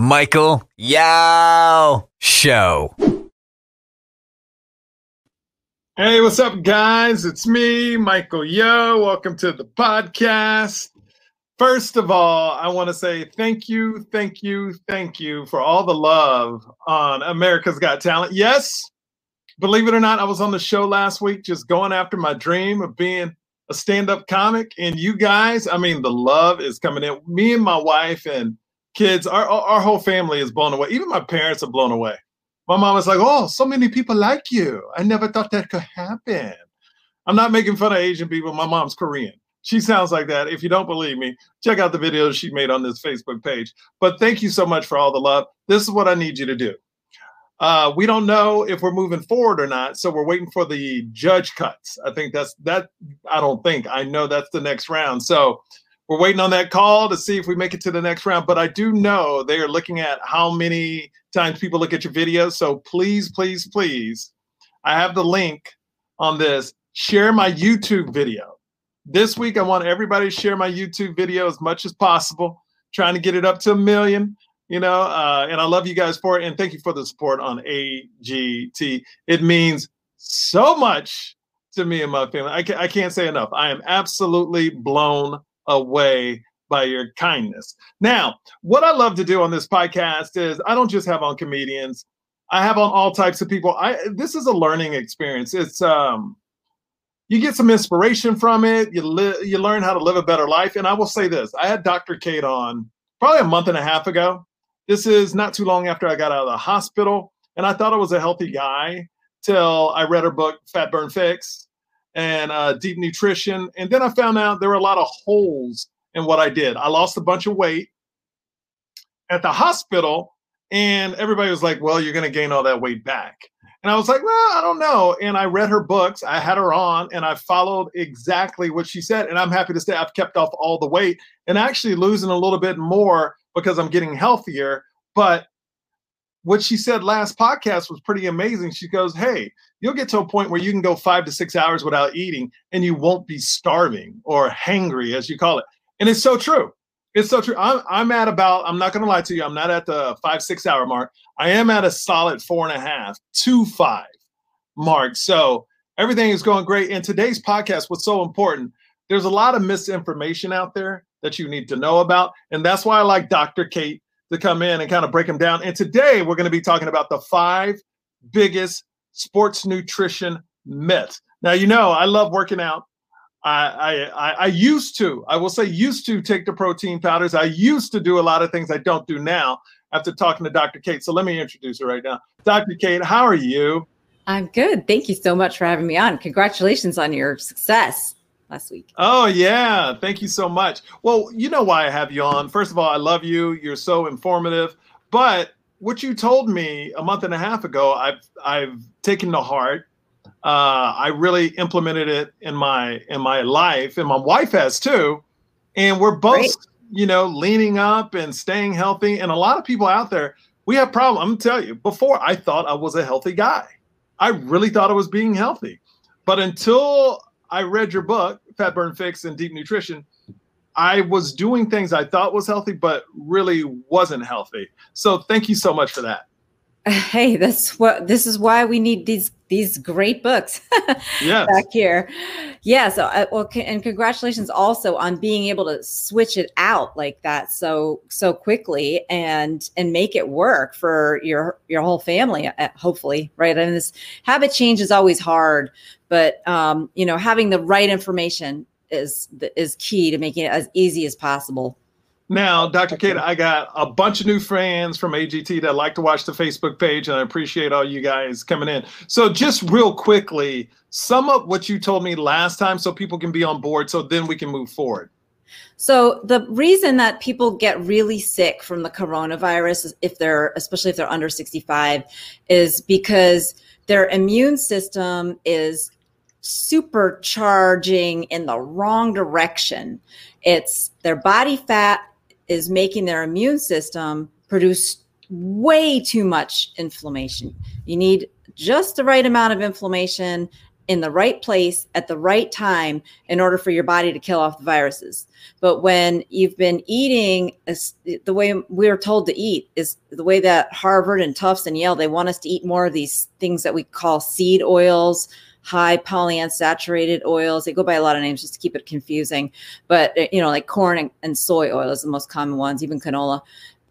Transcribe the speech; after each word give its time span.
Michael 0.00 0.62
Yo 0.76 2.08
Show. 2.20 2.94
Hey, 5.96 6.20
what's 6.20 6.38
up, 6.38 6.62
guys? 6.62 7.24
It's 7.24 7.48
me, 7.48 7.96
Michael 7.96 8.44
Yo. 8.44 9.04
Welcome 9.04 9.36
to 9.38 9.50
the 9.50 9.64
podcast. 9.64 10.90
First 11.58 11.96
of 11.96 12.12
all, 12.12 12.52
I 12.52 12.68
want 12.68 12.86
to 12.86 12.94
say 12.94 13.24
thank 13.36 13.68
you, 13.68 14.06
thank 14.12 14.40
you, 14.40 14.72
thank 14.86 15.18
you 15.18 15.46
for 15.46 15.60
all 15.60 15.84
the 15.84 15.96
love 15.96 16.64
on 16.86 17.24
America's 17.24 17.80
Got 17.80 18.00
Talent. 18.00 18.32
Yes, 18.32 18.80
believe 19.58 19.88
it 19.88 19.94
or 19.94 20.00
not, 20.00 20.20
I 20.20 20.24
was 20.24 20.40
on 20.40 20.52
the 20.52 20.60
show 20.60 20.86
last 20.86 21.20
week 21.20 21.42
just 21.42 21.66
going 21.66 21.92
after 21.92 22.16
my 22.16 22.34
dream 22.34 22.82
of 22.82 22.94
being 22.94 23.34
a 23.68 23.74
stand 23.74 24.10
up 24.10 24.28
comic. 24.28 24.70
And 24.78 24.96
you 24.96 25.16
guys, 25.16 25.66
I 25.66 25.76
mean, 25.76 26.02
the 26.02 26.12
love 26.12 26.60
is 26.60 26.78
coming 26.78 27.02
in. 27.02 27.18
Me 27.26 27.52
and 27.52 27.64
my 27.64 27.76
wife 27.76 28.26
and 28.26 28.56
kids, 28.98 29.28
our, 29.28 29.48
our 29.48 29.80
whole 29.80 30.00
family 30.00 30.40
is 30.40 30.50
blown 30.50 30.74
away. 30.74 30.88
Even 30.90 31.08
my 31.08 31.20
parents 31.20 31.62
are 31.62 31.70
blown 31.70 31.92
away. 31.92 32.16
My 32.66 32.76
mom 32.76 32.96
was 32.96 33.06
like, 33.06 33.20
Oh, 33.20 33.46
so 33.46 33.64
many 33.64 33.88
people 33.88 34.16
like 34.16 34.50
you. 34.50 34.82
I 34.96 35.04
never 35.04 35.28
thought 35.28 35.52
that 35.52 35.70
could 35.70 35.86
happen. 35.94 36.52
I'm 37.26 37.36
not 37.36 37.52
making 37.52 37.76
fun 37.76 37.92
of 37.92 37.98
Asian 37.98 38.28
people. 38.28 38.52
My 38.52 38.66
mom's 38.66 38.96
Korean. 38.96 39.34
She 39.62 39.80
sounds 39.80 40.10
like 40.10 40.26
that. 40.28 40.48
If 40.48 40.62
you 40.62 40.68
don't 40.68 40.86
believe 40.86 41.16
me, 41.16 41.36
check 41.62 41.78
out 41.78 41.92
the 41.92 41.98
videos 41.98 42.34
she 42.34 42.50
made 42.52 42.70
on 42.70 42.82
this 42.82 43.00
Facebook 43.00 43.42
page. 43.44 43.72
But 44.00 44.18
thank 44.18 44.42
you 44.42 44.50
so 44.50 44.66
much 44.66 44.86
for 44.86 44.98
all 44.98 45.12
the 45.12 45.20
love. 45.20 45.44
This 45.68 45.82
is 45.82 45.90
what 45.90 46.08
I 46.08 46.14
need 46.14 46.38
you 46.38 46.46
to 46.46 46.56
do. 46.56 46.74
Uh, 47.60 47.92
we 47.96 48.06
don't 48.06 48.26
know 48.26 48.62
if 48.62 48.82
we're 48.82 48.92
moving 48.92 49.20
forward 49.22 49.60
or 49.60 49.66
not, 49.66 49.98
so 49.98 50.10
we're 50.10 50.24
waiting 50.24 50.50
for 50.52 50.64
the 50.64 51.06
judge 51.12 51.54
cuts. 51.54 51.98
I 52.04 52.12
think 52.12 52.32
that's 52.32 52.54
that. 52.62 52.88
I 53.30 53.40
don't 53.40 53.62
think 53.62 53.86
I 53.88 54.04
know 54.04 54.26
that's 54.26 54.50
the 54.52 54.60
next 54.60 54.88
round. 54.88 55.22
So 55.22 55.60
we're 56.08 56.20
waiting 56.20 56.40
on 56.40 56.50
that 56.50 56.70
call 56.70 57.08
to 57.08 57.16
see 57.16 57.38
if 57.38 57.46
we 57.46 57.54
make 57.54 57.74
it 57.74 57.80
to 57.82 57.90
the 57.90 58.02
next 58.02 58.26
round. 58.26 58.46
But 58.46 58.58
I 58.58 58.66
do 58.66 58.92
know 58.92 59.42
they 59.42 59.58
are 59.60 59.68
looking 59.68 60.00
at 60.00 60.18
how 60.24 60.50
many 60.50 61.12
times 61.32 61.58
people 61.58 61.78
look 61.78 61.92
at 61.92 62.04
your 62.04 62.12
videos. 62.12 62.52
So 62.52 62.76
please, 62.76 63.30
please, 63.30 63.68
please, 63.68 64.32
I 64.84 64.98
have 64.98 65.14
the 65.14 65.24
link 65.24 65.70
on 66.18 66.38
this. 66.38 66.72
Share 66.94 67.32
my 67.32 67.52
YouTube 67.52 68.12
video 68.12 68.58
this 69.10 69.38
week, 69.38 69.56
I 69.56 69.62
want 69.62 69.86
everybody 69.86 70.26
to 70.26 70.30
share 70.30 70.56
my 70.56 70.70
YouTube 70.70 71.16
video 71.16 71.48
as 71.48 71.60
much 71.60 71.86
as 71.86 71.92
possible, 71.92 72.62
trying 72.92 73.14
to 73.14 73.20
get 73.20 73.34
it 73.34 73.44
up 73.44 73.58
to 73.60 73.72
a 73.72 73.76
million, 73.76 74.36
you 74.68 74.80
know, 74.80 75.02
uh, 75.02 75.46
and 75.50 75.60
I 75.60 75.64
love 75.64 75.86
you 75.86 75.94
guys 75.94 76.18
for 76.18 76.38
it. 76.38 76.44
And 76.44 76.56
thank 76.58 76.74
you 76.74 76.80
for 76.80 76.92
the 76.92 77.06
support 77.06 77.40
on 77.40 77.58
AGT. 77.60 79.02
It 79.26 79.42
means 79.42 79.88
so 80.18 80.76
much 80.76 81.36
to 81.72 81.86
me 81.86 82.02
and 82.02 82.12
my 82.12 82.30
family. 82.30 82.50
I, 82.50 82.64
I 82.76 82.86
can't 82.86 83.12
say 83.12 83.28
enough. 83.28 83.48
I 83.52 83.70
am 83.70 83.82
absolutely 83.86 84.68
blown 84.68 85.40
away 85.68 86.42
by 86.68 86.84
your 86.84 87.12
kindness. 87.16 87.74
Now, 88.00 88.36
what 88.62 88.84
I 88.84 88.92
love 88.92 89.14
to 89.16 89.24
do 89.24 89.42
on 89.42 89.50
this 89.50 89.66
podcast 89.66 90.36
is 90.36 90.60
I 90.66 90.74
don't 90.74 90.90
just 90.90 91.06
have 91.06 91.22
on 91.22 91.36
comedians. 91.36 92.04
I 92.50 92.62
have 92.62 92.78
on 92.78 92.90
all 92.90 93.12
types 93.12 93.40
of 93.40 93.48
people. 93.48 93.74
I 93.76 93.98
this 94.14 94.34
is 94.34 94.46
a 94.46 94.52
learning 94.52 94.94
experience. 94.94 95.54
It's 95.54 95.80
um 95.82 96.36
you 97.28 97.40
get 97.40 97.54
some 97.54 97.70
inspiration 97.70 98.36
from 98.36 98.64
it. 98.64 98.92
You 98.92 99.02
li- 99.02 99.44
you 99.44 99.58
learn 99.58 99.82
how 99.82 99.92
to 99.92 100.02
live 100.02 100.16
a 100.16 100.22
better 100.22 100.48
life. 100.48 100.76
And 100.76 100.86
I 100.86 100.94
will 100.94 101.06
say 101.06 101.28
this: 101.28 101.52
I 101.60 101.68
had 101.68 101.82
Dr. 101.82 102.16
Kate 102.16 102.44
on 102.44 102.90
probably 103.20 103.40
a 103.40 103.44
month 103.44 103.68
and 103.68 103.76
a 103.76 103.82
half 103.82 104.06
ago. 104.06 104.46
This 104.86 105.06
is 105.06 105.34
not 105.34 105.52
too 105.52 105.66
long 105.66 105.88
after 105.88 106.08
I 106.08 106.16
got 106.16 106.32
out 106.32 106.46
of 106.46 106.52
the 106.52 106.56
hospital, 106.56 107.32
and 107.56 107.66
I 107.66 107.74
thought 107.74 107.92
I 107.92 107.96
was 107.96 108.12
a 108.12 108.20
healthy 108.20 108.50
guy 108.50 109.06
till 109.42 109.90
I 109.90 110.04
read 110.04 110.24
her 110.24 110.30
book 110.30 110.56
Fat 110.72 110.90
Burn 110.90 111.10
Fix 111.10 111.67
and 112.14 112.50
uh, 112.50 112.74
Deep 112.74 112.98
Nutrition, 112.98 113.70
and 113.76 113.90
then 113.90 114.02
I 114.02 114.10
found 114.10 114.38
out 114.38 114.60
there 114.60 114.68
were 114.70 114.74
a 114.74 114.80
lot 114.80 114.98
of 114.98 115.08
holes 115.24 115.88
in 116.14 116.24
what 116.24 116.38
I 116.38 116.48
did. 116.48 116.76
I 116.76 116.88
lost 116.88 117.16
a 117.16 117.20
bunch 117.20 117.46
of 117.46 117.56
weight 117.56 117.88
at 119.30 119.42
the 119.42 119.52
hospital, 119.52 120.34
and 120.70 121.14
everybody 121.14 121.50
was 121.50 121.62
like, 121.62 121.80
"Well, 121.80 122.00
you're 122.00 122.12
going 122.12 122.24
to 122.24 122.30
gain 122.30 122.52
all 122.52 122.62
that 122.62 122.80
weight 122.80 123.04
back." 123.04 123.38
And 123.82 123.92
I 123.92 123.96
was 123.96 124.08
like, 124.08 124.22
well, 124.24 124.58
I 124.58 124.60
don't 124.60 124.80
know. 124.80 125.16
And 125.22 125.36
I 125.36 125.44
read 125.44 125.68
her 125.68 125.82
books. 125.82 126.24
I 126.24 126.40
had 126.40 126.58
her 126.58 126.72
on 126.72 127.08
and 127.12 127.24
I 127.24 127.36
followed 127.36 127.88
exactly 127.94 128.70
what 128.70 128.88
she 128.88 129.00
said. 129.00 129.28
And 129.28 129.38
I'm 129.38 129.52
happy 129.52 129.72
to 129.72 129.80
say 129.80 129.94
I've 129.94 130.14
kept 130.14 130.36
off 130.36 130.50
all 130.58 130.78
the 130.78 130.88
weight 130.88 131.20
and 131.46 131.56
actually 131.56 131.94
losing 131.94 132.30
a 132.30 132.36
little 132.36 132.58
bit 132.58 132.76
more 132.76 133.36
because 133.54 133.78
I'm 133.78 133.88
getting 133.88 134.14
healthier. 134.14 134.82
But 135.14 135.46
what 136.48 136.62
she 136.62 136.78
said 136.78 137.04
last 137.04 137.38
podcast 137.38 137.90
was 137.90 138.00
pretty 138.00 138.24
amazing. 138.24 138.70
She 138.70 138.88
goes, 138.88 139.14
Hey, 139.14 139.52
you'll 139.80 139.92
get 139.92 140.08
to 140.08 140.20
a 140.20 140.26
point 140.26 140.48
where 140.48 140.60
you 140.60 140.72
can 140.72 140.80
go 140.80 140.96
five 140.96 141.26
to 141.26 141.32
six 141.32 141.54
hours 141.54 141.84
without 141.84 142.16
eating 142.16 142.50
and 142.72 142.82
you 142.82 142.94
won't 142.94 143.26
be 143.26 143.36
starving 143.36 144.18
or 144.24 144.48
hangry, 144.48 145.14
as 145.14 145.28
you 145.28 145.36
call 145.36 145.58
it. 145.58 145.66
And 146.00 146.08
it's 146.08 146.22
so 146.22 146.38
true. 146.38 146.72
It's 147.14 147.28
so 147.28 147.42
true. 147.42 147.54
I'm, 147.58 147.82
I'm 147.90 148.10
at 148.12 148.28
about, 148.28 148.64
I'm 148.66 148.78
not 148.78 148.94
going 148.94 149.02
to 149.02 149.08
lie 149.08 149.20
to 149.20 149.34
you, 149.34 149.44
I'm 149.44 149.52
not 149.52 149.70
at 149.70 149.84
the 149.84 150.16
five, 150.22 150.42
six 150.42 150.64
hour 150.64 150.86
mark. 150.86 151.12
I 151.38 151.50
am 151.50 151.68
at 151.68 151.84
a 151.84 151.90
solid 151.90 152.40
four 152.40 152.66
and 152.66 152.74
a 152.74 152.80
half 152.80 153.18
to 153.42 153.66
five 153.66 154.06
mark. 154.74 155.16
So 155.16 155.66
everything 155.98 156.30
is 156.30 156.42
going 156.42 156.64
great. 156.64 156.90
And 156.90 157.04
today's 157.04 157.42
podcast 157.42 157.90
was 157.90 158.06
so 158.06 158.22
important. 158.22 158.72
There's 159.10 159.26
a 159.26 159.30
lot 159.30 159.54
of 159.54 159.60
misinformation 159.60 160.54
out 160.54 160.72
there 160.72 161.04
that 161.22 161.38
you 161.38 161.46
need 161.46 161.68
to 161.68 161.76
know 161.76 161.98
about. 161.98 162.32
And 162.52 162.64
that's 162.64 162.86
why 162.86 163.00
I 163.00 163.02
like 163.02 163.28
Dr. 163.28 163.66
Kate 163.66 164.02
to 164.32 164.38
come 164.38 164.62
in 164.62 164.80
and 164.80 164.90
kind 164.90 165.04
of 165.04 165.10
break 165.10 165.26
them 165.26 165.38
down. 165.38 165.62
And 165.62 165.74
today 165.74 166.22
we're 166.22 166.36
going 166.36 166.44
to 166.44 166.50
be 166.50 166.60
talking 166.60 166.88
about 166.88 167.08
the 167.08 167.20
five 167.20 167.76
biggest 168.32 168.84
sports 169.12 169.64
nutrition 169.66 170.42
myths. 170.66 171.20
Now, 171.42 171.52
you 171.52 171.66
know, 171.66 171.90
I 171.90 172.04
love 172.04 172.32
working 172.32 172.60
out. 172.60 172.84
I, 173.44 174.10
I 174.14 174.30
I 174.32 174.46
used 174.46 174.98
to, 174.98 175.24
I 175.28 175.36
will 175.36 175.48
say, 175.48 175.64
used 175.64 176.04
to 176.06 176.20
take 176.20 176.44
the 176.44 176.52
protein 176.52 177.00
powders. 177.00 177.34
I 177.34 177.44
used 177.44 177.92
to 177.92 178.00
do 178.00 178.18
a 178.18 178.20
lot 178.20 178.42
of 178.42 178.50
things 178.50 178.70
I 178.70 178.78
don't 178.78 179.06
do 179.06 179.18
now 179.20 179.60
after 179.92 180.12
talking 180.12 180.44
to 180.44 180.50
Dr. 180.50 180.80
Kate. 180.80 181.04
So 181.04 181.12
let 181.12 181.24
me 181.24 181.40
introduce 181.40 181.78
her 181.80 181.86
right 181.86 182.02
now. 182.02 182.20
Dr. 182.44 182.74
Kate, 182.74 183.02
how 183.02 183.24
are 183.24 183.36
you? 183.36 183.86
I'm 184.26 184.46
good. 184.48 184.86
Thank 184.86 185.08
you 185.08 185.14
so 185.14 185.34
much 185.34 185.56
for 185.56 185.64
having 185.64 185.86
me 185.86 185.96
on. 185.96 186.18
Congratulations 186.18 186.98
on 186.98 187.12
your 187.12 187.38
success 187.38 188.14
last 188.50 188.70
week. 188.70 188.92
Oh, 188.96 189.26
yeah. 189.26 189.94
Thank 189.94 190.22
you 190.22 190.28
so 190.28 190.48
much. 190.48 190.80
Well, 191.02 191.30
you 191.32 191.48
know 191.48 191.62
why 191.62 191.86
I 191.86 191.90
have 191.90 192.12
you 192.12 192.22
on. 192.22 192.48
First 192.48 192.70
of 192.70 192.78
all, 192.78 192.88
I 192.88 192.96
love 192.96 193.24
you. 193.24 193.52
You're 193.52 193.76
so 193.76 194.06
informative. 194.06 194.76
But 195.10 195.52
what 195.78 196.02
you 196.02 196.14
told 196.14 196.48
me 196.48 196.92
a 196.96 197.02
month 197.02 197.24
and 197.24 197.32
a 197.32 197.38
half 197.38 197.64
ago, 197.64 197.92
I've 197.94 198.20
I've 198.44 198.82
taken 199.02 199.32
to 199.32 199.40
heart 199.40 199.88
uh, 200.44 200.94
I 200.96 201.08
really 201.08 201.48
implemented 201.58 202.08
it 202.08 202.32
in 202.40 202.54
my 202.54 203.02
in 203.08 203.20
my 203.20 203.42
life, 203.42 203.98
and 203.98 204.06
my 204.06 204.16
wife 204.16 204.52
has 204.52 204.78
too. 204.78 205.22
And 205.76 206.00
we're 206.00 206.16
both, 206.16 206.36
Great. 206.36 206.56
you 206.90 207.06
know, 207.06 207.26
leaning 207.26 207.78
up 207.78 208.14
and 208.14 208.34
staying 208.34 208.72
healthy. 208.72 209.18
And 209.20 209.30
a 209.32 209.36
lot 209.36 209.58
of 209.58 209.64
people 209.64 209.86
out 209.86 210.10
there, 210.10 210.36
we 210.66 210.76
have 210.76 210.92
problems. 210.92 211.22
I'm 211.22 211.28
gonna 211.30 211.40
tell 211.40 211.64
you. 211.64 211.74
Before 211.74 212.20
I 212.22 212.36
thought 212.36 212.66
I 212.66 212.74
was 212.74 212.94
a 212.94 213.04
healthy 213.04 213.32
guy, 213.32 213.66
I 214.20 214.28
really 214.28 214.70
thought 214.70 214.90
I 214.90 214.94
was 214.94 215.08
being 215.08 215.34
healthy. 215.34 215.80
But 216.24 216.38
until 216.38 217.20
I 217.50 217.62
read 217.62 217.92
your 217.92 218.02
book, 218.02 218.40
Fat 218.56 218.74
Burn 218.74 218.94
Fix 218.94 219.24
and 219.24 219.36
Deep 219.36 219.52
Nutrition, 219.52 220.04
I 220.78 221.00
was 221.00 221.32
doing 221.32 221.68
things 221.68 221.92
I 221.92 222.04
thought 222.04 222.32
was 222.32 222.46
healthy, 222.46 222.72
but 222.72 223.04
really 223.12 223.64
wasn't 223.64 224.24
healthy. 224.24 224.68
So 224.92 225.18
thank 225.18 225.48
you 225.48 225.56
so 225.56 225.74
much 225.74 225.92
for 225.92 226.02
that. 226.02 226.26
Hey, 226.88 227.36
that's 227.36 227.78
what 227.78 228.06
this 228.06 228.26
is 228.26 228.38
why 228.38 228.64
we 228.64 228.80
need 228.80 229.04
these 229.04 229.30
these 229.48 229.78
great 229.78 230.22
books 230.22 230.60
yes. 231.22 231.46
back 231.46 231.64
here. 231.70 232.08
Yeah. 232.62 232.88
So, 232.88 233.04
uh, 233.04 233.26
well, 233.32 233.48
and 233.54 233.82
congratulations 233.82 234.50
also 234.50 234.96
on 234.96 235.16
being 235.16 235.44
able 235.46 235.64
to 235.66 235.82
switch 235.82 236.36
it 236.36 236.50
out 236.56 236.96
like 236.96 237.20
that 237.22 237.50
so 237.50 238.00
so 238.08 238.32
quickly 238.32 239.04
and 239.08 239.68
and 239.76 239.92
make 239.92 240.14
it 240.14 240.28
work 240.28 240.74
for 240.74 241.20
your 241.22 241.58
your 241.68 241.82
whole 241.82 241.98
family. 241.98 242.46
Uh, 242.46 242.68
hopefully, 242.76 243.32
right? 243.36 243.56
And 243.56 243.74
this 243.74 243.92
habit 244.22 244.52
change 244.52 244.80
is 244.80 244.90
always 244.90 245.18
hard, 245.18 245.70
but 246.08 246.46
um, 246.46 246.90
you 246.94 247.06
know, 247.06 247.16
having 247.16 247.50
the 247.50 247.60
right 247.60 247.88
information 247.88 248.66
is 248.90 249.28
is 249.56 249.76
key 249.78 250.10
to 250.10 250.18
making 250.18 250.44
it 250.44 250.52
as 250.52 250.68
easy 250.74 251.06
as 251.06 251.14
possible. 251.14 251.78
Now, 252.30 252.66
oh, 252.66 252.70
Dr. 252.70 252.98
Kate, 252.98 253.16
I 253.16 253.34
got 253.34 253.70
a 253.74 253.86
bunch 253.86 254.20
of 254.20 254.26
new 254.26 254.38
fans 254.38 254.98
from 254.98 255.12
AGT 255.12 255.62
that 255.62 255.74
like 255.74 255.94
to 255.94 256.02
watch 256.02 256.26
the 256.26 256.32
Facebook 256.32 256.78
page, 256.78 257.08
and 257.08 257.16
I 257.16 257.22
appreciate 257.22 257.72
all 257.72 257.84
you 257.84 258.02
guys 258.02 258.44
coming 258.44 258.68
in. 258.68 258.84
So, 259.06 259.32
just 259.32 259.62
real 259.62 259.94
quickly, 259.94 260.68
sum 260.90 261.30
up 261.30 261.46
what 261.46 261.70
you 261.70 261.78
told 261.78 262.04
me 262.04 262.14
last 262.14 262.58
time 262.58 262.78
so 262.78 262.92
people 262.92 263.18
can 263.18 263.32
be 263.32 263.44
on 263.44 263.62
board 263.62 263.88
so 263.88 264.02
then 264.02 264.26
we 264.26 264.36
can 264.36 264.50
move 264.50 264.68
forward. 264.68 265.08
So, 265.76 266.20
the 266.22 266.46
reason 266.50 266.98
that 266.98 267.20
people 267.20 267.50
get 267.56 267.80
really 267.80 268.20
sick 268.20 268.62
from 268.62 268.82
the 268.82 268.90
coronavirus, 268.90 269.94
if 270.02 270.18
they're, 270.18 270.52
especially 270.54 270.90
if 270.90 270.98
they're 270.98 271.10
under 271.10 271.30
65, 271.30 272.02
is 272.50 272.82
because 272.82 273.54
their 273.86 274.06
immune 274.08 274.58
system 274.58 275.40
is 275.46 275.90
supercharging 276.42 278.26
in 278.28 278.44
the 278.44 278.60
wrong 278.60 279.14
direction. 279.14 279.98
It's 280.42 280.90
their 281.02 281.16
body 281.16 281.56
fat 281.56 282.00
is 282.48 282.70
making 282.70 283.04
their 283.04 283.22
immune 283.22 283.58
system 283.58 284.30
produce 284.48 284.98
way 285.30 286.00
too 286.00 286.24
much 286.24 286.72
inflammation. 286.76 287.54
You 287.84 287.96
need 287.96 288.28
just 288.54 288.96
the 288.96 289.04
right 289.04 289.24
amount 289.24 289.52
of 289.52 289.60
inflammation 289.60 290.48
in 290.88 291.02
the 291.02 291.10
right 291.10 291.42
place 291.42 291.86
at 291.94 292.08
the 292.08 292.16
right 292.16 292.50
time 292.50 293.02
in 293.28 293.40
order 293.40 293.58
for 293.58 293.70
your 293.70 293.84
body 293.84 294.10
to 294.10 294.18
kill 294.18 294.40
off 294.40 294.56
the 294.56 294.64
viruses. 294.64 295.26
But 295.60 295.82
when 295.82 296.24
you've 296.30 296.56
been 296.56 296.82
eating 296.86 297.52
the 298.24 298.32
way 298.32 298.54
we 298.70 298.88
are 298.88 298.96
told 298.96 299.26
to 299.26 299.38
eat 299.38 299.68
is 299.76 299.98
the 300.08 300.24
way 300.24 300.40
that 300.40 300.72
Harvard 300.72 301.20
and 301.20 301.36
Tufts 301.36 301.66
and 301.66 301.76
Yale, 301.76 301.94
they 301.94 302.08
want 302.08 302.30
us 302.30 302.38
to 302.38 302.48
eat 302.48 302.64
more 302.64 302.86
of 302.86 302.94
these 302.94 303.28
things 303.38 303.62
that 303.64 303.74
we 303.74 303.84
call 303.84 304.18
seed 304.18 304.62
oils, 304.62 305.28
high 305.62 305.96
polyunsaturated 305.98 307.24
oils. 307.24 307.64
They 307.64 307.72
go 307.72 307.82
by 307.82 307.94
a 307.94 308.02
lot 308.02 308.16
of 308.16 308.22
names 308.22 308.40
just 308.40 308.54
to 308.54 308.60
keep 308.60 308.76
it 308.76 308.86
confusing. 308.86 309.52
But, 309.86 310.16
uh, 310.18 310.26
you 310.32 310.40
know, 310.40 310.48
like 310.48 310.66
corn 310.66 310.98
and, 310.98 311.10
and 311.22 311.36
soy 311.36 311.70
oil 311.70 311.90
is 311.90 312.02
the 312.02 312.08
most 312.08 312.28
common 312.28 312.56
ones, 312.56 312.82
even 312.82 313.00
canola 313.00 313.42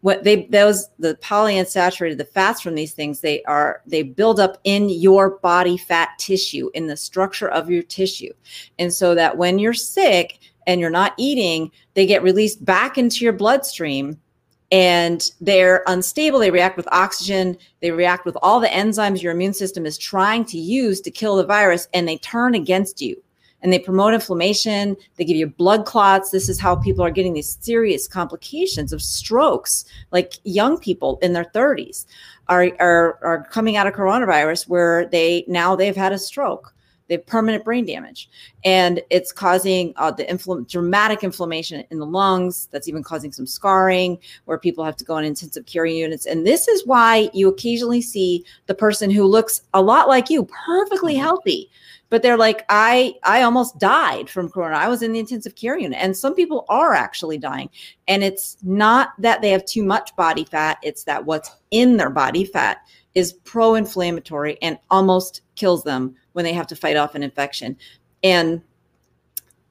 what 0.02 0.24
they 0.24 0.46
those 0.46 0.90
the 1.00 1.16
polyunsaturated 1.16 2.18
the 2.18 2.26
fats 2.26 2.62
from 2.62 2.76
these 2.76 2.94
things 2.94 3.20
they 3.20 3.44
are 3.44 3.82
they 3.86 4.04
build 4.04 4.40
up 4.40 4.58
in 4.64 4.90
your 4.90 5.32
body 5.40 5.78
fat 5.78 6.10
tissue 6.20 6.70
in 6.74 6.88
the 6.88 6.98
structure 6.98 7.50
of 7.50 7.70
your 7.70 7.84
tissue 7.84 8.32
and 8.80 8.94
so 8.94 9.16
that 9.16 9.38
when 9.38 9.58
you're 9.58 9.74
sick 9.74 10.40
and 10.68 10.80
you're 10.80 10.90
not 10.90 11.14
eating 11.18 11.72
they 11.96 12.06
get 12.06 12.24
released 12.24 12.64
back 12.64 12.98
into 12.98 13.24
your 13.24 13.34
bloodstream 13.34 14.20
and 14.72 15.32
they're 15.40 15.84
unstable 15.88 16.40
they 16.40 16.52
react 16.52 16.76
with 16.76 16.88
oxygen 16.92 17.58
they 17.82 17.92
react 17.92 18.26
with 18.26 18.38
all 18.42 18.60
the 18.60 18.68
enzymes 18.68 19.22
your 19.22 19.32
immune 19.32 19.54
system 19.54 19.86
is 19.86 19.98
trying 19.98 20.44
to 20.44 20.58
use 20.58 21.00
to 21.00 21.10
kill 21.10 21.38
the 21.38 21.46
virus 21.46 21.88
and 21.94 22.08
they 22.08 22.18
turn 22.18 22.54
against 22.54 23.02
you 23.02 23.16
and 23.62 23.74
they 23.74 23.80
promote 23.80 24.14
inflammation. 24.14 24.96
They 25.16 25.26
give 25.26 25.38
you 25.38 25.48
blood 25.48 25.86
clots. 25.86 26.30
This 26.30 26.50
is 26.50 26.60
how 26.60 26.76
people 26.76 27.04
are 27.04 27.12
getting 27.12 27.34
these 27.34 27.58
serious 27.62 28.08
complications 28.08 28.94
of 28.94 29.02
strokes, 29.02 29.86
like 30.12 30.34
young 30.44 30.78
people 30.78 31.18
in 31.22 31.34
their 31.34 31.46
30s 31.46 32.06
are, 32.50 32.72
are, 32.80 33.20
are 33.24 33.44
coming 33.50 33.76
out 33.76 33.88
of 33.88 33.94
coronavirus 33.94 34.68
where 34.68 35.06
they 35.08 35.44
now 35.48 35.76
they've 35.76 35.96
had 35.96 36.14
a 36.14 36.20
stroke. 36.20 36.74
They 37.08 37.16
have 37.16 37.26
permanent 37.26 37.64
brain 37.64 37.86
damage, 37.86 38.30
and 38.64 39.02
it's 39.10 39.32
causing 39.32 39.94
uh, 39.96 40.12
the 40.12 40.26
infl- 40.26 40.68
dramatic 40.70 41.24
inflammation 41.24 41.84
in 41.90 42.00
the 42.00 42.06
lungs. 42.06 42.68
That's 42.72 42.88
even 42.88 43.04
causing 43.04 43.32
some 43.32 43.48
scarring, 43.48 44.20
where 44.46 44.58
people 44.58 44.84
have 44.84 44.98
to 44.98 45.06
go 45.06 45.16
on 45.16 45.24
intensive 45.24 45.66
care 45.66 45.86
units. 45.86 46.26
And 46.26 46.46
this 46.46 46.68
is 46.68 46.86
why 46.86 47.30
you 47.34 47.48
occasionally 47.48 48.02
see 48.02 48.46
the 48.66 48.76
person 48.76 49.10
who 49.10 49.26
looks 49.26 49.62
a 49.74 49.82
lot 49.82 50.08
like 50.08 50.30
you, 50.30 50.46
perfectly 50.66 51.14
mm-hmm. 51.14 51.24
healthy, 51.24 51.70
but 52.10 52.22
they're 52.22 52.38
like 52.38 52.66
i 52.70 53.14
i 53.24 53.42
almost 53.42 53.78
died 53.80 54.30
from 54.30 54.50
corona 54.50 54.76
i 54.76 54.88
was 54.88 55.02
in 55.02 55.12
the 55.12 55.20
intensive 55.20 55.56
care 55.56 55.78
unit 55.78 55.98
and 56.02 56.16
some 56.16 56.34
people 56.34 56.66
are 56.70 56.94
actually 56.94 57.38
dying 57.38 57.70
and 58.08 58.24
it's 58.24 58.58
not 58.64 59.10
that 59.20 59.42
they 59.42 59.50
have 59.50 59.66
too 59.66 59.84
much 59.84 60.16
body 60.16 60.46
fat 60.46 60.78
it's 60.84 61.04
that 61.04 61.26
what's 61.26 61.52
in 61.72 61.98
their 61.98 62.10
body 62.10 62.46
fat 62.46 62.78
is 63.18 63.34
pro-inflammatory 63.34 64.60
and 64.62 64.78
almost 64.92 65.42
kills 65.56 65.84
them 65.84 66.14
when 66.34 66.46
they 66.46 66.54
have 66.54 66.68
to 66.68 66.76
fight 66.76 66.96
off 66.96 67.16
an 67.16 67.24
infection. 67.24 67.76
And 68.24 68.62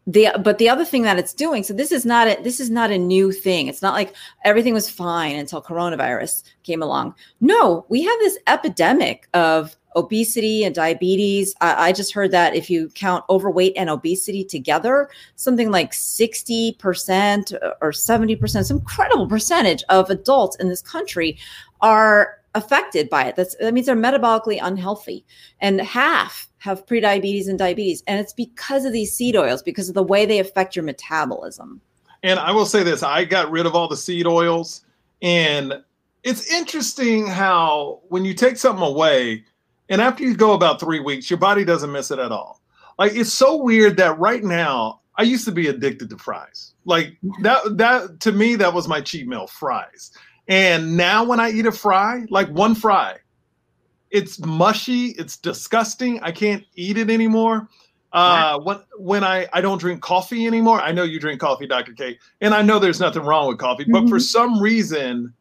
the 0.09 0.29
but 0.43 0.59
the 0.59 0.69
other 0.69 0.85
thing 0.85 1.03
that 1.03 1.19
it's 1.19 1.33
doing 1.33 1.63
so 1.63 1.73
this 1.73 1.91
is 1.93 2.05
not 2.05 2.27
a 2.27 2.43
this 2.43 2.59
is 2.59 2.71
not 2.71 2.91
a 2.91 2.99
new 2.99 3.31
thing. 3.31 3.69
It's 3.69 3.83
not 3.83 3.95
like 3.95 4.15
everything 4.45 4.75
was 4.75 4.91
fine 4.91 5.37
until 5.37 5.63
coronavirus 5.63 6.43
came 6.65 6.83
along. 6.83 7.15
No 7.41 7.87
we 7.89 8.03
have 8.03 8.19
this 8.19 8.37
epidemic 8.49 9.29
of 9.33 9.77
obesity 9.95 10.65
and 10.65 10.75
diabetes. 10.75 11.55
I, 11.61 11.89
I, 11.89 11.93
just 11.93 12.13
heard 12.13 12.31
that 12.33 12.55
if 12.55 12.69
you 12.69 12.91
count 12.91 13.25
overweight 13.31 13.73
and 13.77 13.89
obesity 13.89 14.45
together, 14.45 15.09
something 15.37 15.71
like 15.71 15.93
60% 15.93 17.59
or 17.81 17.93
70%, 17.93 18.65
some 18.67 18.77
incredible 18.77 19.27
percentage 19.27 19.83
of 19.89 20.11
adults 20.11 20.57
in 20.57 20.69
this 20.69 20.83
country 20.83 21.39
are 21.81 22.39
affected 22.57 23.09
by 23.09 23.25
it. 23.27 23.37
That's, 23.37 23.55
that 23.57 23.73
means 23.73 23.87
they're 23.87 23.95
metabolically 23.95 24.59
unhealthy. 24.61 25.25
And 25.61 25.81
half 25.81 26.49
have 26.59 26.87
prediabetes 26.87 27.49
and 27.49 27.59
diabetes. 27.59 28.03
And 28.07 28.19
it's 28.19 28.33
because 28.33 28.85
of 28.85 28.93
these 28.93 29.13
seed 29.13 29.37
oils, 29.37 29.63
because 29.63 29.89
of 29.89 29.95
the 29.95 30.03
way 30.03 30.27
they 30.27 30.41
affect 30.41 30.75
your 30.75 30.85
metabolism. 30.85 31.81
And 32.23 32.41
I 32.41 32.51
will 32.51 32.67
say 32.67 32.83
this 32.83 33.03
I 33.03 33.25
got 33.25 33.51
rid 33.51 33.67
of 33.67 33.77
all 33.77 33.87
the 33.87 33.97
seed 33.97 34.27
oils. 34.27 34.85
And 35.23 35.75
it's 36.25 36.53
interesting 36.53 37.27
how 37.27 38.01
when 38.09 38.25
you 38.25 38.35
take 38.35 38.57
something 38.57 38.85
away, 38.85 39.45
and 39.89 40.01
after 40.01 40.25
you 40.25 40.35
go 40.35 40.53
about 40.53 40.81
three 40.81 40.99
weeks, 40.99 41.31
your 41.31 41.39
body 41.39 41.65
doesn't 41.65 41.93
miss 41.93 42.11
it 42.11 42.19
at 42.19 42.33
all. 42.33 42.61
Like 42.99 43.15
it's 43.15 43.33
so 43.33 43.57
weird 43.57 43.97
that 43.99 44.19
right 44.19 44.43
now, 44.43 45.01
I 45.19 45.23
used 45.23 45.45
to 45.45 45.53
be 45.53 45.69
addicted 45.69 46.11
to 46.11 46.19
fries. 46.19 46.75
Like 46.85 47.09
mm-hmm. 47.25 47.43
that 47.43 47.77
that 47.77 48.21
to 48.21 48.33
me, 48.33 48.57
that 48.57 48.75
was 48.75 48.89
my 48.89 49.01
cheat 49.01 49.29
meal, 49.29 49.47
fries. 49.47 50.11
And 50.49 50.97
now 50.97 51.25
when 51.25 51.41
I 51.41 51.51
eat 51.51 51.67
a 51.67 51.73
fry, 51.73 52.25
like 52.31 52.49
one 52.49 52.75
fry, 52.75 53.17
it's 54.11 54.39
mushy, 54.39 55.09
it's 55.19 55.37
disgusting. 55.37 56.21
I 56.23 56.31
can't 56.31 56.65
eat 56.75 56.99
it 56.99 57.11
anymore. 57.11 57.69
Uh, 58.13 58.59
when 58.61 58.79
when 58.97 59.25
I 59.25 59.47
I 59.53 59.61
don't 59.61 59.79
drink 59.79 60.01
coffee 60.01 60.47
anymore. 60.47 60.81
I 60.81 60.93
know 60.93 61.03
you 61.03 61.21
drink 61.21 61.41
coffee, 61.41 61.67
Dr. 61.67 61.93
K, 61.93 62.19
and 62.41 62.55
I 62.55 62.63
know 62.63 62.79
there's 62.79 63.01
nothing 63.01 63.23
wrong 63.23 63.49
with 63.49 63.59
coffee, 63.59 63.85
but 63.85 64.01
mm-hmm. 64.03 64.09
for 64.09 64.21
some 64.21 64.59
reason, 64.61 65.35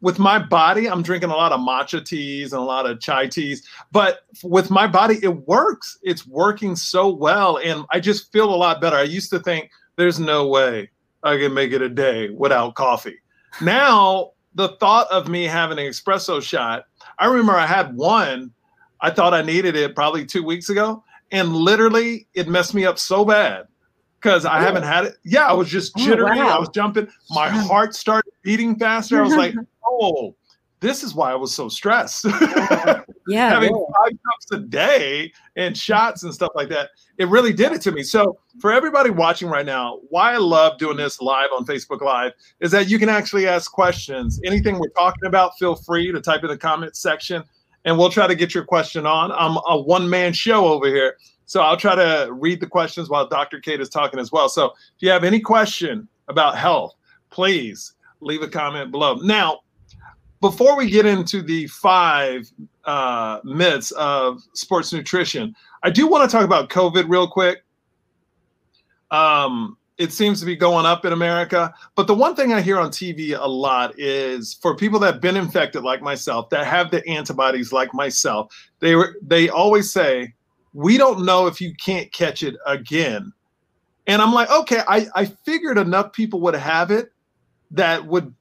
with 0.00 0.18
my 0.18 0.38
body, 0.38 0.88
I'm 0.88 1.02
drinking 1.02 1.30
a 1.30 1.34
lot 1.34 1.52
of 1.52 1.60
matcha 1.60 2.04
teas 2.04 2.52
and 2.52 2.62
a 2.62 2.64
lot 2.64 2.88
of 2.88 3.00
chai 3.00 3.26
teas. 3.26 3.66
But 3.92 4.20
with 4.42 4.70
my 4.70 4.86
body, 4.86 5.18
it 5.22 5.46
works. 5.46 5.98
It's 6.02 6.26
working 6.26 6.76
so 6.76 7.08
well. 7.08 7.58
And 7.58 7.84
I 7.90 8.00
just 8.00 8.32
feel 8.32 8.54
a 8.54 8.56
lot 8.56 8.80
better. 8.80 8.96
I 8.96 9.02
used 9.02 9.30
to 9.30 9.40
think 9.40 9.70
there's 9.96 10.20
no 10.20 10.46
way 10.46 10.90
I 11.22 11.36
can 11.38 11.52
make 11.52 11.72
it 11.72 11.82
a 11.82 11.88
day 11.88 12.30
without 12.30 12.74
coffee. 12.74 13.16
Now, 13.60 14.32
the 14.54 14.68
thought 14.80 15.10
of 15.10 15.28
me 15.28 15.44
having 15.44 15.78
an 15.78 15.84
espresso 15.84 16.42
shot, 16.42 16.86
I 17.18 17.26
remember 17.26 17.52
I 17.52 17.66
had 17.66 17.96
one. 17.96 18.52
I 19.00 19.10
thought 19.10 19.34
I 19.34 19.42
needed 19.42 19.76
it 19.76 19.94
probably 19.94 20.24
two 20.24 20.42
weeks 20.42 20.68
ago. 20.68 21.02
And 21.32 21.54
literally, 21.54 22.26
it 22.34 22.48
messed 22.48 22.74
me 22.74 22.84
up 22.84 22.98
so 22.98 23.24
bad 23.24 23.66
because 24.20 24.44
I 24.44 24.60
haven't 24.60 24.84
had 24.84 25.04
it. 25.04 25.14
Yeah, 25.24 25.46
I 25.46 25.52
was 25.52 25.68
just 25.68 25.92
oh, 25.96 26.04
jittery. 26.04 26.38
Oh, 26.38 26.44
wow. 26.44 26.56
I 26.56 26.58
was 26.58 26.68
jumping. 26.70 27.08
My 27.30 27.48
heart 27.48 27.94
started 27.94 28.32
beating 28.42 28.76
faster. 28.76 29.18
I 29.18 29.22
was 29.22 29.36
like, 29.36 29.54
oh, 29.86 30.34
this 30.80 31.02
is 31.02 31.14
why 31.14 31.32
I 31.32 31.34
was 31.34 31.54
so 31.54 31.68
stressed. 31.68 32.24
yeah. 33.28 33.50
Having 33.50 33.70
five 33.70 34.10
cups 34.10 34.52
a 34.52 34.58
day 34.58 35.32
and 35.56 35.76
shots 35.76 36.22
and 36.22 36.32
stuff 36.32 36.52
like 36.54 36.68
that. 36.68 36.90
It 37.18 37.28
really 37.28 37.52
did 37.52 37.72
it 37.72 37.80
to 37.82 37.92
me. 37.92 38.02
So, 38.02 38.38
for 38.60 38.72
everybody 38.72 39.10
watching 39.10 39.48
right 39.48 39.64
now, 39.64 40.00
why 40.10 40.34
I 40.34 40.36
love 40.36 40.78
doing 40.78 40.96
this 40.96 41.20
live 41.20 41.48
on 41.56 41.64
Facebook 41.64 42.02
Live 42.02 42.32
is 42.60 42.70
that 42.72 42.88
you 42.88 42.98
can 42.98 43.08
actually 43.08 43.48
ask 43.48 43.72
questions. 43.72 44.38
Anything 44.44 44.78
we're 44.78 44.90
talking 44.90 45.26
about, 45.26 45.58
feel 45.58 45.74
free 45.74 46.12
to 46.12 46.20
type 46.20 46.42
in 46.42 46.48
the 46.48 46.58
comment 46.58 46.96
section 46.96 47.42
and 47.84 47.96
we'll 47.96 48.10
try 48.10 48.26
to 48.26 48.34
get 48.34 48.54
your 48.54 48.64
question 48.64 49.06
on. 49.06 49.32
I'm 49.32 49.56
a 49.68 49.80
one 49.80 50.08
man 50.10 50.32
show 50.32 50.66
over 50.66 50.86
here. 50.86 51.16
So, 51.46 51.62
I'll 51.62 51.76
try 51.76 51.94
to 51.94 52.30
read 52.32 52.60
the 52.60 52.66
questions 52.66 53.08
while 53.08 53.26
Dr. 53.26 53.60
Kate 53.60 53.80
is 53.80 53.88
talking 53.88 54.20
as 54.20 54.30
well. 54.30 54.50
So, 54.50 54.66
if 54.66 55.00
you 55.00 55.08
have 55.08 55.24
any 55.24 55.40
question 55.40 56.06
about 56.28 56.58
health, 56.58 56.94
please 57.30 57.94
leave 58.20 58.42
a 58.42 58.48
comment 58.48 58.90
below. 58.90 59.14
Now, 59.14 59.60
before 60.40 60.76
we 60.76 60.90
get 60.90 61.06
into 61.06 61.42
the 61.42 61.66
five 61.68 62.50
uh, 62.84 63.40
myths 63.44 63.90
of 63.92 64.42
sports 64.52 64.92
nutrition, 64.92 65.54
I 65.82 65.90
do 65.90 66.06
want 66.06 66.28
to 66.28 66.34
talk 66.34 66.44
about 66.44 66.68
COVID 66.68 67.08
real 67.08 67.28
quick. 67.28 67.64
Um, 69.10 69.76
it 69.98 70.12
seems 70.12 70.40
to 70.40 70.46
be 70.46 70.56
going 70.56 70.84
up 70.84 71.04
in 71.06 71.12
America. 71.12 71.72
But 71.94 72.06
the 72.06 72.14
one 72.14 72.36
thing 72.36 72.52
I 72.52 72.60
hear 72.60 72.78
on 72.78 72.90
TV 72.90 73.38
a 73.38 73.48
lot 73.48 73.98
is 73.98 74.54
for 74.54 74.76
people 74.76 74.98
that 75.00 75.14
have 75.14 75.22
been 75.22 75.36
infected, 75.36 75.82
like 75.82 76.02
myself, 76.02 76.50
that 76.50 76.66
have 76.66 76.90
the 76.90 77.06
antibodies, 77.08 77.72
like 77.72 77.94
myself, 77.94 78.54
they 78.80 78.94
were 78.94 79.16
they 79.22 79.48
always 79.48 79.90
say, 79.90 80.34
"We 80.74 80.98
don't 80.98 81.24
know 81.24 81.46
if 81.46 81.60
you 81.60 81.74
can't 81.82 82.12
catch 82.12 82.42
it 82.42 82.56
again." 82.66 83.32
And 84.06 84.22
I'm 84.22 84.32
like, 84.32 84.50
okay, 84.50 84.82
I, 84.86 85.06
I 85.14 85.24
figured 85.24 85.78
enough 85.78 86.12
people 86.12 86.40
would 86.40 86.54
have 86.54 86.90
it 86.90 87.10
that 87.72 88.06
would 88.06 88.32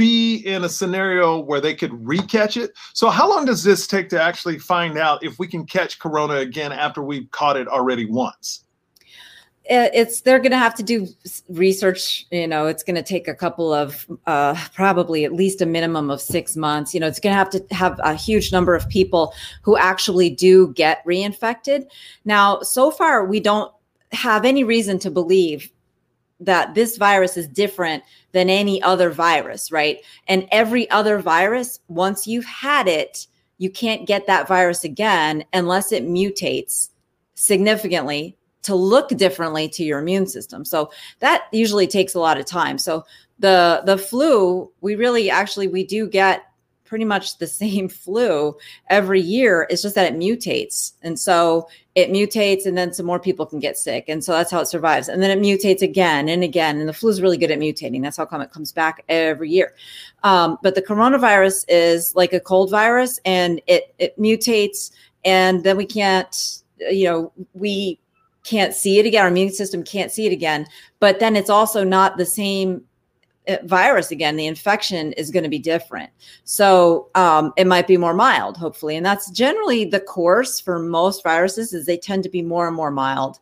be 0.00 0.36
in 0.46 0.64
a 0.64 0.68
scenario 0.68 1.38
where 1.38 1.60
they 1.60 1.74
could 1.74 1.90
recatch 1.90 2.56
it. 2.56 2.70
So, 2.94 3.10
how 3.10 3.28
long 3.28 3.44
does 3.44 3.62
this 3.62 3.86
take 3.86 4.08
to 4.08 4.20
actually 4.20 4.58
find 4.58 4.96
out 4.96 5.22
if 5.22 5.38
we 5.38 5.46
can 5.46 5.66
catch 5.66 5.98
corona 5.98 6.36
again 6.36 6.72
after 6.72 7.02
we've 7.02 7.30
caught 7.32 7.58
it 7.58 7.68
already 7.68 8.06
once? 8.06 8.64
It's 9.66 10.22
they're 10.22 10.38
going 10.38 10.52
to 10.52 10.58
have 10.58 10.74
to 10.76 10.82
do 10.82 11.06
research. 11.50 12.26
You 12.30 12.48
know, 12.48 12.66
it's 12.66 12.82
going 12.82 12.96
to 12.96 13.02
take 13.02 13.28
a 13.28 13.34
couple 13.34 13.74
of 13.74 14.06
uh, 14.26 14.56
probably 14.74 15.26
at 15.26 15.34
least 15.34 15.60
a 15.60 15.66
minimum 15.66 16.10
of 16.10 16.22
six 16.22 16.56
months. 16.56 16.94
You 16.94 17.00
know, 17.00 17.06
it's 17.06 17.20
going 17.20 17.34
to 17.34 17.36
have 17.36 17.50
to 17.50 17.74
have 17.74 18.00
a 18.02 18.14
huge 18.14 18.52
number 18.52 18.74
of 18.74 18.88
people 18.88 19.34
who 19.62 19.76
actually 19.76 20.30
do 20.30 20.72
get 20.72 21.04
reinfected. 21.04 21.90
Now, 22.24 22.62
so 22.62 22.90
far, 22.90 23.26
we 23.26 23.38
don't 23.38 23.70
have 24.12 24.46
any 24.46 24.64
reason 24.64 24.98
to 25.00 25.10
believe 25.10 25.70
that 26.40 26.74
this 26.74 26.96
virus 26.96 27.36
is 27.36 27.46
different 27.46 28.02
than 28.32 28.48
any 28.48 28.82
other 28.82 29.10
virus, 29.10 29.70
right? 29.70 29.98
And 30.26 30.48
every 30.50 30.88
other 30.90 31.18
virus, 31.18 31.80
once 31.88 32.26
you've 32.26 32.46
had 32.46 32.88
it, 32.88 33.26
you 33.58 33.70
can't 33.70 34.06
get 34.06 34.26
that 34.26 34.48
virus 34.48 34.84
again 34.84 35.44
unless 35.52 35.92
it 35.92 36.06
mutates 36.06 36.88
significantly 37.34 38.36
to 38.62 38.74
look 38.74 39.08
differently 39.10 39.68
to 39.68 39.84
your 39.84 39.98
immune 39.98 40.26
system. 40.26 40.64
So 40.64 40.90
that 41.20 41.44
usually 41.52 41.86
takes 41.86 42.14
a 42.14 42.20
lot 42.20 42.38
of 42.38 42.46
time. 42.46 42.78
So 42.78 43.04
the 43.38 43.82
the 43.84 43.98
flu, 43.98 44.70
we 44.80 44.94
really 44.94 45.30
actually 45.30 45.68
we 45.68 45.84
do 45.84 46.08
get 46.08 46.44
pretty 46.84 47.04
much 47.04 47.38
the 47.38 47.46
same 47.62 47.88
flu 47.88 48.56
every 48.88 49.20
year. 49.20 49.66
It's 49.70 49.82
just 49.82 49.94
that 49.94 50.12
it 50.12 50.18
mutates. 50.18 50.92
And 51.02 51.18
so 51.18 51.68
it 52.00 52.10
mutates 52.10 52.66
and 52.66 52.76
then 52.76 52.92
some 52.92 53.06
more 53.06 53.18
people 53.20 53.46
can 53.46 53.60
get 53.60 53.78
sick. 53.78 54.06
And 54.08 54.24
so 54.24 54.32
that's 54.32 54.50
how 54.50 54.60
it 54.60 54.66
survives. 54.66 55.08
And 55.08 55.22
then 55.22 55.30
it 55.30 55.40
mutates 55.40 55.82
again 55.82 56.28
and 56.28 56.42
again. 56.42 56.78
And 56.78 56.88
the 56.88 56.92
flu 56.92 57.10
is 57.10 57.22
really 57.22 57.36
good 57.36 57.50
at 57.50 57.58
mutating. 57.58 58.02
That's 58.02 58.16
how 58.16 58.26
come 58.26 58.40
it 58.40 58.50
comes 58.50 58.72
back 58.72 59.04
every 59.08 59.50
year. 59.50 59.74
Um, 60.22 60.58
but 60.62 60.74
the 60.74 60.82
coronavirus 60.82 61.64
is 61.68 62.14
like 62.14 62.32
a 62.32 62.40
cold 62.40 62.70
virus 62.70 63.20
and 63.24 63.60
it, 63.66 63.94
it 63.98 64.18
mutates 64.18 64.90
and 65.24 65.62
then 65.64 65.76
we 65.76 65.86
can't, 65.86 66.62
you 66.78 67.04
know, 67.04 67.32
we 67.54 68.00
can't 68.42 68.74
see 68.74 68.98
it 68.98 69.06
again. 69.06 69.22
Our 69.22 69.28
immune 69.28 69.52
system 69.52 69.82
can't 69.82 70.10
see 70.10 70.26
it 70.26 70.32
again. 70.32 70.66
But 70.98 71.20
then 71.20 71.36
it's 71.36 71.50
also 71.50 71.84
not 71.84 72.16
the 72.16 72.26
same 72.26 72.82
virus 73.64 74.10
again 74.10 74.36
the 74.36 74.46
infection 74.46 75.12
is 75.14 75.30
going 75.30 75.42
to 75.42 75.48
be 75.48 75.58
different. 75.58 76.10
So 76.44 77.08
um, 77.14 77.52
it 77.56 77.66
might 77.66 77.86
be 77.86 77.96
more 77.96 78.14
mild 78.14 78.56
hopefully 78.56 78.96
and 78.96 79.04
that's 79.04 79.30
generally 79.30 79.84
the 79.84 80.00
course 80.00 80.60
for 80.60 80.78
most 80.78 81.22
viruses 81.22 81.72
is 81.72 81.86
they 81.86 81.98
tend 81.98 82.22
to 82.24 82.28
be 82.28 82.42
more 82.42 82.66
and 82.66 82.76
more 82.76 82.90
mild. 82.90 83.38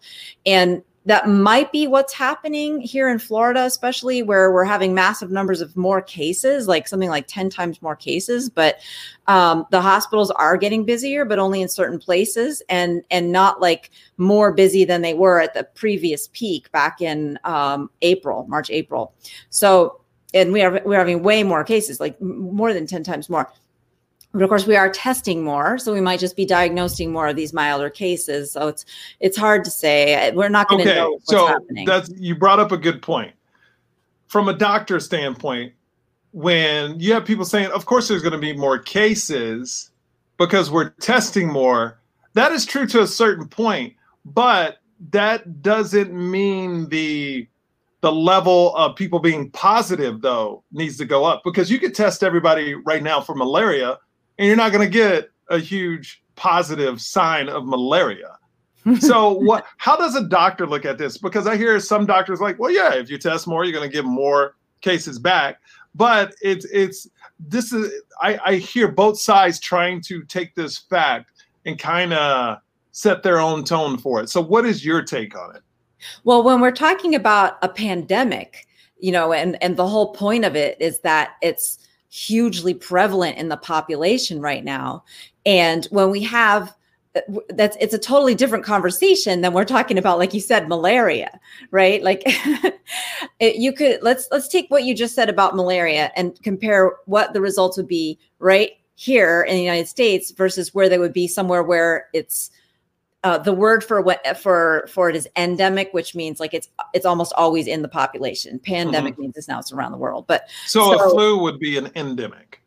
And 0.47 0.83
that 1.09 1.27
might 1.27 1.73
be 1.73 1.87
what's 1.87 2.13
happening 2.13 2.83
here 2.83 3.09
in 3.09 3.19
Florida, 3.19 3.65
especially 3.65 4.23
where 4.23 4.53
we're 4.53 4.63
having 4.63 4.93
massive 4.93 5.31
numbers 5.31 5.63
of 5.63 5.75
more 5.75 6.03
cases, 6.03 6.69
like 6.69 6.87
something 6.87 7.09
like 7.09 7.27
10 7.27 7.49
times 7.49 7.81
more 7.81 7.97
cases. 7.97 8.51
But 8.51 8.81
um, 9.27 9.65
the 9.71 9.81
hospitals 9.81 10.31
are 10.33 10.59
getting 10.59 10.85
busier, 10.85 11.25
but 11.25 11.39
only 11.39 11.63
in 11.63 11.69
certain 11.69 11.99
places 11.99 12.61
and 12.69 13.03
and 13.11 13.33
not 13.33 13.59
like 13.59 13.91
more 14.19 14.53
busy 14.53 14.85
than 14.85 15.01
they 15.01 15.15
were 15.15 15.41
at 15.41 15.55
the 15.55 15.65
previous 15.65 16.29
peak 16.35 16.71
back 16.73 17.01
in 17.01 17.39
um, 17.45 17.89
April, 18.03 18.47
March, 18.47 18.69
April. 18.69 19.15
So, 19.49 20.03
and 20.35 20.53
we 20.53 20.61
are 20.61 20.83
we're 20.85 20.99
having 20.99 21.23
way 21.23 21.43
more 21.43 21.65
cases, 21.65 22.01
like 22.01 22.21
more 22.21 22.75
than 22.75 22.87
10 22.87 23.03
times 23.03 23.31
more. 23.31 23.51
But 24.33 24.43
of 24.43 24.49
course, 24.51 24.67
we 24.67 24.77
are 24.77 24.91
testing 24.91 25.43
more, 25.43 25.79
so 25.79 25.93
we 25.93 26.03
might 26.03 26.21
just 26.21 26.37
be 26.37 26.45
diagnosing 26.45 27.13
more 27.13 27.29
of 27.29 27.37
these 27.37 27.55
milder 27.55 27.89
cases. 27.89 28.53
So 28.53 28.69
it's 28.69 28.85
it's 29.21 29.37
hard 29.37 29.65
to 29.65 29.71
say. 29.71 30.31
We're 30.33 30.51
not 30.51 30.69
going 30.69 30.85
to 30.85 30.91
okay, 30.91 30.99
know 30.99 31.13
what's 31.13 31.31
so 31.31 31.47
happening. 31.47 31.87
That's 31.87 32.11
you 32.17 32.35
brought 32.35 32.61
up 32.61 32.71
a 32.71 32.77
good 32.77 33.01
point. 33.01 33.33
From 34.27 34.49
a 34.49 34.53
doctor 34.53 35.01
standpoint, 35.01 35.73
when 36.33 37.01
you 37.01 37.15
have 37.15 37.25
people 37.25 37.47
saying, 37.47 37.71
"Of 37.71 37.87
course, 37.87 38.09
there's 38.09 38.23
going 38.23 38.33
to 38.33 38.39
be 38.39 38.53
more 38.53 38.79
cases 38.79 39.91
because 40.37 40.71
we're 40.71 40.91
testing 40.91 41.49
more," 41.51 41.99
that 42.35 42.53
is 42.53 42.67
true 42.67 42.87
to 42.89 43.01
a 43.01 43.07
certain 43.07 43.49
point, 43.49 43.95
but 44.27 44.79
that 45.11 45.63
doesn't 45.63 46.13
mean 46.13 46.89
the 46.91 47.49
the 48.01 48.13
level 48.13 48.77
of 48.77 48.95
people 48.95 49.19
being 49.19 49.51
positive 49.51 50.21
though 50.21 50.63
needs 50.71 50.97
to 50.99 51.05
go 51.05 51.25
up 51.25 51.43
because 51.45 51.71
you 51.71 51.79
could 51.79 51.95
test 51.95 52.23
everybody 52.23 52.75
right 52.75 53.03
now 53.03 53.21
for 53.21 53.35
malaria 53.35 53.99
and 54.39 54.47
you're 54.47 54.57
not 54.57 54.73
going 54.73 54.85
to 54.85 54.93
get 54.93 55.31
a 55.49 55.59
huge 55.59 56.23
positive 56.37 57.01
sign 57.01 57.49
of 57.49 57.67
malaria. 57.67 58.39
so 59.01 59.33
what 59.45 59.67
how 59.77 59.97
does 59.97 60.15
a 60.15 60.29
doctor 60.29 60.67
look 60.67 60.85
at 60.85 60.99
this? 60.99 61.19
Because 61.19 61.47
i 61.47 61.57
hear 61.57 61.79
some 61.81 62.07
doctors 62.07 62.41
like 62.41 62.59
well 62.59 62.71
yeah 62.71 62.95
if 62.95 63.11
you 63.11 63.19
test 63.19 63.47
more 63.47 63.65
you're 63.65 63.73
going 63.73 63.89
to 63.89 63.95
get 63.95 64.05
more 64.05 64.55
cases 64.81 65.19
back. 65.19 65.61
But 65.95 66.35
it's 66.41 66.65
it's 66.67 67.09
this 67.41 67.73
is 67.73 67.93
i 68.23 68.39
i 68.45 68.55
hear 68.57 68.89
both 68.89 69.21
sides 69.21 69.59
trying 69.59 70.01
to 70.03 70.23
take 70.25 70.55
this 70.55 70.79
fact 70.79 71.31
and 71.67 71.79
kind 71.79 72.13
of 72.13 72.59
set 72.93 73.23
their 73.23 73.41
own 73.41 73.65
tone 73.65 73.99
for 73.99 74.21
it. 74.23 74.29
So 74.29 74.41
what 74.41 74.65
is 74.65 74.85
your 74.85 75.03
take 75.03 75.37
on 75.37 75.57
it? 75.57 75.63
Well 76.25 76.43
when 76.43 76.61
we're 76.61 76.71
talking 76.71 77.15
about 77.15 77.59
a 77.63 77.69
pandemic 77.69 78.67
you 79.01 79.13
know 79.13 79.33
and 79.33 79.61
and 79.63 79.77
the 79.77 79.89
whole 79.89 80.13
point 80.13 80.45
of 80.45 80.55
it 80.55 80.77
is 80.81 81.01
that 81.01 81.31
it's 81.43 81.88
hugely 82.09 82.75
prevalent 82.75 83.37
in 83.37 83.49
the 83.49 83.57
population 83.57 84.41
right 84.41 84.65
now. 84.65 85.05
And 85.45 85.87
when 85.87 86.11
we 86.11 86.23
have 86.25 86.75
uh, 87.17 87.21
that's 87.49 87.77
it's 87.81 87.95
a 87.95 87.99
totally 87.99 88.35
different 88.35 88.65
conversation 88.65 89.41
than 89.41 89.55
we're 89.55 89.65
talking 89.65 89.97
about 89.97 90.19
like 90.19 90.35
you 90.35 90.41
said 90.41 90.69
malaria 90.69 91.41
right 91.71 92.03
like 92.03 92.23
it, 93.41 93.57
you 93.57 93.73
could 93.73 93.99
let's 94.03 94.29
let's 94.31 94.47
take 94.47 94.71
what 94.71 94.85
you 94.85 94.95
just 94.95 95.15
said 95.15 95.31
about 95.31 95.57
malaria 95.57 96.13
and 96.17 96.39
compare 96.43 96.93
what 97.07 97.33
the 97.33 97.41
results 97.41 97.79
would 97.79 97.89
be 97.89 98.19
right 98.41 98.73
here 98.95 99.43
in 99.43 99.57
the 99.57 99.63
united 99.63 99.89
states 99.89 100.33
versus 100.33 100.75
where 100.75 100.91
they 100.91 100.99
would 100.99 101.15
be 101.15 101.27
somewhere 101.27 101.63
where 101.63 102.09
it's 102.13 102.51
uh, 103.25 103.39
the 103.39 103.53
word 103.53 103.83
for 103.83 104.01
what 104.01 104.39
for 104.39 104.89
for 104.89 105.11
it 105.11 105.17
is 105.17 105.29
endemic, 105.37 105.93
which 105.93 106.15
means 106.15 106.39
like 106.39 106.55
it's 106.55 106.69
it's 106.95 107.07
almost 107.07 107.33
always 107.35 107.67
in 107.67 107.83
the 107.83 107.89
population. 107.89 108.59
Pandemic 108.61 109.15
mm-hmm. 109.15 109.23
means 109.23 109.37
it's 109.37 109.49
now 109.49 109.59
it's 109.59 109.73
around 109.73 109.93
the 109.93 109.99
world. 109.99 110.27
But 110.27 110.49
so, 110.67 110.97
so 110.97 111.07
a 111.07 111.11
flu 111.11 111.39
would 111.39 111.59
be 111.59 111.77
an 111.77 111.91
endemic. 111.97 112.58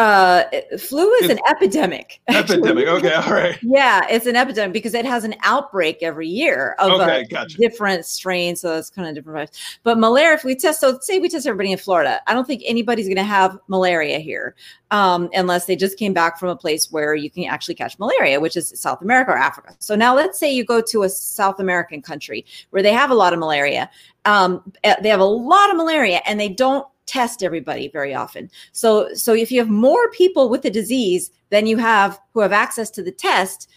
Uh, 0.00 0.44
flu 0.78 1.12
is 1.16 1.28
it's 1.28 1.32
an 1.34 1.40
epidemic. 1.46 2.22
Epidemic. 2.28 2.88
Okay. 2.88 3.12
All 3.12 3.32
right. 3.32 3.58
yeah, 3.60 4.06
it's 4.08 4.24
an 4.24 4.34
epidemic 4.34 4.72
because 4.72 4.94
it 4.94 5.04
has 5.04 5.24
an 5.24 5.34
outbreak 5.42 5.98
every 6.00 6.26
year 6.26 6.74
of 6.78 6.92
okay, 6.92 7.26
gotcha. 7.28 7.58
different 7.58 8.06
strains. 8.06 8.62
So 8.62 8.74
that's 8.74 8.88
kind 8.88 9.06
of 9.06 9.14
different. 9.14 9.50
But 9.82 9.98
malaria, 9.98 10.32
if 10.32 10.42
we 10.42 10.54
test, 10.54 10.80
so 10.80 10.98
say 11.02 11.18
we 11.18 11.28
test 11.28 11.46
everybody 11.46 11.70
in 11.70 11.76
Florida, 11.76 12.22
I 12.26 12.32
don't 12.32 12.46
think 12.46 12.62
anybody's 12.64 13.08
going 13.08 13.16
to 13.16 13.22
have 13.24 13.58
malaria 13.68 14.20
here 14.20 14.54
um, 14.90 15.28
unless 15.34 15.66
they 15.66 15.76
just 15.76 15.98
came 15.98 16.14
back 16.14 16.38
from 16.38 16.48
a 16.48 16.56
place 16.56 16.90
where 16.90 17.14
you 17.14 17.30
can 17.30 17.44
actually 17.44 17.74
catch 17.74 17.98
malaria, 17.98 18.40
which 18.40 18.56
is 18.56 18.72
South 18.80 19.02
America 19.02 19.32
or 19.32 19.36
Africa. 19.36 19.76
So 19.80 19.96
now 19.96 20.16
let's 20.16 20.38
say 20.38 20.50
you 20.50 20.64
go 20.64 20.80
to 20.80 21.02
a 21.02 21.10
South 21.10 21.60
American 21.60 22.00
country 22.00 22.46
where 22.70 22.82
they 22.82 22.94
have 22.94 23.10
a 23.10 23.14
lot 23.14 23.34
of 23.34 23.38
malaria. 23.38 23.90
Um, 24.24 24.72
eh, 24.82 24.96
they 25.02 25.10
have 25.10 25.20
a 25.20 25.24
lot 25.24 25.70
of 25.70 25.76
malaria 25.76 26.22
and 26.24 26.40
they 26.40 26.48
don't 26.48 26.86
test 27.10 27.42
everybody 27.42 27.88
very 27.88 28.14
often. 28.14 28.48
So 28.72 29.12
so 29.14 29.34
if 29.34 29.50
you 29.50 29.58
have 29.58 29.68
more 29.68 30.10
people 30.12 30.48
with 30.48 30.62
the 30.62 30.70
disease 30.70 31.30
than 31.50 31.66
you 31.66 31.76
have 31.76 32.20
who 32.32 32.40
have 32.40 32.52
access 32.52 32.88
to 32.90 33.02
the 33.02 33.10
test, 33.10 33.68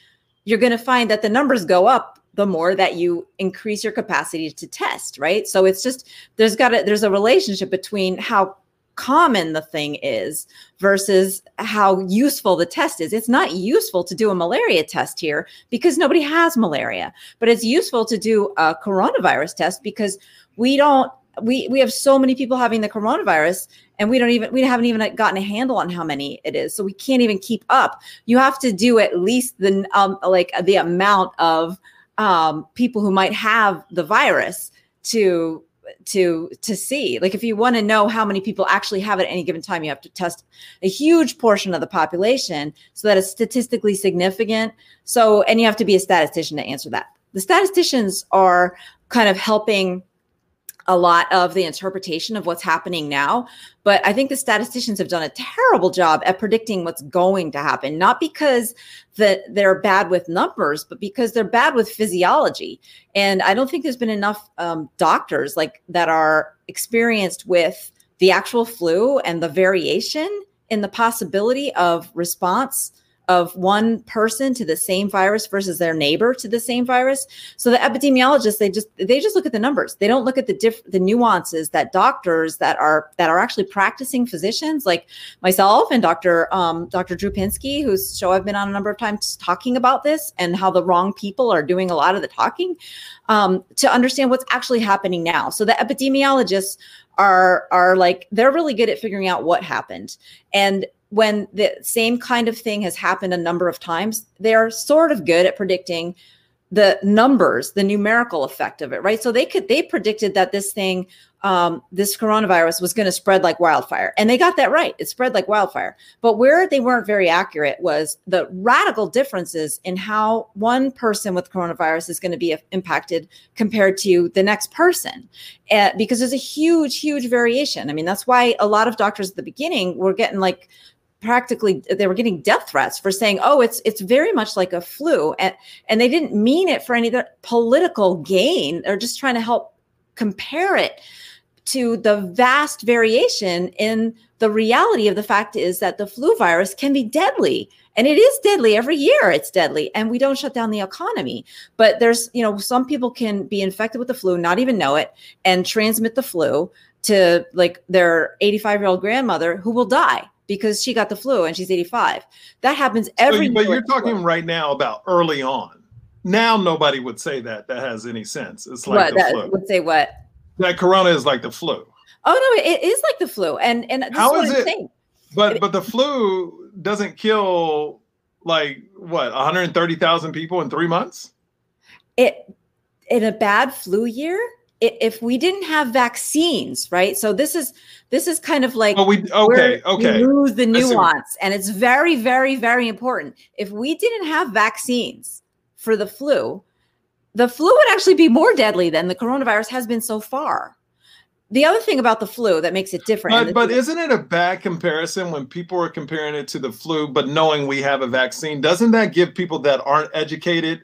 you're 0.46 0.60
going 0.60 0.78
to 0.78 0.78
find 0.78 1.10
that 1.10 1.24
the 1.24 1.30
numbers 1.30 1.66
go 1.66 1.88
up 1.88 2.20
the 2.36 2.46
more 2.46 2.76
that 2.76 2.96
you 2.96 3.28
increase 3.40 3.84
your 3.84 3.94
capacity 3.94 4.52
to 4.52 4.68
test, 4.68 5.18
right? 5.18 5.48
So 5.48 5.66
it's 5.66 5.84
just 5.84 6.08
there's 6.36 6.56
got 6.56 6.74
a 6.74 6.84
there's 6.84 7.04
a 7.04 7.12
relationship 7.12 7.72
between 7.72 8.18
how 8.18 8.56
common 8.96 9.54
the 9.54 9.62
thing 9.62 9.96
is 9.96 10.46
versus 10.78 11.42
how 11.58 12.00
useful 12.02 12.56
the 12.56 12.66
test 12.66 13.02
is. 13.02 13.14
It's 13.14 13.30
not 13.30 13.54
useful 13.54 14.04
to 14.04 14.14
do 14.14 14.30
a 14.30 14.36
malaria 14.36 14.84
test 14.84 15.20
here 15.20 15.48
because 15.72 15.98
nobody 15.98 16.22
has 16.22 16.56
malaria, 16.56 17.12
but 17.40 17.50
it's 17.50 17.64
useful 17.64 18.06
to 18.06 18.18
do 18.18 18.54
a 18.58 18.76
coronavirus 18.76 19.56
test 19.56 19.82
because 19.82 20.20
we 20.56 20.78
don't 20.78 21.12
we 21.42 21.68
we 21.70 21.80
have 21.80 21.92
so 21.92 22.20
many 22.20 22.36
people 22.36 22.58
having 22.58 22.82
the 22.82 22.90
coronavirus 22.90 23.68
and 24.00 24.10
we 24.10 24.20
don't 24.20 24.30
even 24.30 24.52
we 24.52 24.62
haven't 24.62 24.86
even 24.86 25.16
gotten 25.16 25.38
a 25.38 25.42
handle 25.42 25.78
on 25.78 25.90
how 25.90 26.04
many 26.04 26.40
it 26.44 26.56
is. 26.56 26.76
So 26.76 26.84
we 26.84 26.94
can't 26.94 27.22
even 27.22 27.40
keep 27.40 27.64
up. 27.70 28.02
You 28.26 28.38
have 28.38 28.60
to 28.60 28.72
do 28.72 29.00
at 29.00 29.20
least 29.20 29.58
the 29.60 29.88
um 29.94 30.18
like 30.24 30.52
the 30.64 30.76
amount 30.76 31.34
of 31.40 31.80
um 32.18 32.68
people 32.76 33.02
who 33.02 33.12
might 33.12 33.34
have 33.34 33.84
the 33.90 34.04
virus 34.04 34.72
to 35.04 35.64
to 36.06 36.50
to 36.62 36.76
see. 36.76 37.20
Like 37.20 37.34
if 37.34 37.44
you 37.44 37.56
want 37.56 37.76
to 37.76 37.82
know 37.82 38.08
how 38.08 38.26
many 38.26 38.42
people 38.42 38.68
actually 38.70 39.00
have 39.02 39.20
it 39.20 39.24
at 39.24 39.32
any 39.32 39.44
given 39.44 39.62
time 39.62 39.84
you 39.84 39.90
have 39.90 40.02
to 40.02 40.10
test 40.10 40.46
a 40.82 40.90
huge 40.90 41.38
portion 41.38 41.74
of 41.74 41.82
the 41.82 41.88
population 41.88 42.74
so 42.94 43.08
that 43.08 43.18
it's 43.18 43.30
statistically 43.30 43.96
significant. 43.96 44.74
So 45.04 45.42
and 45.44 45.60
you 45.60 45.66
have 45.66 45.78
to 45.78 45.86
be 45.86 45.96
a 45.96 46.00
statistician 46.00 46.58
to 46.58 46.64
answer 46.64 46.90
that. 46.92 47.08
The 47.34 47.42
statisticians 47.42 48.26
are 48.32 48.78
kind 49.10 49.28
of 49.28 49.38
helping 49.38 50.04
a 50.88 50.98
lot 50.98 51.32
of 51.32 51.54
the 51.54 51.64
interpretation 51.64 52.36
of 52.36 52.46
what's 52.46 52.64
happening 52.64 53.08
now. 53.10 53.48
But 53.84 54.06
I 54.06 54.14
think 54.14 54.30
the 54.30 54.36
statisticians 54.36 55.00
have 55.00 55.08
done 55.08 55.24
a 55.24 55.30
terrible 55.30 55.90
job 55.90 56.22
at 56.26 56.40
predicting 56.40 56.84
what's 56.84 57.02
going 57.04 57.52
to 57.54 57.60
happen, 57.60 57.98
not 57.98 58.20
because 58.20 58.76
that 59.16 59.42
they're 59.50 59.80
bad 59.80 60.10
with 60.10 60.30
numbers, 60.30 60.84
but 60.84 61.00
because 61.00 61.34
they're 61.34 61.44
bad 61.44 61.76
with 61.76 61.90
physiology. 61.90 62.80
And 63.16 63.42
I 63.42 63.54
don't 63.54 63.70
think 63.70 63.84
there's 63.84 63.98
been 63.98 64.10
enough 64.10 64.50
um, 64.58 64.90
doctors 64.98 65.56
like 65.56 65.82
that 65.90 66.10
are 66.10 66.56
experienced 66.68 67.46
with 67.46 67.92
the 68.20 68.32
actual 68.32 68.66
flu 68.66 69.20
and 69.20 69.44
the 69.44 69.50
variation 69.50 70.44
in 70.70 70.82
the 70.82 70.88
possibility 70.88 71.74
of 71.76 72.10
response 72.14 72.92
of 73.30 73.56
one 73.56 74.00
person 74.04 74.54
to 74.54 74.66
the 74.66 74.76
same 74.76 75.10
virus 75.10 75.48
versus 75.48 75.80
their 75.80 75.94
neighbor 75.94 76.34
to 76.34 76.48
the 76.48 76.60
same 76.60 76.86
virus. 76.86 77.26
So 77.58 77.72
the 77.72 77.78
epidemiologists 77.78 78.58
they 78.58 78.70
just 78.70 78.88
they 78.98 79.20
just 79.20 79.36
look 79.36 79.46
at 79.46 79.52
the 79.52 79.60
numbers. 79.60 79.96
They 79.96 80.08
don't 80.08 80.26
look 80.26 80.38
at 80.38 80.48
the 80.48 80.54
diff 80.54 80.84
the 80.86 81.00
nuances 81.00 81.70
that 81.70 81.92
doctors 81.94 82.58
that 82.58 82.78
are 82.80 83.12
that 83.18 83.30
are 83.30 83.40
actually 83.40 83.66
practicing 83.66 84.26
physicians 84.26 84.86
like 84.86 85.08
myself 85.42 85.90
and 85.92 86.02
Dr. 86.02 86.54
Um, 86.54 86.90
Dr. 86.90 87.16
Drew 87.16 87.32
Pinsky, 87.32 87.84
whose 87.84 88.18
show 88.18 88.32
I've 88.32 88.46
been 88.46 88.56
on 88.56 88.68
a 88.68 88.72
number 88.72 88.90
of 88.90 88.98
times 88.98 89.38
talking 89.38 89.78
about 89.78 90.04
this 90.04 90.34
and 90.38 90.56
how 90.56 90.70
the 90.70 90.84
wrong 90.84 91.14
people 91.14 91.52
are 91.52 91.64
doing 91.64 91.90
a 91.90 91.96
lot 91.96 92.16
of 92.16 92.22
the 92.22 92.28
talking 92.28 92.76
um, 93.30 93.64
to 93.78 93.92
understand 93.92 94.30
what's 94.30 94.46
actually 94.52 94.80
happening 94.80 95.24
now. 95.24 95.50
So 95.50 95.64
the 95.64 95.74
epidemiologists 95.74 96.78
are 97.18 97.68
are 97.72 97.96
like 97.96 98.28
they're 98.32 98.52
really 98.52 98.74
good 98.74 98.90
at 98.90 99.00
figuring 99.00 99.28
out 99.28 99.44
what 99.44 99.64
happened 99.64 100.18
and 100.54 100.86
when 101.14 101.48
the 101.54 101.72
same 101.82 102.18
kind 102.18 102.48
of 102.48 102.58
thing 102.58 102.82
has 102.82 102.96
happened 102.96 103.36
a 103.36 103.38
number 103.38 103.70
of 103.70 103.80
times, 103.80 104.26
they 104.40 104.56
are 104.56 104.72
sort 104.72 105.12
of 105.12 105.26
good 105.26 105.46
at 105.46 105.56
predicting 105.56 106.16
the 106.72 106.98
numbers, 107.04 107.74
the 107.74 107.84
numerical 107.84 108.44
effect 108.44 108.82
of 108.82 108.92
it, 108.92 109.04
right? 109.04 109.22
So 109.22 109.32
they 109.32 109.46
could 109.46 109.68
they 109.68 109.84
predicted 109.84 110.34
that 110.34 110.52
this 110.52 110.74
thing, 110.74 111.06
um, 111.44 111.84
this 111.92 112.18
coronavirus 112.18 112.82
was 112.82 112.94
going 112.94 113.06
to 113.06 113.12
spread 113.12 113.44
like 113.44 113.60
wildfire, 113.60 114.12
and 114.18 114.28
they 114.28 114.40
got 114.40 114.58
that 114.58 114.72
right. 114.72 114.96
It 114.98 115.08
spread 115.08 115.36
like 115.36 115.48
wildfire. 115.48 115.96
But 116.22 116.40
where 116.40 116.68
they 116.68 116.80
weren't 116.80 117.06
very 117.06 117.30
accurate 117.30 117.78
was 117.80 118.18
the 118.26 118.48
radical 118.50 119.06
differences 119.06 119.80
in 119.84 119.98
how 119.98 120.48
one 120.56 120.92
person 120.92 121.36
with 121.36 121.52
coronavirus 121.52 122.10
is 122.10 122.20
going 122.20 122.32
to 122.32 122.40
be 122.40 122.58
impacted 122.72 123.28
compared 123.56 123.98
to 123.98 124.30
the 124.30 124.42
next 124.42 124.72
person, 124.72 125.30
uh, 125.70 125.92
because 125.96 126.18
there's 126.18 126.34
a 126.34 126.38
huge, 126.38 127.00
huge 127.00 127.30
variation. 127.30 127.92
I 127.92 127.94
mean, 127.94 128.06
that's 128.06 128.26
why 128.26 128.56
a 128.60 128.66
lot 128.66 128.88
of 128.88 128.98
doctors 128.98 129.30
at 129.30 129.36
the 129.36 129.44
beginning 129.44 129.96
were 130.00 130.14
getting 130.14 130.40
like 130.40 130.70
practically 131.24 131.84
they 131.90 132.08
were 132.08 132.14
getting 132.14 132.42
death 132.42 132.70
threats 132.70 133.00
for 133.00 133.12
saying 133.12 133.40
oh 133.42 133.62
it's 133.62 133.82
it's 133.86 134.02
very 134.02 134.32
much 134.32 134.56
like 134.56 134.74
a 134.74 134.82
flu 134.82 135.34
and 135.34 135.56
and 135.88 136.00
they 136.00 136.10
didn't 136.10 136.34
mean 136.34 136.68
it 136.68 136.84
for 136.84 136.96
any 136.96 137.12
political 137.42 138.16
gain. 138.18 138.82
They're 138.82 138.98
just 138.98 139.20
trying 139.20 139.36
to 139.36 139.42
help 139.42 139.74
compare 140.16 140.76
it 140.76 141.02
to 141.66 141.98
the 141.98 142.18
vast 142.34 142.82
variation 142.82 143.70
in 143.70 144.14
the 144.40 144.52
reality 144.52 145.08
of 145.08 145.16
the 145.16 145.24
fact 145.24 145.56
is 145.56 145.80
that 145.80 145.98
the 145.98 146.06
flu 146.06 146.36
virus 146.36 146.74
can 146.74 146.92
be 146.92 147.04
deadly 147.04 147.70
and 147.96 148.06
it 148.06 148.18
is 148.18 148.40
deadly 148.40 148.76
every 148.76 148.98
year 148.98 149.32
it's 149.32 149.50
deadly 149.50 149.94
and 149.96 150.10
we 150.10 150.18
don't 150.18 150.38
shut 150.38 150.54
down 150.54 150.72
the 150.72 150.82
economy. 150.82 151.46
But 151.78 152.00
there's 152.00 152.30
you 152.34 152.44
know 152.44 152.58
some 152.58 152.86
people 152.86 153.12
can 153.12 153.44
be 153.44 153.62
infected 153.62 154.00
with 154.00 154.10
the 154.10 154.14
flu 154.14 154.38
not 154.38 154.60
even 154.60 154.78
know 154.78 154.96
it 154.96 155.14
and 155.46 155.66
transmit 155.66 156.16
the 156.16 156.24
flu 156.24 156.70
to 157.04 157.46
like 157.54 157.84
their 157.88 158.36
85 158.42 158.80
year 158.80 158.88
old 158.88 159.02
grandmother 159.02 159.58
who 159.58 159.72
will 159.72 159.86
die 159.86 160.28
because 160.48 160.82
she 160.84 160.94
got 160.94 161.10
the 161.10 161.16
flu 161.16 161.46
and 161.46 161.56
she's 161.56 161.72
85. 161.72 162.26
That 162.62 162.78
happens 162.78 163.10
every 163.18 163.50
But 163.50 163.66
you're 163.66 163.84
talking 163.84 164.16
flu. 164.16 164.24
right 164.24 164.46
now 164.46 164.72
about 164.72 165.04
early 165.08 165.42
on. 165.42 165.84
Now 166.24 166.58
nobody 166.58 167.00
would 167.00 167.20
say 167.20 167.42
that 167.42 167.68
that 167.68 167.80
has 167.84 168.06
any 168.06 168.24
sense. 168.24 168.68
It's 168.68 168.88
like 168.88 168.98
what, 168.98 169.10
the 169.10 169.20
that 169.20 169.32
flu. 169.32 169.50
Would 169.52 169.68
say 169.68 169.80
what? 169.80 170.10
That 170.58 170.78
corona 170.78 171.10
is 171.10 171.26
like 171.26 171.42
the 171.42 171.52
flu. 171.52 171.86
Oh 172.26 172.56
no, 172.58 172.64
it 172.64 172.84
is 172.84 173.02
like 173.04 173.20
the 173.20 173.28
flu. 173.28 173.58
And 173.58 173.90
and 173.92 174.06
how 174.14 174.42
is, 174.42 174.50
is 174.50 174.60
it? 174.60 174.66
Saying. 174.66 174.90
But 175.36 175.60
but 175.60 175.72
the 175.72 175.82
flu 175.82 176.72
doesn't 176.82 177.18
kill 177.18 178.02
like 178.46 178.84
what 178.96 179.34
130,000 179.34 180.32
people 180.32 180.62
in 180.62 180.70
3 180.70 180.88
months? 180.88 181.32
It 182.18 182.54
in 183.10 183.24
a 183.24 183.32
bad 183.32 183.74
flu 183.74 184.06
year, 184.06 184.40
if 184.84 185.22
we 185.22 185.38
didn't 185.38 185.64
have 185.64 185.88
vaccines, 185.90 186.92
right? 186.92 187.18
So 187.18 187.34
this 187.34 187.56
is 187.56 187.74
this 188.10 188.28
is 188.28 188.40
kind 188.40 188.66
of 188.66 188.76
like 188.76 188.98
oh, 188.98 189.06
we 189.06 189.24
okay, 189.32 189.82
okay. 189.86 190.18
We 190.18 190.28
lose 190.28 190.56
the 190.56 190.66
nuance, 190.66 191.38
and 191.42 191.54
it's 191.54 191.70
very, 191.70 192.16
very, 192.16 192.56
very 192.56 192.88
important. 192.88 193.36
If 193.58 193.72
we 193.72 193.96
didn't 193.96 194.28
have 194.28 194.50
vaccines 194.52 195.44
for 195.76 195.96
the 195.96 196.08
flu, 196.08 196.64
the 197.36 197.48
flu 197.48 197.68
would 197.68 197.92
actually 197.92 198.16
be 198.16 198.30
more 198.30 198.54
deadly 198.54 198.90
than 198.90 199.08
the 199.08 199.16
coronavirus 199.16 199.70
has 199.70 199.88
been 199.88 200.02
so 200.02 200.20
far. 200.20 200.76
The 201.52 201.66
other 201.66 201.80
thing 201.80 202.00
about 202.00 202.20
the 202.20 202.28
flu 202.28 202.62
that 202.62 202.74
makes 202.74 202.94
it 202.94 203.06
different, 203.06 203.54
but, 203.54 203.54
but 203.54 203.72
isn't 203.72 203.98
it 203.98 204.12
a 204.12 204.18
bad 204.18 204.62
comparison 204.62 205.30
when 205.30 205.46
people 205.46 205.80
are 205.80 205.90
comparing 205.90 206.34
it 206.34 206.48
to 206.50 206.60
the 206.60 206.72
flu, 206.72 207.08
but 207.08 207.28
knowing 207.28 207.68
we 207.68 207.82
have 207.82 208.02
a 208.02 208.08
vaccine? 208.08 208.60
Doesn't 208.60 208.92
that 208.92 209.14
give 209.14 209.36
people 209.36 209.60
that 209.60 209.80
aren't 209.86 210.10
educated? 210.16 210.84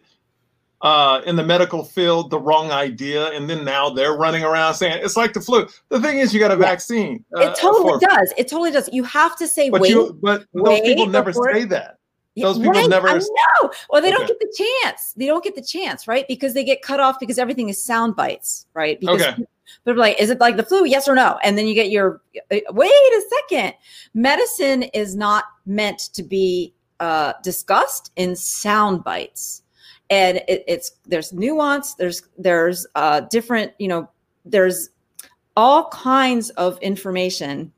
Uh, 0.81 1.21
in 1.25 1.35
the 1.35 1.43
medical 1.43 1.83
field 1.83 2.29
the 2.29 2.39
wrong 2.39 2.71
idea, 2.71 3.31
and 3.31 3.49
then 3.49 3.65
now 3.65 3.89
they're 3.89 4.15
running 4.15 4.43
around 4.43 4.73
saying 4.75 4.99
it's 5.03 5.17
like 5.17 5.33
the 5.33 5.41
flu. 5.41 5.67
The 5.89 5.99
thing 5.99 6.19
is, 6.19 6.33
you 6.33 6.39
got 6.39 6.51
a 6.51 6.55
yeah. 6.55 6.59
vaccine. 6.59 7.25
Uh, 7.35 7.41
it 7.41 7.55
totally 7.55 7.99
does. 7.99 8.33
It 8.37 8.47
totally 8.47 8.71
does. 8.71 8.89
You 8.91 9.03
have 9.03 9.35
to 9.37 9.47
say 9.47 9.69
but 9.69 9.81
wait. 9.81 9.89
You, 9.89 10.17
but 10.21 10.45
those 10.53 10.81
people 10.81 11.07
never 11.07 11.31
before. 11.31 11.53
say 11.53 11.65
that. 11.65 11.97
Those 12.37 12.57
people 12.57 12.71
right, 12.71 12.89
never. 12.89 13.07
No, 13.09 13.71
well, 13.89 14.01
they 14.01 14.07
okay. 14.07 14.11
don't 14.11 14.27
get 14.27 14.39
the 14.39 14.65
chance. 14.83 15.13
They 15.17 15.25
don't 15.25 15.43
get 15.43 15.55
the 15.55 15.61
chance, 15.61 16.07
right? 16.07 16.25
Because 16.27 16.53
they 16.53 16.63
get 16.63 16.81
cut 16.81 17.01
off 17.01 17.19
because 17.19 17.37
everything 17.37 17.67
is 17.67 17.83
sound 17.83 18.15
bites, 18.15 18.65
right? 18.73 18.97
Because 18.97 19.21
okay. 19.21 19.45
But 19.83 19.97
like, 19.97 20.19
is 20.19 20.29
it 20.29 20.39
like 20.39 20.55
the 20.55 20.63
flu? 20.63 20.85
Yes 20.85 21.07
or 21.07 21.15
no? 21.15 21.37
And 21.43 21.57
then 21.57 21.67
you 21.67 21.75
get 21.75 21.89
your 21.89 22.21
uh, 22.51 22.59
wait 22.69 22.89
a 22.89 23.21
second. 23.49 23.73
Medicine 24.13 24.83
is 24.83 25.15
not 25.15 25.45
meant 25.65 25.99
to 26.13 26.23
be 26.23 26.73
uh, 26.99 27.33
discussed 27.43 28.11
in 28.15 28.35
sound 28.35 29.03
bites 29.03 29.63
and 30.09 30.37
it, 30.47 30.63
it's 30.67 30.91
there's 31.05 31.31
nuance 31.33 31.95
there's 31.95 32.23
there's 32.37 32.87
uh 32.95 33.21
different 33.21 33.73
you 33.79 33.87
know 33.87 34.09
there's 34.45 34.89
all 35.55 35.89
kinds 35.89 36.49
of 36.51 36.79
information 36.79 37.71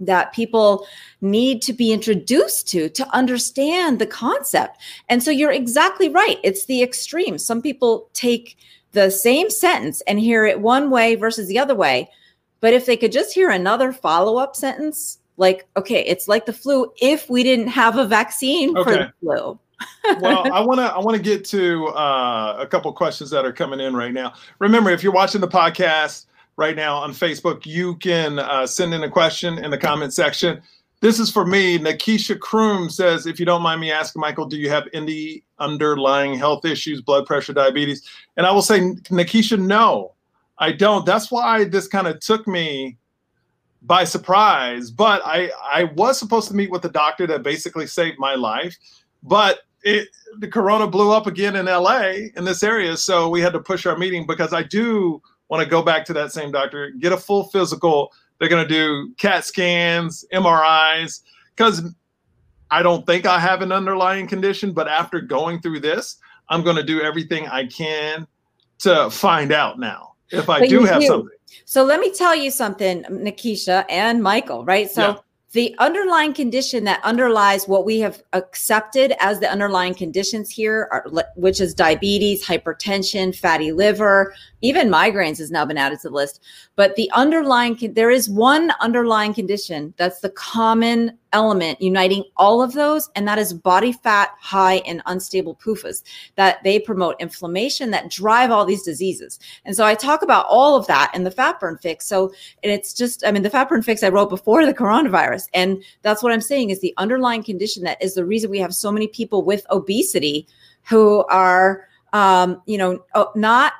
that 0.00 0.32
people 0.32 0.86
need 1.20 1.62
to 1.62 1.72
be 1.72 1.92
introduced 1.92 2.68
to 2.68 2.88
to 2.88 3.08
understand 3.14 3.98
the 3.98 4.06
concept. 4.06 4.78
And 5.08 5.22
so 5.22 5.30
you're 5.30 5.52
exactly 5.52 6.08
right. 6.08 6.38
It's 6.42 6.66
the 6.66 6.82
extreme. 6.82 7.38
Some 7.38 7.62
people 7.62 8.10
take 8.12 8.56
the 8.92 9.10
same 9.10 9.50
sentence 9.50 10.00
and 10.02 10.18
hear 10.18 10.44
it 10.44 10.60
one 10.60 10.90
way 10.90 11.14
versus 11.14 11.48
the 11.48 11.58
other 11.58 11.74
way. 11.74 12.10
But 12.60 12.74
if 12.74 12.86
they 12.86 12.96
could 12.96 13.12
just 13.12 13.32
hear 13.32 13.50
another 13.50 13.92
follow-up 13.92 14.56
sentence 14.56 15.18
like 15.36 15.66
okay 15.76 16.04
it's 16.04 16.28
like 16.28 16.46
the 16.46 16.52
flu 16.52 16.92
if 17.00 17.28
we 17.28 17.42
didn't 17.42 17.66
have 17.66 17.98
a 17.98 18.06
vaccine 18.06 18.76
okay. 18.78 18.84
for 18.84 18.96
the 18.96 19.12
flu 19.20 19.58
well, 20.20 20.52
I 20.52 20.60
want 20.60 20.80
to 20.80 20.84
I 20.84 20.98
want 20.98 21.16
to 21.16 21.22
get 21.22 21.44
to 21.46 21.88
uh, 21.88 22.56
a 22.58 22.66
couple 22.66 22.92
questions 22.92 23.30
that 23.30 23.44
are 23.44 23.52
coming 23.52 23.80
in 23.80 23.94
right 23.94 24.12
now. 24.12 24.34
Remember, 24.58 24.90
if 24.90 25.02
you're 25.02 25.12
watching 25.12 25.40
the 25.40 25.48
podcast 25.48 26.26
right 26.56 26.76
now 26.76 26.96
on 26.96 27.12
Facebook, 27.12 27.66
you 27.66 27.96
can 27.96 28.38
uh, 28.38 28.66
send 28.66 28.94
in 28.94 29.02
a 29.02 29.10
question 29.10 29.58
in 29.58 29.70
the 29.70 29.78
comment 29.78 30.12
section. 30.12 30.62
This 31.00 31.18
is 31.18 31.30
for 31.30 31.44
me. 31.44 31.78
Nakisha 31.78 32.38
Kroom 32.38 32.90
says, 32.90 33.26
if 33.26 33.38
you 33.38 33.44
don't 33.44 33.60
mind 33.60 33.80
me 33.80 33.92
asking, 33.92 34.20
Michael, 34.20 34.46
do 34.46 34.56
you 34.56 34.70
have 34.70 34.88
any 34.94 35.42
underlying 35.58 36.32
health 36.32 36.64
issues, 36.64 37.02
blood 37.02 37.26
pressure, 37.26 37.52
diabetes? 37.52 38.08
And 38.38 38.46
I 38.46 38.52
will 38.52 38.62
say, 38.62 38.80
Nakisha, 38.80 39.58
no, 39.58 40.14
I 40.58 40.72
don't. 40.72 41.04
That's 41.04 41.30
why 41.30 41.64
this 41.64 41.88
kind 41.88 42.06
of 42.06 42.20
took 42.20 42.46
me 42.46 42.96
by 43.82 44.04
surprise. 44.04 44.90
But 44.90 45.22
I 45.24 45.50
I 45.62 45.84
was 45.84 46.18
supposed 46.18 46.48
to 46.48 46.54
meet 46.54 46.70
with 46.70 46.84
a 46.84 46.88
doctor 46.88 47.26
that 47.26 47.42
basically 47.42 47.86
saved 47.86 48.18
my 48.18 48.34
life 48.34 48.76
but 49.24 49.60
it, 49.82 50.08
the 50.38 50.48
corona 50.48 50.86
blew 50.86 51.10
up 51.12 51.26
again 51.26 51.56
in 51.56 51.66
LA 51.66 52.28
in 52.36 52.44
this 52.44 52.62
area, 52.62 52.96
so 52.96 53.28
we 53.28 53.40
had 53.40 53.52
to 53.54 53.60
push 53.60 53.86
our 53.86 53.96
meeting 53.96 54.26
because 54.26 54.52
I 54.52 54.62
do 54.62 55.20
want 55.48 55.62
to 55.62 55.68
go 55.68 55.82
back 55.82 56.04
to 56.06 56.12
that 56.12 56.32
same 56.32 56.52
doctor, 56.52 56.90
get 56.90 57.12
a 57.12 57.16
full 57.16 57.44
physical. 57.44 58.12
They're 58.38 58.48
going 58.48 58.66
to 58.66 58.68
do 58.68 59.14
CAT 59.18 59.44
scans, 59.44 60.24
MRIs, 60.32 61.20
because 61.54 61.94
I 62.70 62.82
don't 62.82 63.06
think 63.06 63.26
I 63.26 63.38
have 63.38 63.62
an 63.62 63.72
underlying 63.72 64.26
condition. 64.26 64.72
But 64.72 64.88
after 64.88 65.20
going 65.20 65.60
through 65.60 65.80
this, 65.80 66.16
I'm 66.48 66.62
going 66.62 66.76
to 66.76 66.82
do 66.82 67.00
everything 67.00 67.46
I 67.48 67.66
can 67.66 68.26
to 68.80 69.10
find 69.10 69.52
out 69.52 69.78
now 69.78 70.14
if 70.30 70.48
I 70.48 70.60
but 70.60 70.68
do 70.68 70.84
have 70.84 71.00
do. 71.00 71.06
something. 71.06 71.30
So 71.66 71.84
let 71.84 72.00
me 72.00 72.12
tell 72.12 72.34
you 72.34 72.50
something, 72.50 73.04
Nakisha 73.04 73.84
and 73.88 74.22
Michael, 74.22 74.64
right? 74.64 74.90
So 74.90 75.08
yeah 75.08 75.16
the 75.54 75.74
underlying 75.78 76.34
condition 76.34 76.82
that 76.82 77.00
underlies 77.04 77.68
what 77.68 77.84
we 77.84 78.00
have 78.00 78.22
accepted 78.32 79.14
as 79.20 79.38
the 79.38 79.50
underlying 79.50 79.94
conditions 79.94 80.50
here, 80.50 80.88
are, 80.90 81.06
which 81.36 81.60
is 81.60 81.72
diabetes, 81.72 82.44
hypertension, 82.44 83.34
fatty 83.34 83.70
liver, 83.70 84.34
even 84.64 84.88
migraines 84.88 85.38
has 85.38 85.50
now 85.50 85.66
been 85.66 85.76
added 85.76 86.00
to 86.00 86.08
the 86.08 86.14
list. 86.14 86.40
But 86.74 86.96
the 86.96 87.10
underlying, 87.12 87.76
there 87.92 88.10
is 88.10 88.30
one 88.30 88.72
underlying 88.80 89.34
condition 89.34 89.92
that's 89.98 90.20
the 90.20 90.30
common 90.30 91.18
element 91.34 91.82
uniting 91.82 92.24
all 92.38 92.62
of 92.62 92.72
those, 92.72 93.10
and 93.14 93.28
that 93.28 93.38
is 93.38 93.52
body 93.52 93.92
fat 93.92 94.30
high 94.40 94.76
and 94.86 95.02
unstable 95.04 95.56
PUFAs 95.56 96.02
that 96.36 96.62
they 96.64 96.78
promote 96.78 97.20
inflammation 97.20 97.90
that 97.90 98.10
drive 98.10 98.50
all 98.50 98.64
these 98.64 98.82
diseases. 98.82 99.38
And 99.66 99.76
so 99.76 99.84
I 99.84 99.94
talk 99.94 100.22
about 100.22 100.46
all 100.48 100.76
of 100.76 100.86
that 100.86 101.12
in 101.14 101.24
the 101.24 101.30
fat 101.30 101.60
burn 101.60 101.76
fix. 101.76 102.06
So, 102.06 102.32
and 102.62 102.72
it's 102.72 102.94
just, 102.94 103.26
I 103.26 103.32
mean, 103.32 103.42
the 103.42 103.50
fat 103.50 103.68
burn 103.68 103.82
fix 103.82 104.02
I 104.02 104.08
wrote 104.08 104.30
before 104.30 104.64
the 104.64 104.72
coronavirus. 104.72 105.48
And 105.52 105.84
that's 106.02 106.22
what 106.22 106.32
I'm 106.32 106.40
saying 106.40 106.70
is 106.70 106.80
the 106.80 106.94
underlying 106.96 107.42
condition 107.42 107.84
that 107.84 108.02
is 108.02 108.14
the 108.14 108.24
reason 108.24 108.50
we 108.50 108.60
have 108.60 108.74
so 108.74 108.90
many 108.90 109.08
people 109.08 109.42
with 109.42 109.66
obesity 109.70 110.46
who 110.84 111.24
are, 111.26 111.86
um, 112.12 112.62
you 112.66 112.78
know, 112.78 113.04
uh, 113.14 113.26
not 113.34 113.72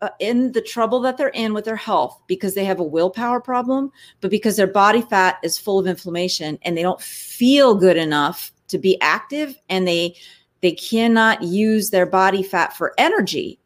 uh, 0.00 0.10
in 0.20 0.52
the 0.52 0.60
trouble 0.60 1.00
that 1.00 1.16
they're 1.16 1.28
in 1.28 1.54
with 1.54 1.64
their 1.64 1.76
health 1.76 2.20
because 2.26 2.54
they 2.54 2.64
have 2.64 2.78
a 2.78 2.84
willpower 2.84 3.40
problem, 3.40 3.90
but 4.20 4.30
because 4.30 4.56
their 4.56 4.66
body 4.66 5.02
fat 5.02 5.38
is 5.42 5.58
full 5.58 5.78
of 5.78 5.86
inflammation 5.86 6.58
and 6.62 6.76
they 6.76 6.82
don't 6.82 7.00
feel 7.00 7.74
good 7.74 7.96
enough 7.96 8.52
to 8.68 8.78
be 8.78 9.00
active 9.00 9.56
and 9.68 9.88
they 9.88 10.14
they 10.60 10.72
cannot 10.72 11.42
use 11.42 11.90
their 11.90 12.06
body 12.06 12.42
fat 12.42 12.76
for 12.76 12.92
energy. 12.98 13.60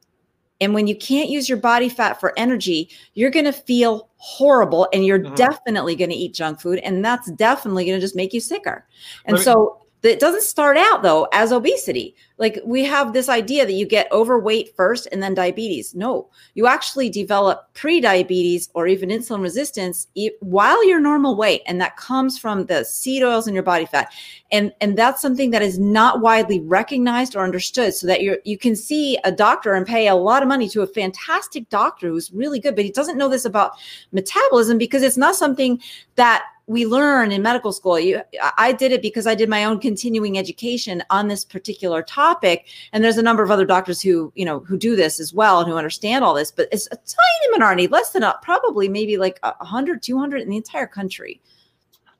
And 0.60 0.74
when 0.74 0.86
you 0.86 0.94
can't 0.94 1.28
use 1.28 1.48
your 1.48 1.58
body 1.58 1.88
fat 1.88 2.20
for 2.20 2.32
energy, 2.36 2.90
you're 3.14 3.30
going 3.30 3.46
to 3.46 3.52
feel 3.52 4.10
horrible 4.16 4.88
and 4.92 5.04
you're 5.04 5.18
mm-hmm. 5.18 5.34
definitely 5.34 5.96
going 5.96 6.10
to 6.10 6.16
eat 6.16 6.34
junk 6.34 6.60
food 6.60 6.78
and 6.80 7.04
that's 7.04 7.30
definitely 7.32 7.84
going 7.84 7.96
to 7.96 8.00
just 8.00 8.14
make 8.14 8.32
you 8.32 8.40
sicker. 8.40 8.86
And 9.24 9.38
so 9.38 9.81
That 10.02 10.18
doesn't 10.18 10.42
start 10.42 10.76
out 10.76 11.02
though 11.02 11.28
as 11.32 11.52
obesity. 11.52 12.16
Like 12.36 12.58
we 12.64 12.82
have 12.84 13.12
this 13.12 13.28
idea 13.28 13.64
that 13.64 13.72
you 13.72 13.86
get 13.86 14.10
overweight 14.10 14.74
first 14.74 15.06
and 15.12 15.22
then 15.22 15.32
diabetes. 15.32 15.94
No, 15.94 16.28
you 16.54 16.66
actually 16.66 17.08
develop 17.08 17.72
pre-diabetes 17.74 18.68
or 18.74 18.88
even 18.88 19.10
insulin 19.10 19.42
resistance 19.42 20.08
while 20.40 20.84
you're 20.84 20.98
normal 20.98 21.36
weight, 21.36 21.62
and 21.66 21.80
that 21.80 21.96
comes 21.96 22.36
from 22.36 22.66
the 22.66 22.84
seed 22.84 23.22
oils 23.22 23.46
in 23.46 23.54
your 23.54 23.62
body 23.62 23.86
fat, 23.86 24.12
and 24.50 24.72
and 24.80 24.98
that's 24.98 25.22
something 25.22 25.52
that 25.52 25.62
is 25.62 25.78
not 25.78 26.20
widely 26.20 26.58
recognized 26.58 27.36
or 27.36 27.44
understood. 27.44 27.94
So 27.94 28.08
that 28.08 28.22
you 28.22 28.38
you 28.44 28.58
can 28.58 28.74
see 28.74 29.18
a 29.22 29.30
doctor 29.30 29.74
and 29.74 29.86
pay 29.86 30.08
a 30.08 30.16
lot 30.16 30.42
of 30.42 30.48
money 30.48 30.68
to 30.70 30.82
a 30.82 30.86
fantastic 30.86 31.68
doctor 31.68 32.08
who's 32.08 32.32
really 32.32 32.58
good, 32.58 32.74
but 32.74 32.84
he 32.84 32.90
doesn't 32.90 33.18
know 33.18 33.28
this 33.28 33.44
about 33.44 33.72
metabolism 34.10 34.78
because 34.78 35.04
it's 35.04 35.16
not 35.16 35.36
something 35.36 35.80
that 36.16 36.42
we 36.72 36.86
learn 36.86 37.30
in 37.30 37.42
medical 37.42 37.72
school. 37.72 38.00
You, 38.00 38.22
I 38.56 38.72
did 38.72 38.92
it 38.92 39.02
because 39.02 39.26
I 39.26 39.34
did 39.34 39.48
my 39.48 39.64
own 39.64 39.78
continuing 39.78 40.38
education 40.38 41.02
on 41.10 41.28
this 41.28 41.44
particular 41.44 42.02
topic, 42.02 42.66
and 42.92 43.04
there's 43.04 43.18
a 43.18 43.22
number 43.22 43.42
of 43.42 43.50
other 43.50 43.66
doctors 43.66 44.00
who, 44.00 44.32
you 44.34 44.44
know, 44.44 44.60
who 44.60 44.78
do 44.78 44.96
this 44.96 45.20
as 45.20 45.34
well 45.34 45.60
and 45.60 45.68
who 45.68 45.76
understand 45.76 46.24
all 46.24 46.34
this. 46.34 46.50
But 46.50 46.68
it's 46.72 46.86
a 46.86 46.96
tiny 46.96 47.50
minority, 47.50 47.86
less 47.86 48.10
than 48.12 48.22
a, 48.22 48.34
probably 48.42 48.88
maybe 48.88 49.18
like 49.18 49.38
100, 49.42 50.02
200 50.02 50.40
in 50.40 50.48
the 50.48 50.56
entire 50.56 50.86
country. 50.86 51.40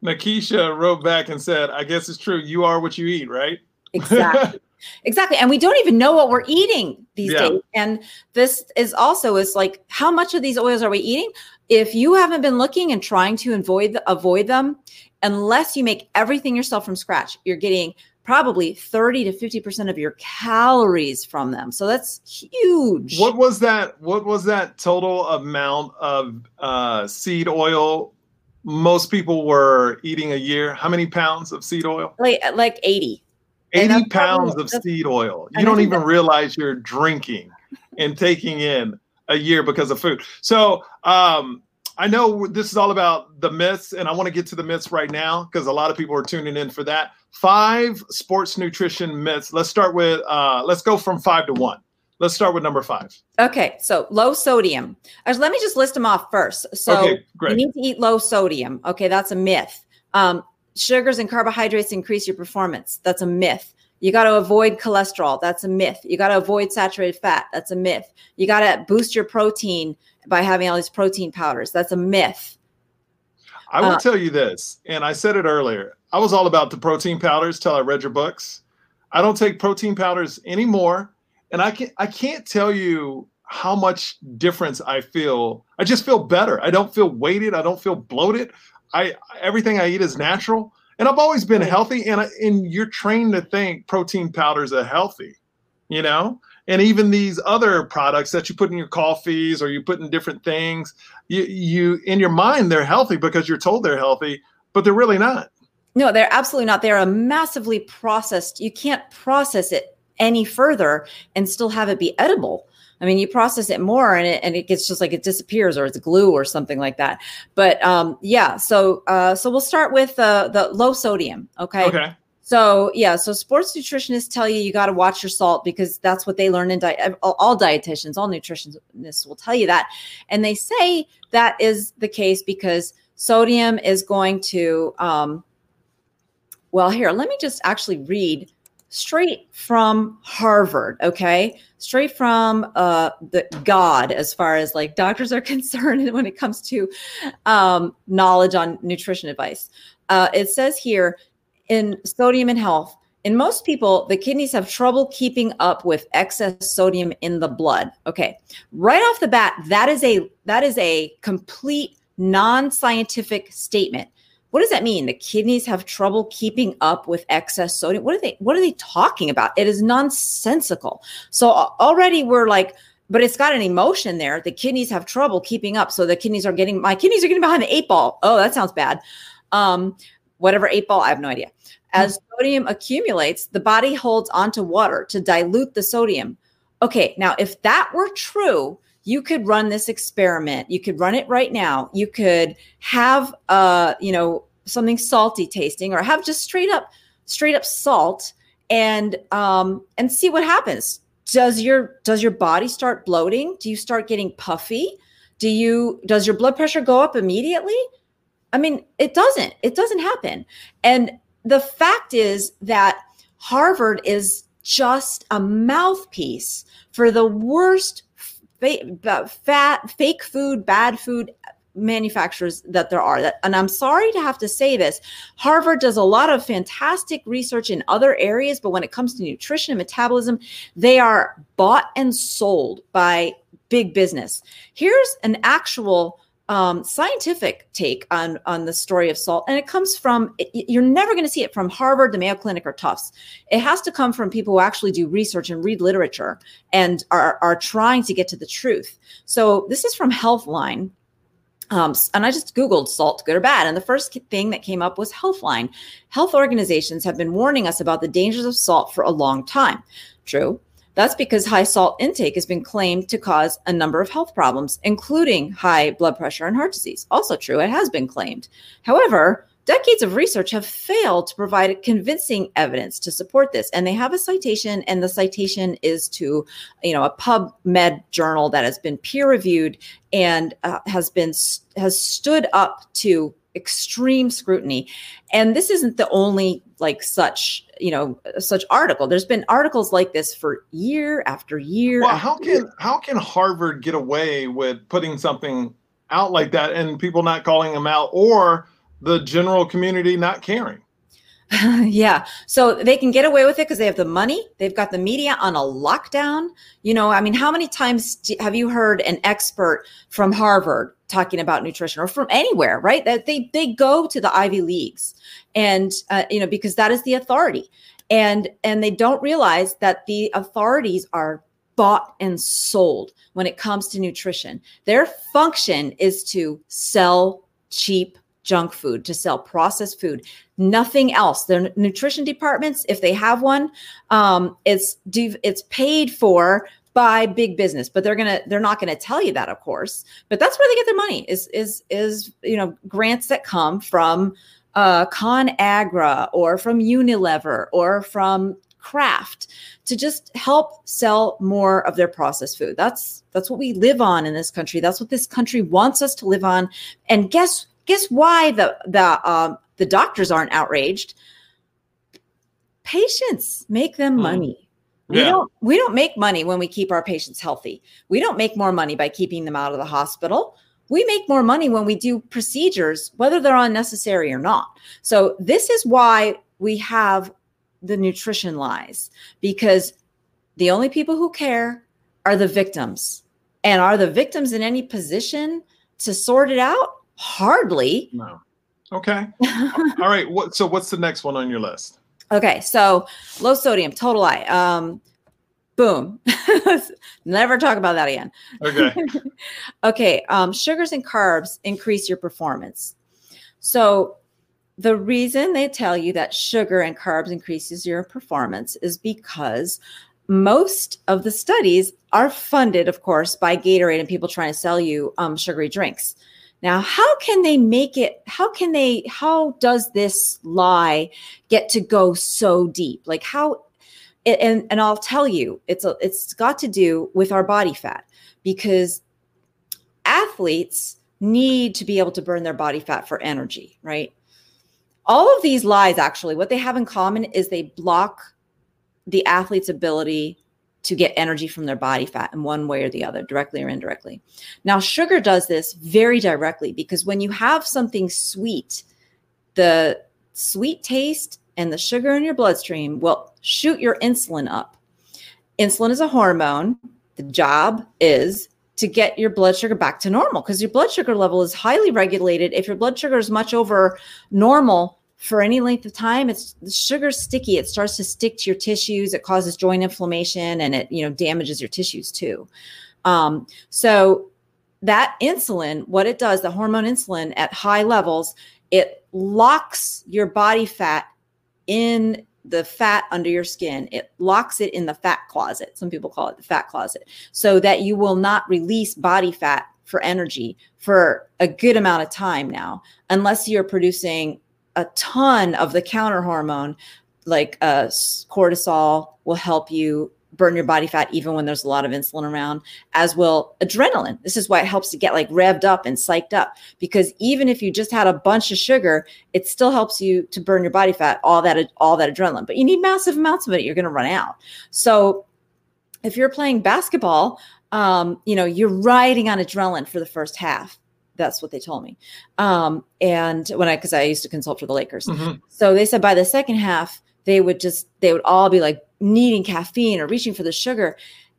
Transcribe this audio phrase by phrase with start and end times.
[0.04, 2.38] Nakisha wrote back and said, "I guess it's true.
[2.38, 3.58] You are what you eat, right?"
[3.94, 4.60] Exactly.
[5.04, 7.48] exactly and we don't even know what we're eating these yeah.
[7.48, 11.30] days and this is also is like how much of these oils are we eating
[11.72, 14.76] if you haven't been looking and trying to avoid avoid them
[15.22, 20.12] unless you make everything yourself from scratch you're getting probably 30 to 50% of your
[20.12, 21.72] calories from them.
[21.72, 23.18] So that's huge.
[23.18, 28.14] What was that what was that total amount of uh, seed oil
[28.64, 30.72] most people were eating a year?
[30.72, 32.14] How many pounds of seed oil?
[32.18, 33.22] Like like 80
[33.72, 35.48] 80 pounds of seed oil.
[35.56, 37.50] You don't even realize you're drinking
[37.98, 40.22] and taking in a year because of food.
[40.40, 41.62] So um,
[41.98, 44.62] I know this is all about the myths, and I want to get to the
[44.62, 47.12] myths right now because a lot of people are tuning in for that.
[47.30, 49.52] Five sports nutrition myths.
[49.52, 50.20] Let's start with.
[50.26, 51.80] Uh, let's go from five to one.
[52.18, 53.10] Let's start with number five.
[53.40, 54.96] Okay, so low sodium.
[55.26, 56.66] Let me just list them off first.
[56.76, 58.80] So okay, you need to eat low sodium.
[58.84, 59.84] Okay, that's a myth.
[60.14, 60.44] Um,
[60.76, 63.00] sugars and carbohydrates increase your performance.
[63.02, 63.74] That's a myth.
[64.02, 65.40] You got to avoid cholesterol.
[65.40, 66.00] That's a myth.
[66.02, 67.46] You got to avoid saturated fat.
[67.52, 68.12] That's a myth.
[68.34, 71.70] You got to boost your protein by having all these protein powders.
[71.70, 72.58] That's a myth.
[73.70, 75.96] I will uh, tell you this, and I said it earlier.
[76.12, 78.62] I was all about the protein powders till I read your books.
[79.12, 81.14] I don't take protein powders anymore,
[81.52, 85.64] and I can I can't tell you how much difference I feel.
[85.78, 86.60] I just feel better.
[86.60, 87.54] I don't feel weighted.
[87.54, 88.50] I don't feel bloated.
[88.92, 93.32] I everything I eat is natural and I've always been healthy, and and you're trained
[93.32, 95.34] to think protein powders are healthy,
[95.88, 96.40] you know.
[96.68, 100.10] And even these other products that you put in your coffees or you put in
[100.10, 100.94] different things,
[101.26, 104.40] you you in your mind they're healthy because you're told they're healthy,
[104.74, 105.50] but they're really not.
[105.96, 106.82] No, they're absolutely not.
[106.82, 108.60] They're a massively processed.
[108.60, 112.68] You can't process it any further and still have it be edible.
[113.02, 115.76] I mean, you process it more and it, and it gets just like it disappears
[115.76, 117.20] or it's glue or something like that.
[117.56, 121.48] But um, yeah, so uh, so we'll start with uh, the low sodium.
[121.58, 121.84] Okay.
[121.84, 122.14] Okay.
[122.42, 126.26] So yeah, so sports nutritionists tell you you got to watch your salt because that's
[126.26, 127.18] what they learn in diet.
[127.22, 129.88] All dietitians, all nutritionists will tell you that,
[130.28, 134.94] and they say that is the case because sodium is going to.
[134.98, 135.44] Um,
[136.70, 138.50] well, here, let me just actually read
[138.92, 141.58] straight from Harvard, okay?
[141.78, 146.60] Straight from uh, the God, as far as like doctors are concerned when it comes
[146.68, 146.88] to
[147.46, 149.70] um, knowledge on nutrition advice.
[150.10, 151.18] Uh, it says here
[151.68, 156.74] in sodium and health, in most people, the kidneys have trouble keeping up with excess
[156.74, 157.90] sodium in the blood.
[158.06, 158.36] Okay,
[158.72, 164.08] right off the bat, that is a that is a complete non-scientific statement
[164.52, 165.06] what does that mean?
[165.06, 168.04] The kidneys have trouble keeping up with excess sodium.
[168.04, 169.50] What are they what are they talking about?
[169.56, 171.02] It is nonsensical.
[171.30, 172.76] So already we're like
[173.08, 174.40] but it's got an emotion there.
[174.40, 175.90] The kidneys have trouble keeping up.
[175.90, 178.18] So the kidneys are getting my kidneys are getting behind the eight ball.
[178.22, 179.00] Oh, that sounds bad.
[179.52, 179.96] Um,
[180.36, 181.50] whatever eight ball, I have no idea.
[181.94, 182.26] As mm-hmm.
[182.36, 186.36] sodium accumulates, the body holds onto water to dilute the sodium.
[186.82, 190.70] Okay, now if that were true, you could run this experiment.
[190.70, 191.90] You could run it right now.
[191.92, 196.90] You could have uh, you know, something salty tasting or have just straight up
[197.24, 198.32] straight up salt
[198.70, 201.00] and um and see what happens.
[201.26, 203.56] Does your does your body start bloating?
[203.60, 204.92] Do you start getting puffy?
[205.38, 207.76] Do you does your blood pressure go up immediately?
[208.52, 209.54] I mean, it doesn't.
[209.62, 210.44] It doesn't happen.
[210.84, 211.12] And
[211.44, 212.98] the fact is that
[213.38, 218.02] Harvard is just a mouthpiece for the worst
[219.28, 221.32] fat, fake food, bad food
[221.74, 225.00] manufacturers that there are and i'm sorry to have to say this
[225.36, 229.22] harvard does a lot of fantastic research in other areas but when it comes to
[229.22, 230.38] nutrition and metabolism
[230.76, 233.32] they are bought and sold by
[233.72, 234.42] big business.
[234.74, 236.20] Here's an actual
[236.52, 241.12] um, scientific take on on the story of salt, and it comes from you're never
[241.12, 243.10] going to see it from Harvard, the Mayo Clinic, or Tufts.
[243.50, 246.38] It has to come from people who actually do research and read literature
[246.70, 248.98] and are are trying to get to the truth.
[249.24, 250.90] So this is from Healthline.
[251.70, 253.66] Um, and I just Googled salt, good or bad.
[253.66, 255.70] And the first thing that came up was Healthline.
[256.10, 259.82] Health organizations have been warning us about the dangers of salt for a long time.
[260.26, 260.60] True.
[260.94, 264.78] That's because high salt intake has been claimed to cause a number of health problems,
[264.82, 267.06] including high blood pressure and heart disease.
[267.10, 268.48] Also true, it has been claimed.
[268.82, 273.92] However, decades of research have failed to provide convincing evidence to support this and they
[273.92, 276.44] have a citation and the citation is to
[276.82, 279.78] you know a pubmed journal that has been peer reviewed
[280.12, 281.32] and uh, has been
[281.76, 284.88] has stood up to extreme scrutiny
[285.32, 290.14] and this isn't the only like such you know such article there's been articles like
[290.14, 292.72] this for year after year well after how can year.
[292.78, 295.74] how can harvard get away with putting something
[296.12, 298.68] out like that and people not calling them out or
[299.00, 300.80] the general community not caring.
[301.82, 302.24] yeah.
[302.46, 304.46] So they can get away with it because they have the money.
[304.58, 306.48] They've got the media on a lockdown.
[306.82, 311.38] You know, I mean, how many times have you heard an expert from Harvard talking
[311.38, 313.04] about nutrition or from anywhere, right?
[313.04, 315.14] That they they go to the Ivy Leagues,
[315.54, 317.68] and uh, you know because that is the authority,
[318.10, 321.44] and and they don't realize that the authorities are
[321.76, 324.60] bought and sold when it comes to nutrition.
[324.84, 330.26] Their function is to sell cheap junk food, to sell processed food,
[330.58, 331.44] nothing else.
[331.44, 333.70] Their nutrition departments, if they have one,
[334.10, 339.22] um, it's it's paid for by big business, but they're gonna they're not gonna tell
[339.22, 340.04] you that, of course.
[340.28, 343.80] But that's where they get their money is is is you know grants that come
[343.80, 344.34] from
[344.74, 349.46] uh, ConAgra or from Unilever or from Kraft
[349.84, 352.76] to just help sell more of their processed food.
[352.76, 354.80] That's that's what we live on in this country.
[354.80, 356.68] That's what this country wants us to live on.
[357.08, 361.14] And guess guess why the the um, the doctors aren't outraged?
[362.82, 364.22] Patients make them hmm.
[364.22, 364.68] money.
[365.12, 365.28] We yeah.
[365.28, 367.82] don't we don't make money when we keep our patients healthy.
[368.08, 370.56] We don't make more money by keeping them out of the hospital.
[370.88, 374.78] We make more money when we do procedures, whether they're unnecessary or not.
[375.02, 377.30] So this is why we have
[377.82, 379.10] the nutrition lies
[379.42, 379.92] because
[380.56, 381.84] the only people who care
[382.24, 383.22] are the victims.
[383.64, 385.62] And are the victims in any position
[385.98, 386.88] to sort it out?
[387.16, 388.08] Hardly.
[388.14, 388.40] No.
[388.92, 389.26] Okay.
[390.00, 390.28] All right.
[390.30, 390.54] What?
[390.54, 391.98] So what's the next one on your list?
[392.32, 392.60] Okay.
[392.60, 393.06] So
[393.40, 394.42] low sodium, total eye.
[394.44, 395.00] Um,
[395.76, 396.18] boom.
[397.24, 398.32] Never talk about that again.
[398.62, 398.94] Okay.
[399.84, 400.24] okay.
[400.28, 402.96] Um, sugars and carbs increase your performance.
[403.60, 404.16] So
[404.78, 409.78] the reason they tell you that sugar and carbs increases your performance is because
[410.28, 414.80] most of the studies are funded, of course, by Gatorade and people trying to sell
[414.80, 416.14] you um, sugary drinks.
[416.62, 418.22] Now, how can they make it?
[418.26, 419.04] How can they?
[419.08, 421.10] How does this lie
[421.48, 423.02] get to go so deep?
[423.06, 423.64] Like how?
[424.24, 428.04] And and I'll tell you, it's a, it's got to do with our body fat
[428.44, 429.02] because
[430.04, 434.12] athletes need to be able to burn their body fat for energy, right?
[435.06, 438.20] All of these lies, actually, what they have in common is they block
[439.06, 440.38] the athlete's ability
[440.82, 443.68] to get energy from their body fat in one way or the other, directly or
[443.68, 444.20] indirectly.
[444.64, 448.82] Now, sugar does this very directly because when you have something sweet,
[449.54, 454.76] the sweet taste and the sugar in your bloodstream will shoot your insulin up.
[455.58, 456.76] Insulin is a hormone.
[457.16, 461.14] The job is to get your blood sugar back to normal because your blood sugar
[461.14, 462.52] level is highly regulated.
[462.52, 463.98] If your blood sugar is much over
[464.30, 467.56] normal, for any length of time it's the sugar's sticky.
[467.56, 469.14] It starts to stick to your tissues.
[469.14, 472.48] It causes joint inflammation and it you know damages your tissues too.
[473.04, 474.30] Um, so
[474.82, 478.34] that insulin what it does the hormone insulin at high levels
[478.72, 481.06] it locks your body fat
[481.68, 483.88] in the fat under your skin.
[483.92, 485.78] It locks it in the fat closet.
[485.78, 487.08] Some people call it the fat closet.
[487.30, 492.10] So that you will not release body fat for energy for a good amount of
[492.10, 494.40] time now unless you're producing
[494.76, 496.76] a ton of the counter hormone
[497.24, 497.84] like uh,
[498.30, 502.22] cortisol will help you burn your body fat even when there's a lot of insulin
[502.22, 502.62] around
[502.94, 504.20] as will adrenaline.
[504.22, 507.48] This is why it helps to get like revved up and psyched up because even
[507.48, 510.70] if you just had a bunch of sugar it still helps you to burn your
[510.70, 512.46] body fat all that all that adrenaline.
[512.46, 514.36] But you need massive amounts of it you're going to run out.
[514.70, 515.26] So
[516.02, 517.38] if you're playing basketball
[517.72, 520.78] um, you know you're riding on adrenaline for the first half
[521.22, 521.96] that's what they told me.
[522.38, 525.34] Um, and when I, because I used to consult for the Lakers, mm-hmm.
[525.48, 528.80] so they said by the second half they would just they would all be like
[529.00, 530.96] needing caffeine or reaching for the sugar,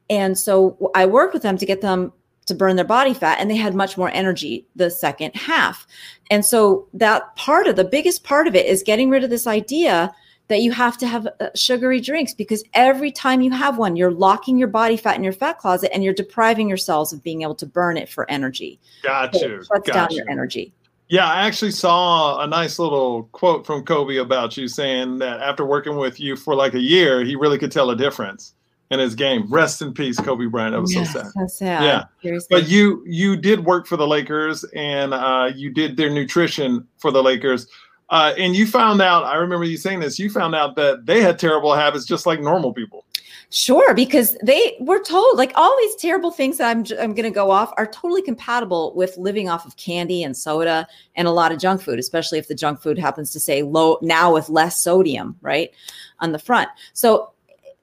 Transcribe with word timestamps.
and 0.10 0.38
so 0.38 0.92
I 0.96 1.06
worked 1.06 1.34
with 1.34 1.44
them 1.44 1.58
to 1.58 1.66
get 1.66 1.82
them 1.82 2.14
to 2.46 2.56
burn 2.56 2.76
their 2.76 2.86
body 2.86 3.14
fat, 3.14 3.38
and 3.40 3.50
they 3.50 3.56
had 3.56 3.74
much 3.74 3.98
more 3.98 4.10
energy 4.12 4.66
the 4.76 4.90
second 4.90 5.36
half. 5.36 5.88
And 6.30 6.46
so 6.46 6.88
that 6.94 7.36
part 7.36 7.68
of 7.68 7.76
the 7.76 7.84
biggest 7.84 8.24
part 8.24 8.48
of 8.48 8.56
it 8.56 8.66
is 8.66 8.84
getting 8.84 9.10
rid 9.10 9.24
of 9.24 9.30
this 9.30 9.48
idea 9.48 10.14
that 10.48 10.62
you 10.62 10.72
have 10.72 10.98
to 10.98 11.08
have 11.08 11.28
uh, 11.40 11.50
sugary 11.56 12.02
drinks 12.02 12.34
because 12.34 12.64
every 12.74 13.12
time 13.12 13.42
you 13.42 13.52
have 13.52 13.78
one, 13.78 13.96
you're 13.96 14.12
locking 14.12 14.58
your 14.58 14.68
body 14.68 14.98
fat 14.98 15.16
in 15.16 15.24
your 15.24 15.34
fat 15.34 15.58
closet 15.58 15.92
and 15.94 16.04
you're 16.04 16.14
depriving 16.14 16.68
your 16.68 16.78
cells 16.78 17.14
of 17.14 17.24
being 17.24 17.42
able 17.42 17.56
to 17.56 17.66
burn 17.66 17.98
it 17.98 18.10
for 18.10 18.30
energy. 18.30 18.80
Got 19.04 19.36
so 19.36 19.48
you. 19.48 19.64
Shuts 19.64 19.90
down 19.90 20.12
you. 20.12 20.18
your 20.18 20.30
energy. 20.30 20.74
Yeah, 21.10 21.28
I 21.28 21.46
actually 21.46 21.72
saw 21.72 22.42
a 22.42 22.48
nice 22.48 22.80
little 22.80 23.24
quote 23.34 23.66
from 23.66 23.84
Kobe 23.84 24.18
about 24.18 24.58
you 24.58 24.68
saying 24.68 25.20
that 25.20 25.42
after 25.42 25.66
working 25.66 25.96
with 25.98 26.20
you 26.20 26.36
for 26.36 26.56
like 26.56 26.74
a 26.74 26.80
year, 26.80 27.24
he 27.24 27.36
really 27.36 27.58
could 27.58 27.72
tell 27.72 27.92
a 27.92 27.96
difference 27.96 28.54
in 28.90 29.00
his 29.00 29.16
game. 29.16 29.46
Rest 29.50 29.82
in 29.82 29.94
peace, 29.94 30.20
Kobe 30.20 30.46
Bryant. 30.46 30.74
That 30.74 30.82
was 30.82 30.94
yes, 30.94 31.14
so 31.14 31.22
sad. 31.22 31.32
So 31.32 31.48
sad. 31.48 31.84
Yeah, 31.84 32.04
Seriously. 32.22 32.48
but 32.50 32.70
you 32.70 33.04
you 33.06 33.36
did 33.36 33.66
work 33.66 33.86
for 33.86 33.98
the 33.98 34.08
Lakers 34.08 34.64
and 34.76 35.14
uh, 35.14 35.52
you 35.54 35.70
did 35.72 35.98
their 35.98 36.10
nutrition 36.10 36.88
for 36.98 37.12
the 37.12 37.22
Lakers. 37.22 37.68
Uh, 38.10 38.34
and 38.38 38.56
you 38.56 38.68
found 38.68 39.02
out, 39.02 39.24
I 39.24 39.36
remember 39.36 39.66
you 39.66 39.78
saying 39.78 40.00
this, 40.00 40.20
you 40.20 40.30
found 40.30 40.56
out 40.56 40.76
that 40.76 41.06
they 41.06 41.22
had 41.22 41.40
terrible 41.40 41.74
habits 41.74 42.06
just 42.06 42.26
like 42.26 42.40
normal 42.40 42.74
people. 42.74 43.06
Sure, 43.50 43.94
because 43.94 44.36
they 44.44 44.76
were 44.80 45.00
told 45.00 45.38
like 45.38 45.52
all 45.56 45.76
these 45.80 45.96
terrible 45.98 46.32
things 46.32 46.58
that 46.58 46.70
I'm 46.70 46.80
I'm 47.00 47.14
going 47.14 47.24
to 47.24 47.30
go 47.30 47.52
off 47.52 47.72
are 47.78 47.86
totally 47.86 48.24
compatible 48.24 48.94
with 48.96 49.16
living 49.16 49.48
off 49.48 49.68
of 49.68 49.78
candy 49.78 50.24
and 50.24 50.36
soda 50.36 50.88
and 51.16 51.28
a 51.28 51.32
lot 51.32 51.52
of 51.52 51.60
junk 51.60 51.82
food, 51.84 52.00
especially 52.00 52.40
if 52.40 52.48
the 52.48 52.56
junk 52.56 52.82
food 52.82 52.98
happens 52.98 53.32
to 53.32 53.40
say 53.40 53.62
low 53.62 54.00
now 54.02 54.34
with 54.34 54.50
less 54.50 54.82
sodium, 54.82 55.38
right, 55.42 55.72
on 56.20 56.32
the 56.32 56.40
front. 56.40 56.68
So 56.94 57.34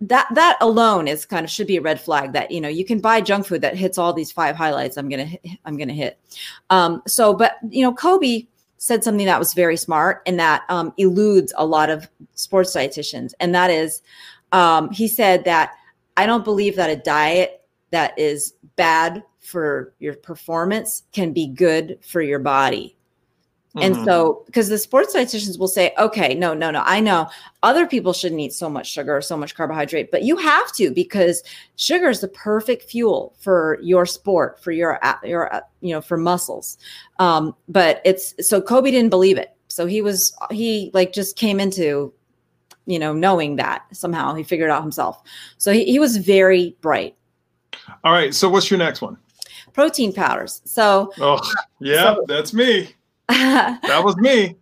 that 0.01 0.27
that 0.35 0.57
alone 0.61 1.07
is 1.07 1.25
kind 1.25 1.45
of 1.45 1.51
should 1.51 1.69
be 1.69 1.77
a 1.77 1.83
red 1.83 2.01
flag 2.01 2.33
that 2.33 2.51
you 2.51 2.61
know 2.61 2.69
you 2.69 2.85
can 2.85 3.01
buy 3.01 3.21
junk 3.21 3.47
food 3.47 3.61
that 3.61 3.77
hits 3.77 3.97
all 3.97 4.13
these 4.13 4.33
five 4.33 4.57
highlights. 4.57 4.97
I'm 4.97 5.09
gonna 5.09 5.29
I'm 5.65 5.77
gonna 5.77 5.93
hit. 5.93 6.19
Um, 6.71 7.01
so, 7.07 7.33
but 7.33 7.59
you 7.69 7.85
know, 7.85 7.95
Kobe 7.95 8.47
said 8.81 9.05
something 9.05 9.27
that 9.27 9.39
was 9.39 9.53
very 9.53 9.77
smart 9.77 10.23
and 10.25 10.41
that 10.41 10.65
um, 10.71 10.93
eludes 10.97 11.53
a 11.59 11.67
lot 11.67 11.91
of 11.91 12.09
sports 12.35 12.75
dietitians, 12.75 13.33
and 13.39 13.55
that 13.55 13.71
is 13.71 14.03
um, 14.53 14.91
he 14.91 15.07
said 15.07 15.45
that 15.45 15.75
I 16.17 16.27
don't 16.27 16.45
believe 16.45 16.77
that 16.77 16.91
a 16.91 16.97
diet 16.97 17.63
that 17.91 18.19
is 18.19 18.55
bad 18.77 19.23
for 19.41 19.93
your 19.99 20.15
performance 20.15 21.05
can 21.13 21.33
be 21.33 21.47
good 21.47 21.99
for 22.03 22.23
your 22.23 22.39
body. 22.39 22.97
Mm-hmm. 23.77 23.95
And 23.95 24.05
so, 24.05 24.43
because 24.47 24.69
the 24.69 24.79
sports 24.79 25.15
dietitians 25.15 25.59
will 25.59 25.69
say, 25.69 25.93
okay, 25.97 26.35
no, 26.35 26.55
no, 26.55 26.73
no, 26.73 26.83
I 26.85 26.99
know 26.99 27.29
other 27.63 27.87
people 27.87 28.13
shouldn't 28.13 28.41
eat 28.41 28.53
so 28.53 28.69
much 28.69 28.91
sugar 28.91 29.17
or 29.17 29.23
so 29.23 29.37
much 29.37 29.55
carbohydrate, 29.55 30.11
but 30.11 30.25
you 30.25 30.37
have 30.37 30.73
to 30.73 30.91
because 30.91 31.45
sugar 31.77 32.09
is 32.09 32.21
the 32.21 32.29
perfect 32.29 32.91
fuel 32.91 33.37
for 33.39 33.79
your 33.81 34.07
sport, 34.07 34.61
for 34.61 34.73
your, 34.73 34.99
your, 35.23 35.63
you 35.81 35.95
know, 35.95 36.01
for 36.01 36.17
muscles. 36.17 36.79
Um, 37.21 37.55
but 37.69 38.01
it's 38.05 38.35
so 38.49 38.61
Kobe 38.61 38.91
didn't 38.91 39.11
believe 39.11 39.39
it. 39.39 39.55
So 39.69 39.87
he 39.87 40.03
was, 40.03 40.37
he 40.51 40.91
like 40.93 41.13
just 41.13 41.37
came 41.37 41.61
into 41.61 42.13
you 42.87 42.99
know, 42.99 43.13
knowing 43.13 43.57
that 43.57 43.85
somehow 43.93 44.35
he 44.35 44.43
figured 44.43 44.71
out 44.71 44.83
himself. 44.83 45.23
So 45.59 45.73
he, 45.73 45.85
he 45.85 45.99
was 45.99 46.17
very 46.17 46.77
bright. 46.81 47.15
All 48.03 48.13
right. 48.13 48.35
So 48.35 48.49
what's 48.49 48.71
your 48.71 48.79
next 48.79 49.01
one? 49.01 49.17
Protein 49.73 50.13
powders. 50.13 50.61
So, 50.65 51.13
oh, 51.19 51.39
yeah, 51.81 52.15
so, 52.15 52.25
that's 52.27 52.53
me. 52.53 52.95
that 53.83 54.03
was 54.05 54.17
me. 54.17 54.57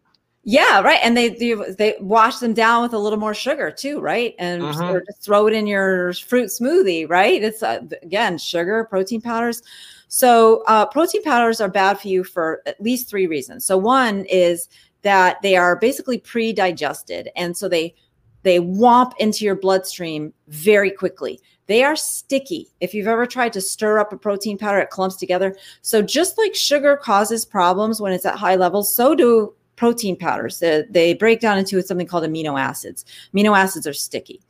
Yeah, 0.44 0.80
right. 0.80 1.00
And 1.02 1.16
they 1.16 1.28
they, 1.28 1.52
they 1.52 1.96
wash 2.00 2.38
them 2.38 2.54
down 2.54 2.82
with 2.82 2.94
a 2.94 2.98
little 2.98 3.18
more 3.18 3.34
sugar 3.34 3.70
too, 3.70 4.00
right? 4.00 4.34
And 4.38 4.62
mm-hmm. 4.62 4.98
just 5.06 5.22
throw 5.22 5.46
it 5.46 5.52
in 5.52 5.66
your 5.66 6.14
fruit 6.14 6.46
smoothie, 6.46 7.08
right? 7.08 7.42
It's 7.42 7.62
uh, 7.62 7.82
again 8.02 8.38
sugar, 8.38 8.84
protein 8.84 9.20
powders. 9.20 9.62
So 10.08 10.62
uh, 10.66 10.86
protein 10.86 11.22
powders 11.22 11.60
are 11.60 11.68
bad 11.68 12.00
for 12.00 12.08
you 12.08 12.24
for 12.24 12.62
at 12.64 12.80
least 12.80 13.10
three 13.10 13.26
reasons. 13.26 13.66
So 13.66 13.76
one 13.76 14.24
is 14.24 14.68
that 15.02 15.36
they 15.42 15.54
are 15.56 15.76
basically 15.76 16.16
pre-digested, 16.16 17.28
and 17.36 17.54
so 17.54 17.68
they 17.68 17.94
they 18.42 18.58
womp 18.58 19.12
into 19.18 19.44
your 19.44 19.56
bloodstream 19.56 20.32
very 20.46 20.90
quickly. 20.90 21.40
They 21.68 21.84
are 21.84 21.96
sticky. 21.96 22.68
If 22.80 22.94
you've 22.94 23.06
ever 23.06 23.26
tried 23.26 23.52
to 23.52 23.60
stir 23.60 23.98
up 23.98 24.12
a 24.12 24.16
protein 24.16 24.58
powder, 24.58 24.78
it 24.78 24.90
clumps 24.90 25.16
together. 25.16 25.56
So, 25.82 26.02
just 26.02 26.36
like 26.38 26.54
sugar 26.54 26.96
causes 26.96 27.44
problems 27.44 28.00
when 28.00 28.12
it's 28.12 28.26
at 28.26 28.36
high 28.36 28.56
levels, 28.56 28.94
so 28.94 29.14
do 29.14 29.54
protein 29.76 30.16
powders. 30.16 30.58
They, 30.58 30.84
they 30.90 31.14
break 31.14 31.40
down 31.40 31.58
into 31.58 31.80
something 31.82 32.06
called 32.06 32.24
amino 32.24 32.60
acids. 32.60 33.04
Amino 33.32 33.56
acids 33.56 33.86
are 33.86 33.92
sticky. 33.92 34.40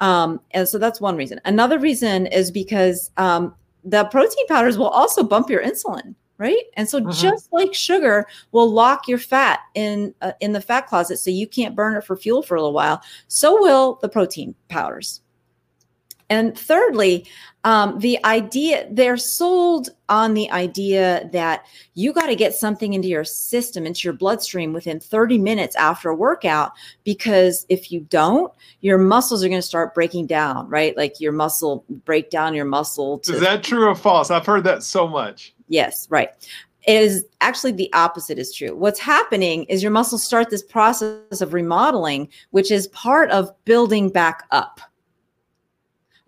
Um, 0.00 0.40
and 0.50 0.68
so 0.68 0.78
that's 0.78 1.00
one 1.00 1.16
reason. 1.16 1.40
Another 1.44 1.78
reason 1.78 2.26
is 2.26 2.50
because 2.50 3.12
um, 3.16 3.54
the 3.84 4.04
protein 4.06 4.46
powders 4.48 4.76
will 4.76 4.88
also 4.88 5.22
bump 5.22 5.48
your 5.48 5.62
insulin 5.62 6.14
right 6.38 6.64
and 6.74 6.88
so 6.88 6.98
mm-hmm. 6.98 7.10
just 7.10 7.52
like 7.52 7.72
sugar 7.72 8.26
will 8.52 8.68
lock 8.70 9.06
your 9.06 9.18
fat 9.18 9.60
in 9.74 10.14
uh, 10.22 10.32
in 10.40 10.52
the 10.52 10.60
fat 10.60 10.86
closet 10.86 11.18
so 11.18 11.30
you 11.30 11.46
can't 11.46 11.76
burn 11.76 11.94
it 11.94 12.04
for 12.04 12.16
fuel 12.16 12.42
for 12.42 12.56
a 12.56 12.60
little 12.60 12.72
while 12.72 13.02
so 13.28 13.60
will 13.60 13.98
the 14.02 14.08
protein 14.08 14.54
powders 14.68 15.20
and 16.32 16.58
thirdly 16.58 17.26
um, 17.64 18.00
the 18.00 18.18
idea 18.24 18.88
they're 18.90 19.16
sold 19.16 19.90
on 20.08 20.34
the 20.34 20.50
idea 20.50 21.30
that 21.32 21.64
you 21.94 22.12
got 22.12 22.26
to 22.26 22.34
get 22.34 22.54
something 22.54 22.94
into 22.94 23.08
your 23.08 23.24
system 23.24 23.86
into 23.86 24.00
your 24.04 24.14
bloodstream 24.14 24.72
within 24.72 24.98
30 24.98 25.38
minutes 25.38 25.76
after 25.76 26.08
a 26.08 26.14
workout 26.14 26.72
because 27.04 27.66
if 27.68 27.92
you 27.92 28.00
don't 28.00 28.52
your 28.80 28.98
muscles 28.98 29.44
are 29.44 29.48
going 29.48 29.60
to 29.60 29.66
start 29.66 29.94
breaking 29.94 30.26
down 30.26 30.68
right 30.68 30.96
like 30.96 31.20
your 31.20 31.32
muscle 31.32 31.84
break 32.04 32.30
down 32.30 32.54
your 32.54 32.64
muscle 32.64 33.18
to- 33.20 33.34
is 33.34 33.40
that 33.40 33.62
true 33.62 33.86
or 33.86 33.94
false 33.94 34.30
i've 34.30 34.46
heard 34.46 34.64
that 34.64 34.82
so 34.82 35.06
much 35.06 35.54
Yes, 35.72 36.06
right. 36.10 36.28
It 36.86 37.00
is 37.00 37.24
actually 37.40 37.72
the 37.72 37.90
opposite 37.94 38.38
is 38.38 38.54
true. 38.54 38.76
What's 38.76 39.00
happening 39.00 39.64
is 39.64 39.82
your 39.82 39.90
muscles 39.90 40.22
start 40.22 40.50
this 40.50 40.62
process 40.62 41.40
of 41.40 41.54
remodeling, 41.54 42.28
which 42.50 42.70
is 42.70 42.88
part 42.88 43.30
of 43.30 43.50
building 43.64 44.10
back 44.10 44.44
up. 44.50 44.80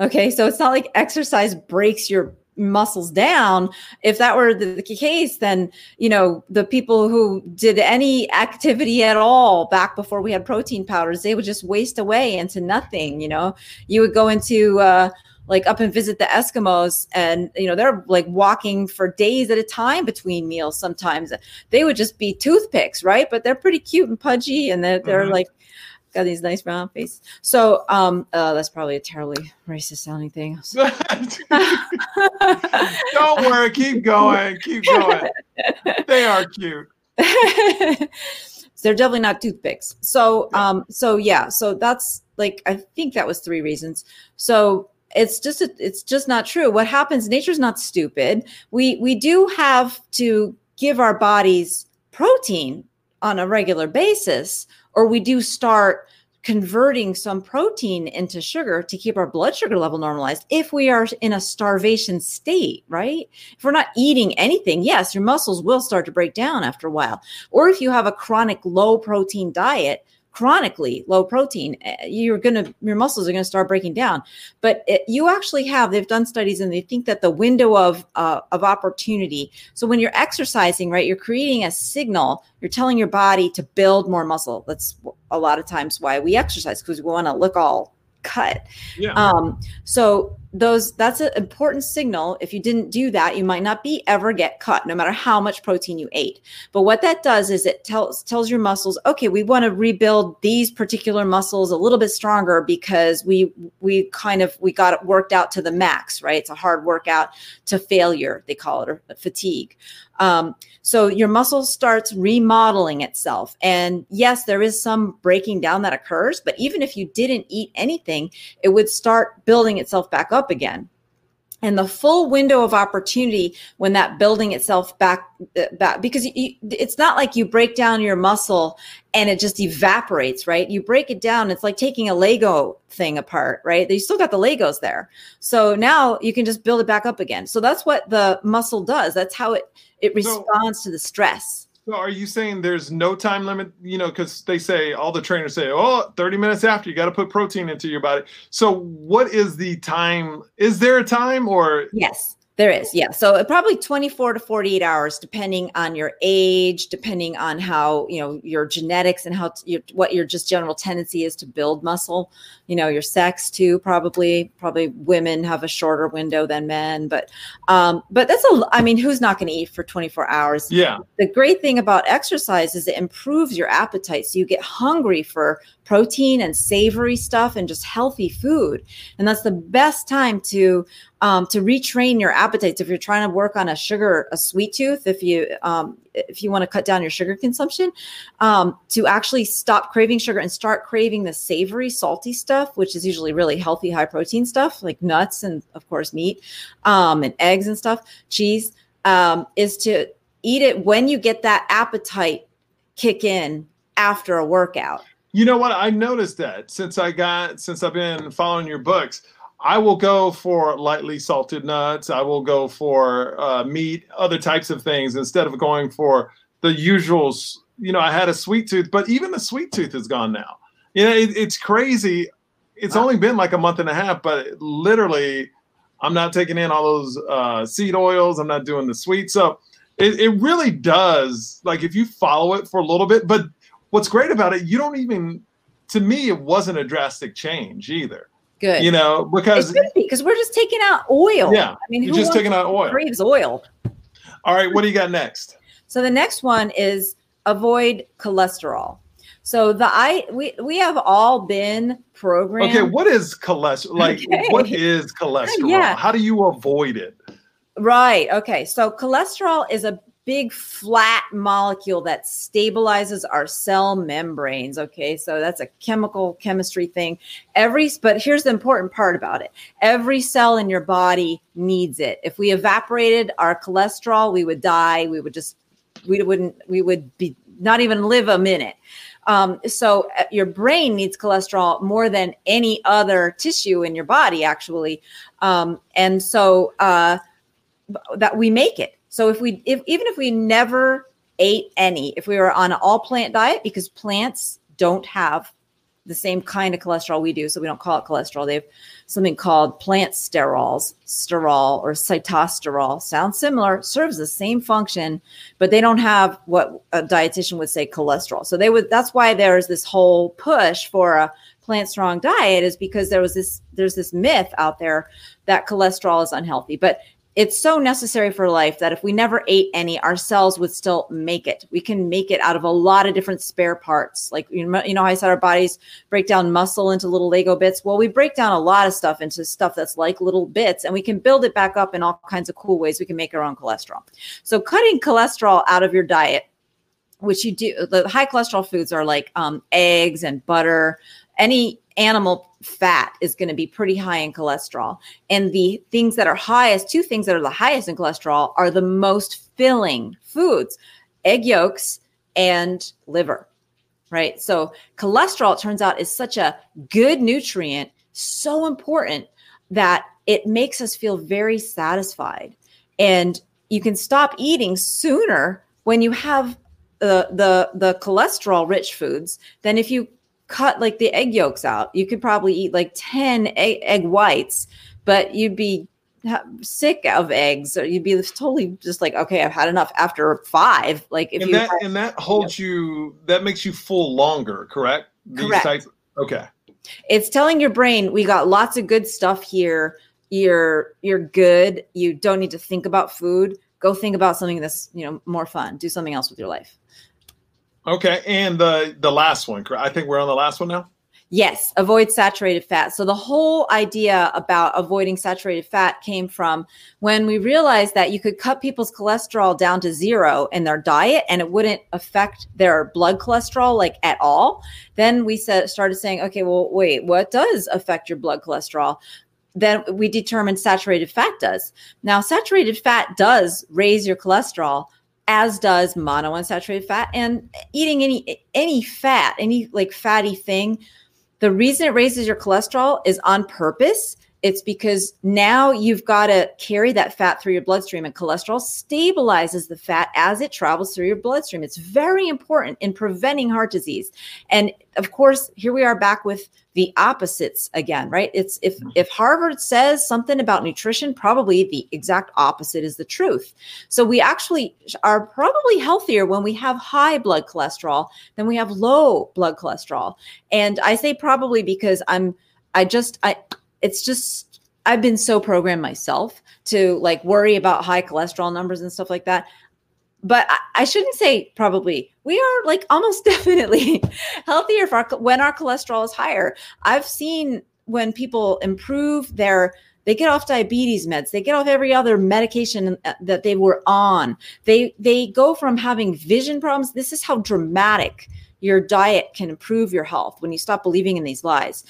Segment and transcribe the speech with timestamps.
[0.00, 3.68] Okay, so it's not like exercise breaks your muscles down.
[4.02, 9.16] If that were the, case, then you know the people who did any activity at
[9.16, 13.20] all back before we had protein powders, they would just waste away into nothing.
[13.20, 13.54] You know,
[13.86, 15.10] you would go into uh,
[15.46, 19.58] like up and visit the Eskimos and you know they're like walking for days at
[19.58, 21.32] a time between meals sometimes
[21.70, 25.22] they would just be toothpicks right but they're pretty cute and pudgy and they're, they're
[25.22, 25.32] mm-hmm.
[25.32, 25.48] like
[26.14, 27.20] got these nice round faces.
[27.42, 30.60] So um uh, that's probably a terribly racist sounding thing.
[33.12, 33.70] Don't worry.
[33.70, 34.58] Keep going.
[34.60, 35.28] Keep going.
[36.06, 36.88] They are cute.
[38.82, 39.96] They're definitely not toothpicks.
[40.00, 41.48] So um so yeah.
[41.48, 44.04] So that's like i think that was three reasons.
[44.36, 46.70] So it's just it's just not true.
[46.70, 48.44] What happens nature's not stupid.
[48.70, 52.84] We we do have to give our bodies protein
[53.22, 56.08] on a regular basis or we do start
[56.44, 61.06] converting some protein into sugar to keep our blood sugar level normalized if we are
[61.22, 63.28] in a starvation state, right?
[63.56, 66.90] If we're not eating anything, yes, your muscles will start to break down after a
[66.90, 67.22] while.
[67.50, 72.54] Or if you have a chronic low protein diet, chronically low protein, eh, you're going
[72.54, 74.22] to, your muscles are going to start breaking down.
[74.60, 78.04] But it, you actually have, they've done studies and they think that the window of,
[78.16, 79.50] uh, of opportunity.
[79.74, 84.10] So when you're exercising, right, you're creating a signal, you're telling your body to build
[84.10, 84.64] more muscle.
[84.66, 84.96] That's
[85.30, 87.94] a lot of times why we exercise because we want to look all
[88.24, 88.66] cut.
[88.98, 89.12] Yeah.
[89.12, 93.82] Um, so those that's an important signal if you didn't do that you might not
[93.82, 97.50] be ever get cut no matter how much protein you ate but what that does
[97.50, 101.76] is it tells tells your muscles okay we want to rebuild these particular muscles a
[101.76, 105.72] little bit stronger because we we kind of we got it worked out to the
[105.72, 107.30] max right it's a hard workout
[107.66, 109.76] to failure they call it or fatigue
[110.20, 113.56] um, so your muscle starts remodeling itself.
[113.62, 117.70] And yes, there is some breaking down that occurs, but even if you didn't eat
[117.74, 118.30] anything,
[118.62, 120.88] it would start building itself back up again.
[121.62, 126.54] And the full window of opportunity when that building itself back uh, back because you,
[126.70, 128.78] it's not like you break down your muscle
[129.14, 130.68] and it just evaporates right?
[130.68, 133.90] You break it down it's like taking a lego thing apart right?
[133.90, 135.08] You still got the legos there.
[135.40, 137.46] So now you can just build it back up again.
[137.46, 139.14] So that's what the muscle does.
[139.14, 139.64] That's how it
[140.04, 143.70] it responds so, to the stress so are you saying there's no time limit?
[143.82, 147.06] You know, because they say all the trainers say, oh, 30 minutes after you got
[147.06, 148.24] to put protein into your body.
[148.48, 150.42] So what is the time?
[150.56, 151.86] Is there a time or?
[151.92, 152.36] Yes.
[152.56, 153.10] There is, yeah.
[153.10, 158.40] So probably 24 to 48 hours, depending on your age, depending on how, you know,
[158.44, 162.30] your genetics and how, t- your, what your just general tendency is to build muscle,
[162.68, 167.28] you know, your sex too, probably, probably women have a shorter window than men, but,
[167.66, 170.70] um, but that's a, I mean, who's not going to eat for 24 hours?
[170.70, 170.98] Yeah.
[171.18, 174.26] The great thing about exercise is it improves your appetite.
[174.26, 178.84] So you get hungry for protein and savory stuff and just healthy food.
[179.18, 180.86] And that's the best time to
[181.24, 184.74] um, to retrain your appetites if you're trying to work on a sugar a sweet
[184.74, 187.90] tooth if you um, if you want to cut down your sugar consumption
[188.40, 193.06] um, to actually stop craving sugar and start craving the savory salty stuff which is
[193.06, 196.42] usually really healthy high protein stuff like nuts and of course meat
[196.84, 198.72] um, and eggs and stuff cheese
[199.06, 200.06] um, is to
[200.42, 202.46] eat it when you get that appetite
[202.96, 203.66] kick in
[203.96, 205.02] after a workout
[205.34, 209.22] you know what i noticed that since i got since i've been following your books
[209.64, 212.10] I will go for lightly salted nuts.
[212.10, 216.68] I will go for uh, meat, other types of things instead of going for the
[216.68, 217.56] usuals.
[217.78, 220.58] You know, I had a sweet tooth, but even the sweet tooth is gone now.
[220.92, 222.28] You know, it, it's crazy.
[222.76, 225.50] It's only been like a month and a half, but literally,
[226.02, 228.38] I'm not taking in all those uh, seed oils.
[228.38, 229.30] I'm not doing the sweet.
[229.30, 229.60] So
[229.96, 231.62] it, it really does.
[231.64, 233.46] Like if you follow it for a little bit, but
[233.94, 235.42] what's great about it, you don't even.
[235.88, 238.28] To me, it wasn't a drastic change either
[238.60, 238.82] Good.
[238.82, 241.52] You know, because because we're just taking out oil.
[241.52, 241.72] Yeah.
[241.72, 242.90] I mean, you're just taking out oil.
[242.90, 243.62] Craves oil.
[244.44, 244.72] All right.
[244.72, 245.58] What do you got next?
[245.86, 247.16] So the next one is
[247.46, 248.98] avoid cholesterol.
[249.42, 252.70] So the I we we have all been programmed.
[252.74, 253.98] Okay, what is cholesterol?
[253.98, 254.46] Like, okay.
[254.48, 255.68] what is cholesterol?
[255.68, 255.94] Yeah.
[255.96, 257.18] How do you avoid it?
[257.76, 258.30] Right.
[258.32, 258.64] Okay.
[258.64, 265.16] So cholesterol is a big flat molecule that stabilizes our cell membranes okay?
[265.16, 267.18] So that's a chemical chemistry thing.
[267.54, 269.52] Every but here's the important part about it.
[269.80, 272.20] Every cell in your body needs it.
[272.22, 275.06] If we evaporated our cholesterol we would die.
[275.06, 275.56] We would just
[276.06, 278.76] we wouldn't we would be not even live a minute.
[279.26, 284.44] Um, so uh, your brain needs cholesterol more than any other tissue in your body
[284.44, 285.00] actually.
[285.40, 287.18] Um, and so uh,
[288.16, 291.08] that we make it so if we if even if we never
[291.38, 295.52] ate any, if we were on an all plant diet, because plants don't have
[296.04, 298.44] the same kind of cholesterol we do, so we don't call it cholesterol.
[298.44, 298.64] They have
[299.06, 303.00] something called plant sterols, sterol or sitosterol.
[303.00, 305.22] Sounds similar, serves the same function,
[305.58, 308.44] but they don't have what a dietitian would say cholesterol.
[308.44, 308.90] So they would.
[308.90, 311.32] That's why there's this whole push for a
[311.64, 315.08] plant strong diet is because there was this there's this myth out there
[315.46, 316.98] that cholesterol is unhealthy but
[317.36, 321.08] it's so necessary for life that if we never ate any, our cells would still
[321.10, 321.64] make it.
[321.72, 324.30] We can make it out of a lot of different spare parts.
[324.30, 325.80] Like, you know, know I said our bodies
[326.10, 327.84] break down muscle into little Lego bits.
[327.84, 330.94] Well, we break down a lot of stuff into stuff that's like little bits, and
[330.94, 333.00] we can build it back up in all kinds of cool ways.
[333.00, 334.02] We can make our own cholesterol.
[334.44, 336.44] So, cutting cholesterol out of your diet,
[337.18, 341.00] which you do, the high cholesterol foods are like um, eggs and butter,
[341.38, 344.98] any animal fat is going to be pretty high in cholesterol.
[345.30, 348.70] And the things that are highest, two things that are the highest in cholesterol are
[348.70, 350.78] the most filling foods
[351.24, 352.00] egg yolks
[352.36, 353.48] and liver,
[354.10, 354.40] right?
[354.40, 356.56] So, cholesterol, it turns out, is such a
[356.90, 359.26] good nutrient, so important
[359.70, 362.56] that it makes us feel very satisfied.
[362.98, 363.40] And
[363.70, 366.58] you can stop eating sooner when you have
[366.98, 370.08] the the the cholesterol rich foods than if you
[370.48, 371.94] cut like the egg yolks out.
[371.94, 374.66] You could probably eat like 10 egg, egg whites,
[375.04, 375.88] but you'd be
[376.62, 381.04] sick of eggs or you'd be totally just like okay i've had enough after five
[381.10, 382.94] like if and you that have, and that holds you, know.
[382.94, 385.86] you that makes you full longer correct These correct types,
[386.16, 386.46] okay
[387.10, 389.98] it's telling your brain we got lots of good stuff here
[390.34, 391.84] you're you're good.
[391.94, 393.56] You don't need to think about food.
[393.78, 395.76] Go think about something that's you know more fun.
[395.76, 396.78] Do something else with your life.
[397.86, 399.64] Okay, and the the last one.
[399.76, 400.90] I think we're on the last one now.
[401.30, 402.94] Yes, avoid saturated fat.
[402.94, 406.64] So the whole idea about avoiding saturated fat came from
[407.00, 411.24] when we realized that you could cut people's cholesterol down to zero in their diet
[411.28, 414.62] and it wouldn't affect their blood cholesterol like at all.
[414.94, 418.98] Then we said started saying, okay, well, wait, what does affect your blood cholesterol?
[419.56, 421.72] Then we determined saturated fat does.
[422.02, 424.86] Now, saturated fat does raise your cholesterol,
[425.26, 430.78] as does monounsaturated fat and eating any any fat any like fatty thing
[431.44, 434.16] the reason it raises your cholesterol is on purpose.
[434.44, 439.68] It's because now you've got to carry that fat through your bloodstream, and cholesterol stabilizes
[439.68, 441.64] the fat as it travels through your bloodstream.
[441.64, 444.12] It's very important in preventing heart disease.
[444.50, 448.30] And of course, here we are back with the opposites again, right?
[448.34, 448.90] It's if mm-hmm.
[448.96, 453.54] if Harvard says something about nutrition, probably the exact opposite is the truth.
[453.88, 458.72] So we actually are probably healthier when we have high blood cholesterol than we have
[458.72, 460.16] low blood cholesterol.
[460.52, 462.34] And I say probably because I'm
[462.74, 463.36] I just I
[463.84, 468.90] it's just I've been so programmed myself to like worry about high cholesterol numbers and
[468.90, 469.46] stuff like that.
[470.22, 472.10] But I, shouldn't say probably.
[472.24, 474.02] We are like almost definitely
[474.46, 476.56] healthier our, when our cholesterol is higher.
[476.82, 479.74] I've seen when people improve their
[480.06, 481.30] they get off diabetes meds.
[481.30, 484.36] They get off every other medication uh, that they were on.
[484.64, 486.92] They they go from having vision problems.
[486.92, 488.28] This is how dramatic
[488.60, 491.84] your diet can improve your health when you stop believing in these lies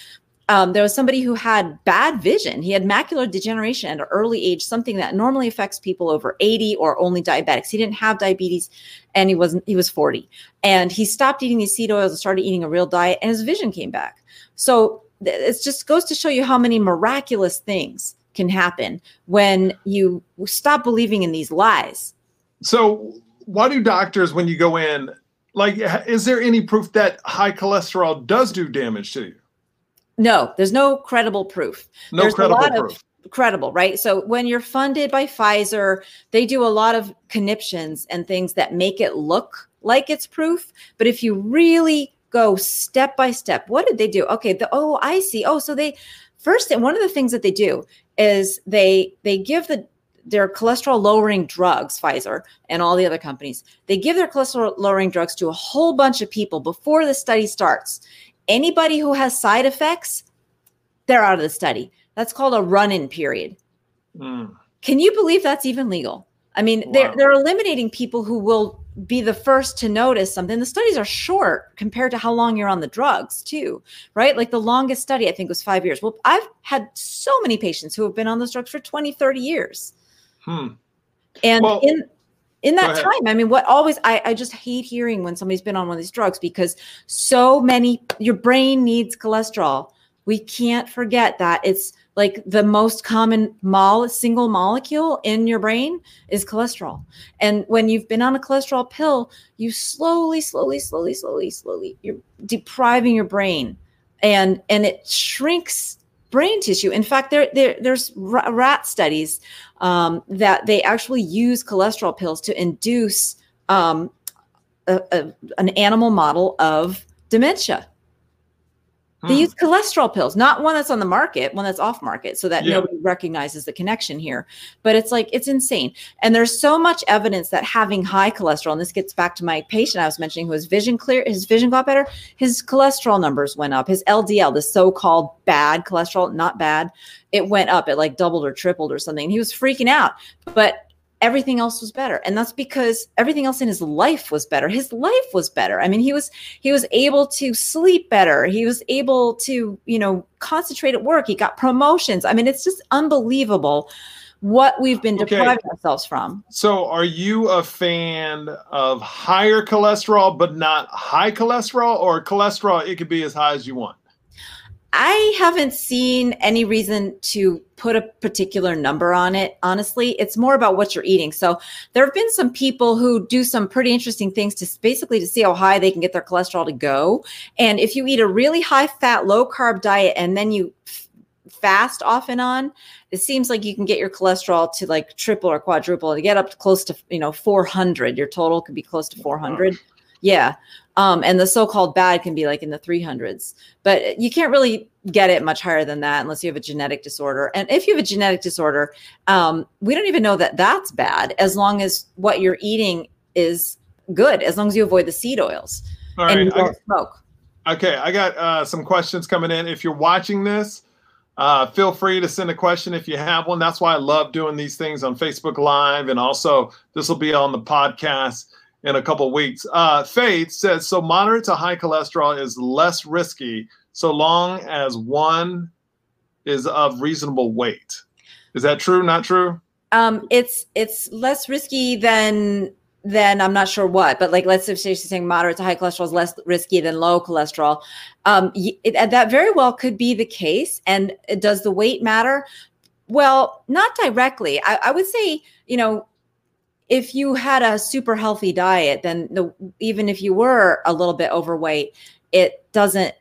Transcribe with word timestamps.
um, 0.48 0.72
there 0.74 0.82
was 0.82 0.94
somebody 0.94 1.20
who 1.22 1.34
had 1.34 1.82
bad 1.84 2.20
vision. 2.20 2.62
He 2.62 2.72
had 2.72 2.84
macular 2.84 3.30
degeneration 3.30 3.90
at 3.90 4.00
an 4.00 4.06
early 4.10 4.44
age, 4.44 4.62
something 4.64 4.96
that 4.96 5.14
normally 5.14 5.48
affects 5.48 5.78
people 5.78 6.10
over 6.10 6.36
80 6.40 6.76
or 6.76 6.98
only 6.98 7.22
diabetics. 7.22 7.68
He 7.68 7.78
didn't 7.78 7.94
have 7.94 8.18
diabetes 8.18 8.68
and 9.14 9.30
he 9.30 9.34
wasn't, 9.34 9.64
he 9.66 9.76
was 9.76 9.88
40. 9.88 10.28
And 10.62 10.92
he 10.92 11.04
stopped 11.04 11.42
eating 11.42 11.58
these 11.58 11.74
seed 11.74 11.90
oils 11.90 12.12
and 12.12 12.18
started 12.18 12.42
eating 12.42 12.62
a 12.62 12.68
real 12.68 12.86
diet, 12.86 13.18
and 13.22 13.30
his 13.30 13.42
vision 13.42 13.72
came 13.72 13.90
back. 13.90 14.22
So 14.54 15.02
it 15.24 15.56
just 15.62 15.86
goes 15.86 16.04
to 16.04 16.14
show 16.14 16.28
you 16.28 16.44
how 16.44 16.58
many 16.58 16.78
miraculous 16.78 17.58
things 17.58 18.16
can 18.34 18.48
happen 18.48 19.00
when 19.26 19.76
you 19.84 20.22
stop 20.46 20.84
believing 20.84 21.22
in 21.22 21.32
these 21.32 21.50
lies. 21.50 22.14
So, 22.62 23.14
why 23.46 23.68
do 23.68 23.82
doctors, 23.82 24.32
when 24.32 24.48
you 24.48 24.56
go 24.56 24.76
in, 24.76 25.10
like, 25.54 25.76
is 26.06 26.24
there 26.24 26.40
any 26.40 26.62
proof 26.62 26.92
that 26.92 27.20
high 27.24 27.52
cholesterol 27.52 28.26
does 28.26 28.52
do 28.52 28.68
damage 28.68 29.12
to 29.12 29.26
you? 29.26 29.34
No, 30.18 30.52
there's 30.56 30.72
no 30.72 30.96
credible 30.96 31.44
proof. 31.44 31.88
No 32.12 32.22
there's 32.22 32.34
credible 32.34 32.86
proof. 32.86 33.04
credible, 33.30 33.72
right? 33.72 33.98
So 33.98 34.24
when 34.26 34.46
you're 34.46 34.60
funded 34.60 35.10
by 35.10 35.26
Pfizer, 35.26 36.02
they 36.30 36.46
do 36.46 36.64
a 36.64 36.68
lot 36.68 36.94
of 36.94 37.14
conniptions 37.28 38.06
and 38.10 38.26
things 38.26 38.54
that 38.54 38.74
make 38.74 39.00
it 39.00 39.16
look 39.16 39.68
like 39.82 40.10
it's 40.10 40.26
proof. 40.26 40.72
But 40.98 41.06
if 41.06 41.22
you 41.22 41.34
really 41.34 42.14
go 42.30 42.56
step 42.56 43.16
by 43.16 43.30
step, 43.30 43.68
what 43.68 43.86
did 43.86 43.98
they 43.98 44.08
do? 44.08 44.24
Okay, 44.26 44.52
the 44.52 44.68
oh, 44.72 44.98
I 45.02 45.20
see. 45.20 45.44
Oh, 45.44 45.58
so 45.58 45.74
they 45.74 45.96
first 46.38 46.70
and 46.70 46.82
one 46.82 46.96
of 46.96 47.02
the 47.02 47.08
things 47.08 47.32
that 47.32 47.42
they 47.42 47.50
do 47.50 47.84
is 48.18 48.60
they 48.66 49.14
they 49.22 49.38
give 49.38 49.66
the 49.66 49.86
their 50.26 50.48
cholesterol 50.48 51.00
lowering 51.00 51.46
drugs, 51.46 52.00
Pfizer 52.00 52.42
and 52.68 52.80
all 52.80 52.96
the 52.96 53.06
other 53.06 53.18
companies, 53.18 53.62
they 53.86 53.96
give 53.96 54.16
their 54.16 54.28
cholesterol 54.28 54.74
lowering 54.78 55.10
drugs 55.10 55.34
to 55.34 55.48
a 55.48 55.52
whole 55.52 55.92
bunch 55.92 56.22
of 56.22 56.30
people 56.30 56.60
before 56.60 57.04
the 57.04 57.14
study 57.14 57.46
starts 57.46 58.00
anybody 58.48 58.98
who 58.98 59.12
has 59.12 59.38
side 59.38 59.66
effects, 59.66 60.24
they're 61.06 61.24
out 61.24 61.34
of 61.34 61.40
the 61.40 61.50
study. 61.50 61.90
That's 62.14 62.32
called 62.32 62.54
a 62.54 62.62
run 62.62 62.92
in 62.92 63.08
period. 63.08 63.56
Mm. 64.18 64.54
Can 64.82 64.98
you 64.98 65.12
believe 65.12 65.42
that's 65.42 65.66
even 65.66 65.88
legal? 65.88 66.26
I 66.56 66.62
mean, 66.62 66.84
wow. 66.86 66.92
they're, 66.92 67.14
they're 67.16 67.32
eliminating 67.32 67.90
people 67.90 68.22
who 68.22 68.38
will 68.38 68.80
be 69.06 69.20
the 69.20 69.34
first 69.34 69.76
to 69.78 69.88
notice 69.88 70.32
something. 70.32 70.60
The 70.60 70.66
studies 70.66 70.96
are 70.96 71.04
short 71.04 71.76
compared 71.76 72.12
to 72.12 72.18
how 72.18 72.32
long 72.32 72.56
you're 72.56 72.68
on 72.68 72.80
the 72.80 72.86
drugs, 72.86 73.42
too, 73.42 73.82
right? 74.14 74.36
Like 74.36 74.52
the 74.52 74.60
longest 74.60 75.02
study, 75.02 75.28
I 75.28 75.32
think, 75.32 75.48
was 75.48 75.62
five 75.62 75.84
years. 75.84 76.00
Well, 76.00 76.16
I've 76.24 76.46
had 76.62 76.88
so 76.94 77.32
many 77.40 77.56
patients 77.56 77.96
who 77.96 78.04
have 78.04 78.14
been 78.14 78.28
on 78.28 78.38
those 78.38 78.52
drugs 78.52 78.70
for 78.70 78.78
20, 78.78 79.12
30 79.12 79.40
years. 79.40 79.94
Hmm. 80.40 80.68
And 81.42 81.64
well, 81.64 81.80
in 81.82 82.04
in 82.64 82.74
that 82.74 82.96
time 82.96 83.26
i 83.26 83.34
mean 83.34 83.48
what 83.48 83.64
always 83.66 83.98
I, 84.04 84.20
I 84.24 84.34
just 84.34 84.52
hate 84.52 84.84
hearing 84.84 85.22
when 85.22 85.36
somebody's 85.36 85.62
been 85.62 85.76
on 85.76 85.86
one 85.86 85.96
of 85.96 86.02
these 86.02 86.10
drugs 86.10 86.38
because 86.38 86.76
so 87.06 87.60
many 87.60 88.02
your 88.18 88.34
brain 88.34 88.84
needs 88.84 89.16
cholesterol. 89.16 89.90
We 90.26 90.38
can't 90.38 90.88
forget 90.88 91.38
that. 91.38 91.60
It's 91.64 91.92
like 92.16 92.42
the 92.46 92.62
most 92.62 93.04
common 93.04 93.54
mol 93.60 94.08
single 94.08 94.48
molecule 94.48 95.20
in 95.22 95.46
your 95.46 95.58
brain 95.58 96.00
is 96.28 96.44
cholesterol. 96.44 97.04
And 97.40 97.64
when 97.68 97.88
you've 97.88 98.08
been 98.08 98.22
on 98.22 98.36
a 98.36 98.40
cholesterol 98.40 98.88
pill 98.88 99.30
you 99.56 99.70
slowly 99.70 100.40
slowly 100.40 100.78
slowly 100.78 101.14
slowly 101.14 101.50
slowly 101.50 101.96
you're 102.02 102.16
depriving 102.46 103.14
your 103.14 103.24
brain 103.24 103.76
and 104.22 104.62
and 104.68 104.86
it 104.86 105.06
shrinks 105.06 105.98
brain 106.30 106.60
tissue. 106.60 106.90
In 106.90 107.04
fact, 107.04 107.30
there, 107.30 107.48
there 107.54 107.76
there's 107.80 108.12
rat 108.16 108.86
studies 108.88 109.40
um, 109.84 110.22
that 110.28 110.64
they 110.64 110.82
actually 110.82 111.20
use 111.20 111.62
cholesterol 111.62 112.16
pills 112.16 112.40
to 112.40 112.60
induce 112.60 113.36
um, 113.68 114.10
a, 114.88 114.98
a, 115.12 115.32
an 115.58 115.68
animal 115.70 116.08
model 116.08 116.56
of 116.58 117.04
dementia. 117.28 117.86
They 119.26 119.34
hmm. 119.34 119.40
use 119.40 119.54
cholesterol 119.54 120.12
pills, 120.12 120.36
not 120.36 120.62
one 120.62 120.74
that's 120.74 120.90
on 120.90 120.98
the 120.98 121.06
market, 121.06 121.54
one 121.54 121.64
that's 121.64 121.78
off 121.78 122.02
market, 122.02 122.38
so 122.38 122.48
that 122.48 122.64
yeah. 122.64 122.74
nobody 122.74 122.96
recognizes 123.00 123.64
the 123.64 123.72
connection 123.72 124.18
here. 124.18 124.46
But 124.82 124.96
it's 124.96 125.12
like 125.12 125.28
it's 125.32 125.48
insane. 125.48 125.94
And 126.22 126.34
there's 126.34 126.58
so 126.58 126.78
much 126.78 127.04
evidence 127.08 127.48
that 127.50 127.64
having 127.64 128.04
high 128.04 128.30
cholesterol, 128.30 128.72
and 128.72 128.80
this 128.80 128.92
gets 128.92 129.12
back 129.12 129.34
to 129.36 129.44
my 129.44 129.62
patient 129.68 130.02
I 130.02 130.06
was 130.06 130.18
mentioning 130.18 130.46
who 130.46 130.52
was 130.52 130.66
vision 130.66 130.98
clear, 130.98 131.24
his 131.26 131.44
vision 131.44 131.70
got 131.70 131.86
better, 131.86 132.06
his 132.36 132.62
cholesterol 132.62 133.20
numbers 133.20 133.56
went 133.56 133.74
up, 133.74 133.88
his 133.88 134.04
LDL, 134.06 134.52
the 134.52 134.62
so-called 134.62 135.30
bad 135.44 135.84
cholesterol, 135.84 136.32
not 136.32 136.58
bad, 136.58 136.90
it 137.32 137.48
went 137.48 137.70
up, 137.70 137.88
it 137.88 137.96
like 137.96 138.16
doubled 138.16 138.44
or 138.44 138.52
tripled 138.52 138.92
or 138.92 138.98
something. 138.98 139.30
he 139.30 139.38
was 139.38 139.52
freaking 139.52 139.88
out. 139.88 140.12
But 140.54 140.83
everything 141.24 141.58
else 141.58 141.80
was 141.80 141.90
better. 141.90 142.16
And 142.26 142.36
that's 142.36 142.52
because 142.52 143.08
everything 143.16 143.46
else 143.46 143.62
in 143.62 143.66
his 143.66 143.80
life 143.80 144.30
was 144.30 144.44
better. 144.44 144.68
His 144.68 144.92
life 144.92 145.28
was 145.32 145.48
better. 145.48 145.80
I 145.80 145.88
mean 145.88 146.00
he 146.00 146.12
was 146.12 146.30
he 146.60 146.70
was 146.70 146.84
able 146.90 147.26
to 147.28 147.54
sleep 147.54 148.10
better. 148.10 148.44
He 148.44 148.66
was 148.66 148.82
able 148.88 149.34
to 149.36 149.78
you 149.86 149.98
know 149.98 150.26
concentrate 150.40 150.94
at 150.94 151.02
work. 151.02 151.26
He 151.26 151.34
got 151.34 151.56
promotions. 151.56 152.26
I 152.26 152.34
mean 152.34 152.46
it's 152.46 152.62
just 152.62 152.82
unbelievable 152.90 153.88
what 154.40 154.78
we've 154.78 155.00
been 155.00 155.16
depriving 155.16 155.48
okay. 155.48 155.68
ourselves 155.70 156.04
from. 156.04 156.44
So 156.50 156.86
are 156.90 157.04
you 157.04 157.48
a 157.48 157.64
fan 157.64 158.50
of 158.70 159.00
higher 159.00 159.64
cholesterol 159.64 160.36
but 160.36 160.54
not 160.54 160.88
high 160.90 161.32
cholesterol? 161.32 161.98
Or 161.98 162.22
cholesterol 162.22 162.86
it 162.86 162.96
could 162.96 163.08
be 163.08 163.22
as 163.22 163.32
high 163.32 163.54
as 163.54 163.66
you 163.66 163.74
want 163.74 163.96
I 164.96 165.34
haven't 165.38 165.72
seen 165.72 166.34
any 166.34 166.64
reason 166.64 167.18
to 167.22 167.60
put 167.74 167.96
a 167.96 168.02
particular 168.20 168.76
number 168.76 169.12
on 169.12 169.34
it. 169.34 169.58
Honestly, 169.60 170.12
it's 170.20 170.36
more 170.36 170.54
about 170.54 170.76
what 170.76 170.94
you're 170.94 171.02
eating. 171.02 171.32
So 171.32 171.58
there 171.94 172.04
have 172.04 172.14
been 172.14 172.30
some 172.30 172.52
people 172.52 172.96
who 172.96 173.26
do 173.26 173.42
some 173.42 173.66
pretty 173.66 173.92
interesting 173.92 174.30
things 174.30 174.54
to 174.54 174.80
basically 174.80 175.18
to 175.18 175.26
see 175.26 175.42
how 175.42 175.52
high 175.52 175.80
they 175.80 175.90
can 175.90 176.00
get 176.00 176.12
their 176.12 176.22
cholesterol 176.22 176.64
to 176.66 176.72
go. 176.72 177.24
And 177.58 177.80
if 177.80 177.96
you 177.96 178.06
eat 178.06 178.20
a 178.20 178.26
really 178.28 178.60
high 178.60 178.86
fat, 178.86 179.26
low 179.26 179.44
carb 179.44 179.80
diet 179.80 180.14
and 180.16 180.36
then 180.36 180.52
you 180.52 180.72
fast 181.50 182.00
off 182.04 182.28
and 182.28 182.40
on, 182.40 182.72
it 183.10 183.20
seems 183.20 183.50
like 183.50 183.64
you 183.64 183.74
can 183.74 183.86
get 183.86 183.98
your 183.98 184.10
cholesterol 184.10 184.72
to 184.74 184.86
like 184.86 185.16
triple 185.16 185.50
or 185.50 185.58
quadruple 185.58 186.14
to 186.14 186.22
get 186.22 186.36
up 186.36 186.50
to 186.50 186.56
close 186.56 186.84
to, 186.84 186.96
you 187.10 187.18
know, 187.18 187.32
400. 187.32 188.16
Your 188.16 188.28
total 188.28 188.62
could 188.62 188.76
be 188.76 188.82
close 188.82 189.08
to 189.08 189.20
400. 189.20 189.76
Yeah. 190.20 190.54
Um, 190.96 191.24
and 191.24 191.40
the 191.40 191.46
so-called 191.46 191.94
bad 191.94 192.22
can 192.22 192.34
be 192.34 192.46
like 192.46 192.62
in 192.62 192.70
the 192.70 192.78
300s, 192.78 193.54
but 193.82 194.20
you 194.20 194.30
can't 194.30 194.52
really 194.52 194.88
get 195.10 195.28
it 195.28 195.42
much 195.42 195.60
higher 195.60 195.84
than 195.84 196.00
that 196.00 196.22
unless 196.22 196.44
you 196.44 196.48
have 196.48 196.56
a 196.56 196.60
genetic 196.60 197.02
disorder. 197.02 197.50
And 197.54 197.68
if 197.68 197.86
you 197.86 197.94
have 197.94 198.02
a 198.02 198.06
genetic 198.06 198.42
disorder, 198.42 198.94
um, 199.26 199.66
we 199.80 199.94
don't 199.94 200.06
even 200.06 200.22
know 200.22 200.36
that 200.36 200.56
that's 200.56 200.92
bad 200.92 201.34
as 201.38 201.56
long 201.56 201.82
as 201.82 202.06
what 202.14 202.40
you're 202.40 202.58
eating 202.60 203.08
is 203.34 203.76
good, 204.12 204.42
as 204.42 204.56
long 204.56 204.68
as 204.68 204.76
you 204.76 204.84
avoid 204.84 205.06
the 205.06 205.12
seed 205.12 205.40
oils 205.40 205.82
All 206.16 206.28
and 206.28 206.36
right. 206.36 206.44
you 206.44 206.50
don't 206.50 206.76
smoke. 206.84 207.22
okay, 207.66 207.96
I 207.96 208.12
got 208.12 208.36
uh, 208.36 208.64
some 208.64 208.84
questions 208.84 209.26
coming 209.26 209.50
in. 209.50 209.66
If 209.66 209.82
you're 209.82 209.94
watching 209.94 210.44
this, 210.44 210.82
uh, 211.36 211.66
feel 211.66 211.92
free 211.92 212.20
to 212.20 212.28
send 212.28 212.50
a 212.50 212.54
question 212.54 212.94
if 212.94 213.08
you 213.08 213.16
have 213.16 213.48
one. 213.48 213.58
That's 213.58 213.80
why 213.80 213.94
I 213.94 213.98
love 213.98 214.30
doing 214.30 214.56
these 214.56 214.76
things 214.76 215.02
on 215.02 215.16
Facebook 215.16 215.58
Live, 215.58 216.08
and 216.08 216.20
also 216.20 216.70
this 216.94 217.08
will 217.08 217.16
be 217.16 217.34
on 217.34 217.50
the 217.50 217.58
podcast 217.58 218.46
in 218.84 218.96
a 218.96 219.02
couple 219.02 219.30
weeks. 219.32 219.66
Uh, 219.72 220.04
Faith 220.04 220.52
says 220.52 220.86
so 220.86 221.00
moderate 221.00 221.44
to 221.44 221.54
high 221.54 221.76
cholesterol 221.76 222.38
is 222.38 222.56
less 222.56 223.04
risky 223.04 223.68
so 223.92 224.12
long 224.12 224.60
as 224.60 224.96
one 224.96 225.70
is 226.44 226.66
of 226.66 227.00
reasonable 227.00 227.52
weight. 227.52 227.94
Is 228.54 228.62
that 228.62 228.78
true? 228.78 229.02
Not 229.02 229.24
true? 229.24 229.60
Um, 229.92 230.26
it's 230.30 230.66
it's 230.74 231.10
less 231.12 231.48
risky 231.48 231.96
than 231.96 232.72
than 233.04 233.40
I'm 233.40 233.52
not 233.52 233.68
sure 233.68 233.86
what, 233.86 234.18
but 234.18 234.32
like 234.32 234.46
let's 234.46 234.66
say 234.66 234.74
she's 234.74 235.08
saying 235.08 235.26
moderate 235.26 235.56
to 235.58 235.62
high 235.62 235.76
cholesterol 235.76 236.04
is 236.04 236.12
less 236.12 236.34
risky 236.46 236.80
than 236.80 237.00
low 237.00 237.20
cholesterol. 237.20 237.82
Um, 238.24 238.50
it, 238.54 238.92
that 239.10 239.30
very 239.30 239.52
well 239.52 239.72
could 239.72 239.96
be 239.96 240.14
the 240.14 240.24
case. 240.24 240.80
And 240.86 241.16
does 241.38 241.62
the 241.62 241.70
weight 241.70 242.02
matter? 242.02 242.46
Well, 243.08 243.64
not 243.68 243.94
directly. 244.02 244.60
I, 244.64 244.78
I 244.84 244.90
would 244.90 245.06
say, 245.06 245.42
you 245.66 245.76
know, 245.76 246.06
if 246.88 247.14
you 247.14 247.34
had 247.34 247.62
a 247.62 247.78
super 247.78 248.14
healthy 248.14 248.52
diet, 248.52 249.02
then 249.02 249.28
the, 249.30 249.54
even 249.80 250.08
if 250.08 250.20
you 250.22 250.34
were 250.34 250.82
a 250.84 250.92
little 250.92 251.14
bit 251.14 251.30
overweight, 251.30 251.96
it 252.32 252.70
doesn't 252.72 253.14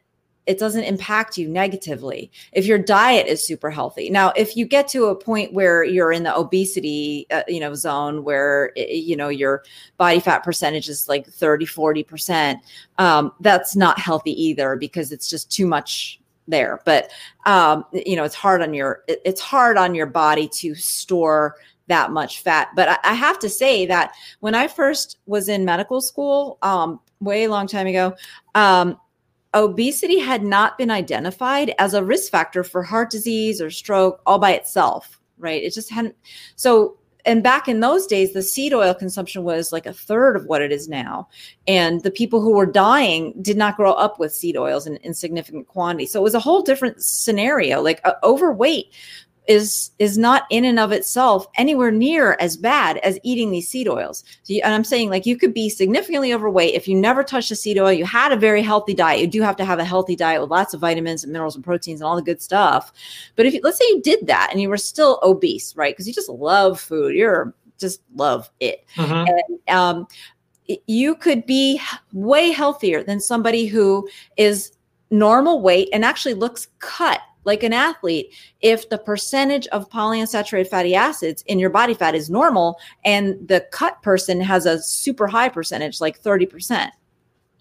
it 0.45 0.59
doesn't 0.59 0.83
impact 0.83 1.37
you 1.37 1.47
negatively. 1.47 2.29
If 2.51 2.65
your 2.65 2.77
diet 2.77 3.27
is 3.27 3.47
super 3.47 3.69
healthy. 3.69 4.09
Now 4.09 4.33
if 4.35 4.57
you 4.57 4.65
get 4.65 4.89
to 4.89 5.05
a 5.05 5.15
point 5.15 5.53
where 5.53 5.85
you're 5.85 6.11
in 6.11 6.23
the 6.23 6.35
obesity 6.35 7.27
uh, 7.31 7.43
you 7.47 7.61
know 7.61 7.73
zone 7.73 8.25
where 8.25 8.73
you 8.75 9.15
know 9.15 9.29
your 9.29 9.63
body 9.97 10.19
fat 10.19 10.43
percentage 10.43 10.89
is 10.89 11.07
like 11.07 11.25
30 11.27 11.65
40% 11.65 12.59
um, 12.97 13.31
that's 13.39 13.75
not 13.75 13.99
healthy 13.99 14.31
either 14.31 14.75
because 14.75 15.13
it's 15.13 15.29
just 15.29 15.49
too 15.49 15.65
much 15.65 16.19
there. 16.47 16.81
But 16.83 17.11
um, 17.45 17.85
you 17.93 18.17
know 18.17 18.25
it's 18.25 18.35
hard 18.35 18.61
on 18.61 18.73
your 18.73 19.03
it's 19.07 19.41
hard 19.41 19.77
on 19.77 19.95
your 19.95 20.07
body 20.07 20.49
to 20.55 20.75
store 20.75 21.55
that 21.87 22.11
much 22.11 22.41
fat 22.41 22.69
but 22.75 22.99
I, 23.03 23.13
have 23.13 23.39
to 23.39 23.49
say 23.49 23.85
that 23.87 24.13
when 24.39 24.55
i 24.55 24.67
first 24.67 25.19
was 25.25 25.49
in 25.49 25.65
medical 25.65 25.99
school 26.01 26.57
um, 26.61 26.99
way 27.19 27.47
long 27.47 27.67
time 27.67 27.87
ago 27.87 28.15
um, 28.55 28.97
obesity 29.53 30.19
had 30.19 30.43
not 30.43 30.77
been 30.77 30.91
identified 30.91 31.73
as 31.79 31.93
a 31.93 32.03
risk 32.03 32.31
factor 32.31 32.63
for 32.63 32.83
heart 32.83 33.09
disease 33.09 33.61
or 33.61 33.69
stroke 33.69 34.21
all 34.25 34.39
by 34.39 34.51
itself, 34.53 35.19
right? 35.37 35.63
It 35.63 35.73
just 35.73 35.89
hadn't. 35.89 36.15
So, 36.55 36.97
and 37.25 37.41
back 37.41 37.67
in 37.67 37.79
those 37.79 38.05
days, 38.05 38.33
the 38.33 38.41
seed 38.41 38.73
oil 38.73 38.93
consumption 38.93 39.43
was 39.43 39.71
like 39.71 39.85
a 39.85 39.93
third 39.93 40.35
of 40.35 40.45
what 40.45 40.61
it 40.61 40.73
is 40.73 40.89
now. 40.89 41.29
And 41.67 42.01
the 42.01 42.11
people 42.11 42.41
who 42.41 42.53
were 42.53 42.65
dying 42.65 43.33
did 43.41 43.55
not 43.55 43.77
grow 43.77 43.93
up 43.93 44.19
with 44.19 44.33
seed 44.33 44.57
oils 44.57 44.87
in, 44.87 44.97
in 44.97 45.13
significant 45.13 45.67
quantity. 45.67 46.05
So 46.05 46.19
it 46.19 46.23
was 46.23 46.35
a 46.35 46.39
whole 46.39 46.61
different 46.61 47.01
scenario. 47.01 47.81
Like 47.81 48.01
uh, 48.03 48.13
overweight 48.23 48.93
is 49.47 49.91
is 49.99 50.17
not 50.17 50.43
in 50.49 50.63
and 50.63 50.79
of 50.79 50.91
itself 50.91 51.47
anywhere 51.57 51.91
near 51.91 52.37
as 52.39 52.55
bad 52.55 52.97
as 52.99 53.19
eating 53.23 53.51
these 53.51 53.67
seed 53.67 53.87
oils. 53.87 54.23
So 54.43 54.53
you, 54.53 54.61
and 54.63 54.73
I'm 54.73 54.83
saying 54.83 55.09
like 55.09 55.25
you 55.25 55.37
could 55.37 55.53
be 55.53 55.69
significantly 55.69 56.33
overweight 56.33 56.75
if 56.75 56.87
you 56.87 56.95
never 56.95 57.23
touched 57.23 57.51
a 57.51 57.55
seed 57.55 57.77
oil, 57.77 57.91
you 57.91 58.05
had 58.05 58.31
a 58.31 58.37
very 58.37 58.61
healthy 58.61 58.93
diet. 58.93 59.19
You 59.19 59.27
do 59.27 59.41
have 59.41 59.57
to 59.57 59.65
have 59.65 59.79
a 59.79 59.85
healthy 59.85 60.15
diet 60.15 60.41
with 60.41 60.49
lots 60.49 60.73
of 60.73 60.79
vitamins 60.79 61.23
and 61.23 61.33
minerals 61.33 61.55
and 61.55 61.63
proteins 61.63 61.99
and 61.99 62.07
all 62.07 62.15
the 62.15 62.21
good 62.21 62.41
stuff. 62.41 62.93
But 63.35 63.45
if 63.45 63.53
you, 63.53 63.61
let's 63.63 63.77
say 63.77 63.85
you 63.89 64.01
did 64.01 64.27
that 64.27 64.49
and 64.51 64.61
you 64.61 64.69
were 64.69 64.77
still 64.77 65.19
obese, 65.23 65.75
right? 65.75 65.93
Because 65.93 66.07
you 66.07 66.13
just 66.13 66.29
love 66.29 66.79
food, 66.79 67.15
you're 67.15 67.53
just 67.79 68.01
love 68.15 68.49
it. 68.59 68.85
Mm-hmm. 68.95 69.33
And 69.67 69.77
um, 69.77 70.07
you 70.87 71.15
could 71.15 71.45
be 71.45 71.81
way 72.13 72.51
healthier 72.51 73.03
than 73.03 73.19
somebody 73.19 73.65
who 73.65 74.07
is 74.37 74.71
normal 75.11 75.61
weight 75.61 75.89
and 75.93 76.03
actually 76.03 76.33
looks 76.33 76.67
cut 76.79 77.19
like 77.45 77.63
an 77.63 77.73
athlete 77.73 78.33
if 78.61 78.89
the 78.89 78.97
percentage 78.97 79.67
of 79.67 79.89
polyunsaturated 79.89 80.67
fatty 80.67 80.95
acids 80.95 81.43
in 81.47 81.59
your 81.59 81.69
body 81.69 81.93
fat 81.93 82.15
is 82.15 82.29
normal 82.29 82.79
and 83.05 83.47
the 83.47 83.61
cut 83.71 84.01
person 84.01 84.39
has 84.39 84.65
a 84.65 84.81
super 84.81 85.27
high 85.27 85.49
percentage 85.49 85.99
like 86.01 86.21
30% 86.21 86.89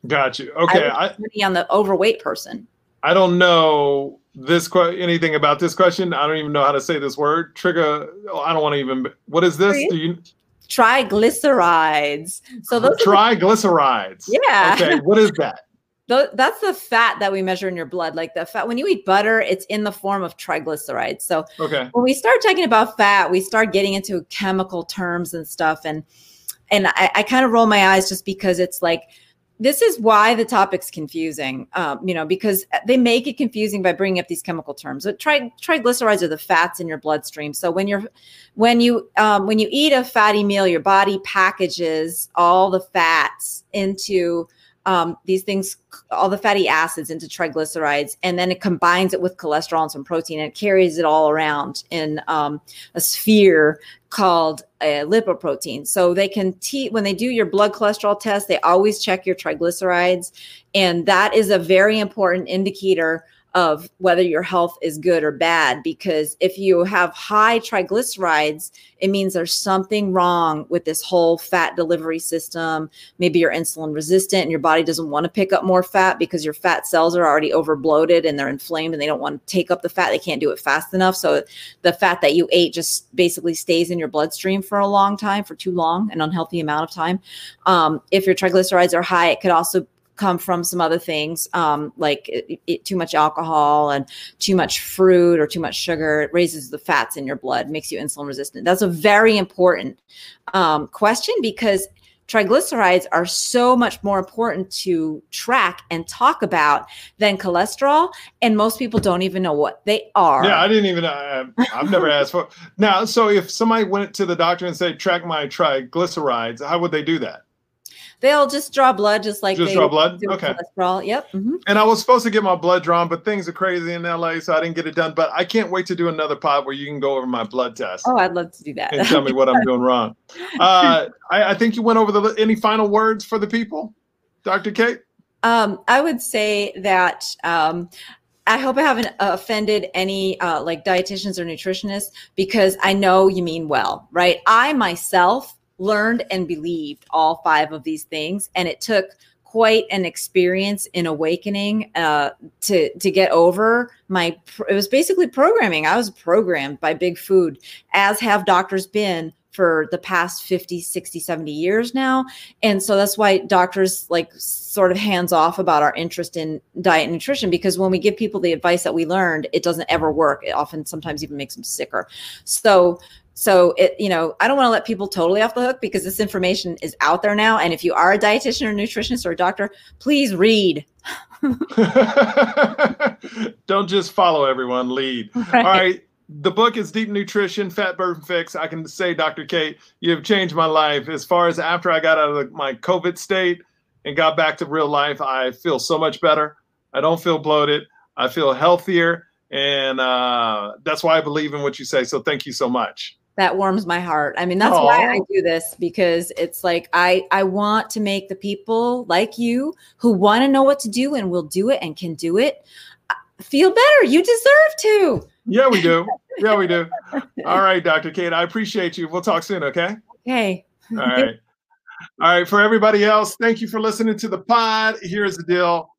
got 0.06 0.38
you. 0.38 0.52
Okay 0.52 0.88
I 0.88 1.06
I, 1.08 1.44
on 1.44 1.52
the 1.52 1.70
overweight 1.72 2.20
person. 2.20 2.66
I 3.02 3.14
don't 3.14 3.38
know 3.38 4.20
this 4.34 4.68
que- 4.68 5.00
anything 5.00 5.34
about 5.34 5.58
this 5.58 5.74
question. 5.74 6.14
I 6.14 6.26
don't 6.26 6.36
even 6.36 6.52
know 6.52 6.64
how 6.64 6.72
to 6.72 6.80
say 6.80 6.98
this 6.98 7.16
word. 7.16 7.54
Trigger 7.56 8.08
oh, 8.30 8.40
i 8.40 8.52
don't 8.52 8.62
want 8.62 8.74
to 8.74 8.80
even 8.80 9.06
what 9.26 9.44
is 9.44 9.56
this? 9.58 9.76
Do 9.90 9.96
you 9.96 10.18
triglycerides. 10.68 12.40
So 12.62 12.80
those 12.80 13.00
triglycerides. 13.02 14.28
Yeah. 14.28 14.76
Okay 14.80 15.00
what 15.00 15.18
is 15.18 15.30
that 15.32 15.66
that's 16.34 16.60
the 16.60 16.74
fat 16.74 17.18
that 17.20 17.32
we 17.32 17.42
measure 17.42 17.68
in 17.68 17.76
your 17.76 17.86
blood. 17.86 18.14
Like 18.14 18.34
the 18.34 18.46
fat, 18.46 18.66
when 18.66 18.78
you 18.78 18.86
eat 18.86 19.04
butter, 19.04 19.40
it's 19.40 19.64
in 19.66 19.84
the 19.84 19.92
form 19.92 20.22
of 20.22 20.36
triglycerides. 20.36 21.22
So 21.22 21.44
okay. 21.60 21.88
when 21.92 22.02
we 22.02 22.14
start 22.14 22.40
talking 22.42 22.64
about 22.64 22.96
fat, 22.96 23.30
we 23.30 23.40
start 23.40 23.72
getting 23.72 23.94
into 23.94 24.22
chemical 24.30 24.84
terms 24.84 25.34
and 25.34 25.46
stuff. 25.46 25.80
And 25.84 26.04
and 26.70 26.88
I, 26.88 27.10
I 27.16 27.22
kind 27.22 27.44
of 27.44 27.52
roll 27.52 27.66
my 27.66 27.88
eyes 27.88 28.08
just 28.08 28.24
because 28.24 28.58
it's 28.58 28.82
like 28.82 29.02
this 29.60 29.80
is 29.80 30.00
why 30.00 30.34
the 30.34 30.44
topic's 30.44 30.90
confusing. 30.90 31.68
Um, 31.74 32.00
you 32.06 32.14
know, 32.14 32.26
because 32.26 32.66
they 32.86 32.96
make 32.96 33.28
it 33.28 33.36
confusing 33.36 33.80
by 33.80 33.92
bringing 33.92 34.18
up 34.18 34.26
these 34.26 34.42
chemical 34.42 34.74
terms. 34.74 35.04
But 35.04 35.20
tri- 35.20 35.52
triglycerides 35.62 36.22
are 36.22 36.28
the 36.28 36.38
fats 36.38 36.80
in 36.80 36.88
your 36.88 36.98
bloodstream. 36.98 37.52
So 37.52 37.70
when 37.70 37.86
you're 37.86 38.02
when 38.54 38.80
you 38.80 39.08
um, 39.18 39.46
when 39.46 39.60
you 39.60 39.68
eat 39.70 39.92
a 39.92 40.02
fatty 40.02 40.42
meal, 40.42 40.66
your 40.66 40.80
body 40.80 41.20
packages 41.20 42.28
all 42.34 42.70
the 42.70 42.80
fats 42.80 43.64
into 43.72 44.48
um, 44.86 45.16
these 45.26 45.42
things, 45.42 45.76
all 46.10 46.28
the 46.28 46.38
fatty 46.38 46.66
acids 46.66 47.10
into 47.10 47.26
triglycerides, 47.26 48.16
and 48.22 48.38
then 48.38 48.50
it 48.50 48.60
combines 48.60 49.14
it 49.14 49.20
with 49.20 49.36
cholesterol 49.36 49.82
and 49.82 49.92
some 49.92 50.04
protein 50.04 50.40
and 50.40 50.48
it 50.48 50.54
carries 50.54 50.98
it 50.98 51.04
all 51.04 51.30
around 51.30 51.84
in 51.90 52.20
um, 52.28 52.60
a 52.94 53.00
sphere 53.00 53.80
called 54.10 54.62
a 54.80 55.00
lipoprotein. 55.04 55.86
So 55.86 56.14
they 56.14 56.28
can, 56.28 56.52
te- 56.54 56.90
when 56.90 57.04
they 57.04 57.14
do 57.14 57.26
your 57.26 57.46
blood 57.46 57.72
cholesterol 57.72 58.18
test, 58.18 58.48
they 58.48 58.58
always 58.60 59.00
check 59.00 59.24
your 59.24 59.36
triglycerides. 59.36 60.32
And 60.74 61.06
that 61.06 61.34
is 61.34 61.50
a 61.50 61.58
very 61.58 61.98
important 61.98 62.48
indicator 62.48 63.24
of 63.54 63.90
whether 63.98 64.22
your 64.22 64.42
health 64.42 64.78
is 64.80 64.96
good 64.96 65.22
or 65.22 65.30
bad. 65.30 65.82
Because 65.82 66.36
if 66.40 66.58
you 66.58 66.84
have 66.84 67.10
high 67.10 67.58
triglycerides, 67.60 68.70
it 68.98 69.10
means 69.10 69.34
there's 69.34 69.52
something 69.52 70.12
wrong 70.12 70.64
with 70.70 70.84
this 70.84 71.02
whole 71.02 71.36
fat 71.36 71.76
delivery 71.76 72.18
system. 72.18 72.88
Maybe 73.18 73.40
you're 73.40 73.52
insulin 73.52 73.92
resistant 73.92 74.42
and 74.42 74.50
your 74.50 74.60
body 74.60 74.82
doesn't 74.82 75.10
want 75.10 75.24
to 75.24 75.30
pick 75.30 75.52
up 75.52 75.64
more 75.64 75.82
fat 75.82 76.18
because 76.18 76.44
your 76.44 76.54
fat 76.54 76.86
cells 76.86 77.14
are 77.14 77.26
already 77.26 77.52
over 77.52 77.76
bloated 77.76 78.24
and 78.24 78.38
they're 78.38 78.48
inflamed 78.48 78.94
and 78.94 79.02
they 79.02 79.06
don't 79.06 79.20
want 79.20 79.46
to 79.46 79.52
take 79.52 79.70
up 79.70 79.82
the 79.82 79.88
fat. 79.88 80.10
They 80.10 80.18
can't 80.18 80.40
do 80.40 80.50
it 80.50 80.58
fast 80.58 80.94
enough. 80.94 81.16
So 81.16 81.42
the 81.82 81.92
fat 81.92 82.22
that 82.22 82.34
you 82.34 82.48
ate 82.52 82.72
just 82.72 83.14
basically 83.14 83.54
stays 83.54 83.90
in 83.90 83.98
your 83.98 84.08
bloodstream 84.08 84.62
for 84.62 84.78
a 84.78 84.86
long 84.86 85.16
time, 85.16 85.44
for 85.44 85.54
too 85.54 85.72
long, 85.72 86.10
an 86.10 86.22
unhealthy 86.22 86.60
amount 86.60 86.88
of 86.88 86.94
time. 86.94 87.20
Um, 87.66 88.00
if 88.10 88.24
your 88.24 88.34
triglycerides 88.34 88.94
are 88.94 89.02
high, 89.02 89.28
it 89.28 89.40
could 89.40 89.50
also 89.50 89.86
come 90.16 90.38
from 90.38 90.62
some 90.64 90.80
other 90.80 90.98
things 90.98 91.48
um, 91.54 91.92
like 91.96 92.28
it, 92.28 92.60
it, 92.66 92.84
too 92.84 92.96
much 92.96 93.14
alcohol 93.14 93.90
and 93.90 94.06
too 94.38 94.54
much 94.54 94.80
fruit 94.80 95.40
or 95.40 95.46
too 95.46 95.60
much 95.60 95.74
sugar. 95.74 96.22
It 96.22 96.30
raises 96.32 96.70
the 96.70 96.78
fats 96.78 97.16
in 97.16 97.26
your 97.26 97.36
blood, 97.36 97.70
makes 97.70 97.90
you 97.90 98.00
insulin 98.00 98.26
resistant. 98.26 98.64
That's 98.64 98.82
a 98.82 98.88
very 98.88 99.36
important 99.36 99.98
um, 100.54 100.88
question 100.88 101.34
because 101.40 101.88
triglycerides 102.28 103.04
are 103.12 103.26
so 103.26 103.76
much 103.76 104.02
more 104.02 104.18
important 104.18 104.70
to 104.70 105.22
track 105.30 105.82
and 105.90 106.06
talk 106.06 106.42
about 106.42 106.86
than 107.18 107.36
cholesterol 107.36 108.10
and 108.40 108.56
most 108.56 108.78
people 108.78 109.00
don't 109.00 109.22
even 109.22 109.42
know 109.42 109.52
what 109.52 109.84
they 109.84 110.10
are 110.14 110.44
yeah 110.44 110.62
i 110.62 110.68
didn't 110.68 110.86
even 110.86 111.04
uh, 111.04 111.44
i've 111.74 111.90
never 111.90 112.08
asked 112.08 112.30
for 112.30 112.48
now 112.78 113.04
so 113.04 113.28
if 113.28 113.50
somebody 113.50 113.84
went 113.84 114.14
to 114.14 114.24
the 114.24 114.36
doctor 114.36 114.66
and 114.66 114.76
said 114.76 115.00
track 115.00 115.26
my 115.26 115.46
triglycerides 115.46 116.64
how 116.64 116.78
would 116.78 116.92
they 116.92 117.02
do 117.02 117.18
that 117.18 117.42
They'll 118.22 118.46
just 118.46 118.72
draw 118.72 118.92
blood, 118.92 119.24
just 119.24 119.42
like 119.42 119.56
just 119.56 119.70
they 119.70 119.74
draw 119.74 119.88
blood. 119.88 120.20
do 120.20 120.30
Okay. 120.30 120.54
Cholesterol. 120.54 121.04
Yep. 121.04 121.32
Mm-hmm. 121.32 121.56
And 121.66 121.76
I 121.76 121.82
was 121.82 121.98
supposed 122.00 122.24
to 122.24 122.30
get 122.30 122.44
my 122.44 122.54
blood 122.54 122.84
drawn, 122.84 123.08
but 123.08 123.24
things 123.24 123.48
are 123.48 123.52
crazy 123.52 123.94
in 123.94 124.04
LA, 124.04 124.38
so 124.38 124.54
I 124.54 124.60
didn't 124.60 124.76
get 124.76 124.86
it 124.86 124.94
done. 124.94 125.12
But 125.12 125.30
I 125.34 125.44
can't 125.44 125.72
wait 125.72 125.86
to 125.86 125.96
do 125.96 126.08
another 126.08 126.36
pod 126.36 126.64
where 126.64 126.72
you 126.72 126.86
can 126.86 127.00
go 127.00 127.16
over 127.16 127.26
my 127.26 127.42
blood 127.42 127.74
test. 127.74 128.04
Oh, 128.06 128.16
I'd 128.16 128.34
love 128.34 128.52
to 128.52 128.62
do 128.62 128.74
that. 128.74 128.94
and 128.94 129.08
tell 129.08 129.22
me 129.22 129.32
what 129.32 129.48
I'm 129.48 129.60
doing 129.62 129.80
wrong. 129.80 130.16
Uh, 130.58 131.08
I, 131.30 131.50
I, 131.50 131.54
think 131.54 131.76
you 131.76 131.82
went 131.82 131.98
over 131.98 132.12
the 132.12 132.34
any 132.38 132.54
final 132.54 132.88
words 132.88 133.24
for 133.24 133.38
the 133.38 133.46
people, 133.46 133.92
Dr. 134.44 134.70
Cate. 134.70 135.00
Um, 135.42 135.80
I 135.88 136.00
would 136.00 136.20
say 136.20 136.72
that. 136.76 137.24
Um, 137.44 137.90
I 138.46 138.58
hope 138.58 138.76
I 138.76 138.82
haven't 138.82 139.08
offended 139.20 139.86
any 139.94 140.40
uh, 140.40 140.62
like 140.62 140.84
dietitians 140.84 141.38
or 141.38 141.44
nutritionists 141.44 142.10
because 142.34 142.76
I 142.82 142.92
know 142.92 143.28
you 143.28 143.42
mean 143.42 143.68
well, 143.68 144.08
right? 144.10 144.38
I 144.46 144.72
myself 144.72 145.56
learned 145.82 146.24
and 146.30 146.46
believed 146.46 147.04
all 147.10 147.40
five 147.42 147.72
of 147.72 147.82
these 147.82 148.04
things. 148.04 148.48
And 148.54 148.68
it 148.68 148.80
took 148.80 149.06
quite 149.44 149.84
an 149.90 150.06
experience 150.06 150.86
in 150.94 151.06
awakening 151.06 151.90
uh, 151.94 152.30
to 152.62 152.96
to 152.98 153.10
get 153.10 153.30
over 153.32 153.90
my. 154.08 154.36
It 154.68 154.74
was 154.74 154.88
basically 154.88 155.26
programming. 155.26 155.86
I 155.86 155.96
was 155.96 156.10
programmed 156.10 156.80
by 156.80 156.94
big 156.94 157.18
food, 157.18 157.58
as 157.92 158.20
have 158.20 158.46
doctors 158.46 158.86
been 158.86 159.32
for 159.52 159.86
the 159.90 159.98
past 159.98 160.44
50 160.44 160.80
60 160.80 161.20
70 161.20 161.52
years 161.52 161.94
now 161.94 162.24
and 162.62 162.82
so 162.82 162.96
that's 162.96 163.18
why 163.18 163.36
doctors 163.38 164.06
like 164.08 164.32
sort 164.32 164.90
of 164.90 164.96
hands 164.96 165.30
off 165.30 165.58
about 165.58 165.82
our 165.82 165.94
interest 165.94 166.38
in 166.38 166.58
diet 166.80 167.04
and 167.04 167.12
nutrition 167.12 167.50
because 167.50 167.78
when 167.78 167.90
we 167.90 167.98
give 167.98 168.16
people 168.16 168.40
the 168.40 168.52
advice 168.52 168.82
that 168.82 168.94
we 168.94 169.04
learned 169.04 169.46
it 169.52 169.62
doesn't 169.62 169.90
ever 169.90 170.10
work 170.10 170.42
it 170.42 170.52
often 170.52 170.86
sometimes 170.86 171.22
even 171.22 171.36
makes 171.36 171.54
them 171.54 171.64
sicker 171.64 172.08
so 172.44 172.98
so 173.34 173.72
it 173.78 173.94
you 173.98 174.08
know 174.08 174.34
i 174.40 174.48
don't 174.48 174.56
want 174.56 174.66
to 174.66 174.70
let 174.70 174.84
people 174.84 175.08
totally 175.08 175.40
off 175.40 175.54
the 175.54 175.60
hook 175.60 175.80
because 175.80 176.04
this 176.04 176.20
information 176.20 176.76
is 176.82 176.94
out 177.00 177.22
there 177.22 177.34
now 177.34 177.58
and 177.58 177.72
if 177.72 177.82
you 177.82 177.94
are 177.94 178.12
a 178.12 178.18
dietitian 178.18 178.66
or 178.66 178.74
nutritionist 178.74 179.24
or 179.24 179.32
a 179.32 179.36
doctor 179.36 179.70
please 179.98 180.34
read 180.34 180.84
don't 183.66 183.88
just 183.88 184.12
follow 184.12 184.44
everyone 184.44 184.94
lead 184.94 185.30
right. 185.34 185.54
all 185.54 185.64
right 185.64 186.02
the 186.40 186.50
book 186.50 186.76
is 186.76 186.90
Deep 186.90 187.08
Nutrition, 187.08 187.68
Fat 187.68 187.96
Burn 187.96 188.20
Fix. 188.22 188.56
I 188.56 188.66
can 188.66 188.86
say, 188.86 189.12
Dr. 189.12 189.44
Cate, 189.44 189.78
you 190.00 190.10
have 190.12 190.22
changed 190.22 190.54
my 190.54 190.64
life. 190.64 191.08
As 191.08 191.24
far 191.24 191.48
as 191.48 191.58
after 191.58 191.90
I 191.90 192.00
got 192.00 192.16
out 192.16 192.30
of 192.30 192.52
my 192.52 192.74
COVID 192.74 193.18
state 193.18 193.60
and 194.04 194.16
got 194.16 194.36
back 194.36 194.56
to 194.58 194.66
real 194.66 194.88
life, 194.88 195.20
I 195.20 195.50
feel 195.50 195.78
so 195.78 195.98
much 195.98 196.20
better. 196.20 196.56
I 196.92 197.00
don't 197.00 197.22
feel 197.22 197.38
bloated. 197.38 197.84
I 198.16 198.28
feel 198.28 198.52
healthier. 198.52 199.26
And 199.50 200.00
uh, 200.00 200.72
that's 200.84 201.04
why 201.04 201.18
I 201.18 201.20
believe 201.20 201.54
in 201.54 201.62
what 201.62 201.78
you 201.78 201.84
say. 201.84 202.04
So 202.04 202.22
thank 202.22 202.46
you 202.46 202.52
so 202.52 202.68
much. 202.68 203.18
That 203.36 203.56
warms 203.56 203.86
my 203.86 203.98
heart. 203.98 204.34
I 204.36 204.44
mean, 204.44 204.58
that's 204.58 204.76
Aww. 204.76 204.84
why 204.84 205.14
I 205.14 205.18
do 205.30 205.40
this 205.40 205.74
because 205.78 206.32
it's 206.36 206.62
like 206.62 206.88
I 206.92 207.26
I 207.30 207.44
want 207.44 207.88
to 207.90 208.00
make 208.00 208.28
the 208.28 208.34
people 208.34 209.04
like 209.06 209.38
you 209.38 209.74
who 209.96 210.12
want 210.12 210.42
to 210.42 210.48
know 210.48 210.62
what 210.62 210.78
to 210.80 210.88
do 210.90 211.14
and 211.14 211.30
will 211.30 211.42
do 211.42 211.70
it 211.70 211.78
and 211.80 211.96
can 211.96 212.14
do 212.14 212.36
it 212.36 212.66
uh, 213.08 213.14
feel 213.40 213.70
better. 213.70 214.04
You 214.04 214.22
deserve 214.22 214.76
to. 214.80 215.28
Yeah, 215.46 215.68
we 215.68 215.80
do. 215.80 216.06
Yeah, 216.38 216.56
we 216.56 216.66
do. 216.66 216.86
All 217.44 217.60
right, 217.60 217.84
Dr. 217.84 218.10
Cate, 218.10 218.32
I 218.32 218.42
appreciate 218.42 218.96
you. 218.96 219.06
We'll 219.06 219.20
talk 219.20 219.42
soon, 219.42 219.62
okay? 219.64 219.96
Okay. 220.26 220.64
All 220.90 220.96
right. 220.96 221.34
All 222.22 222.30
right. 222.38 222.48
For 222.48 222.62
everybody 222.62 223.04
else, 223.04 223.36
thank 223.36 223.60
you 223.60 223.68
for 223.68 223.78
listening 223.78 224.16
to 224.16 224.28
the 224.28 224.38
pod. 224.38 224.96
Here's 225.02 225.36
the 225.36 225.44
deal 225.44 225.90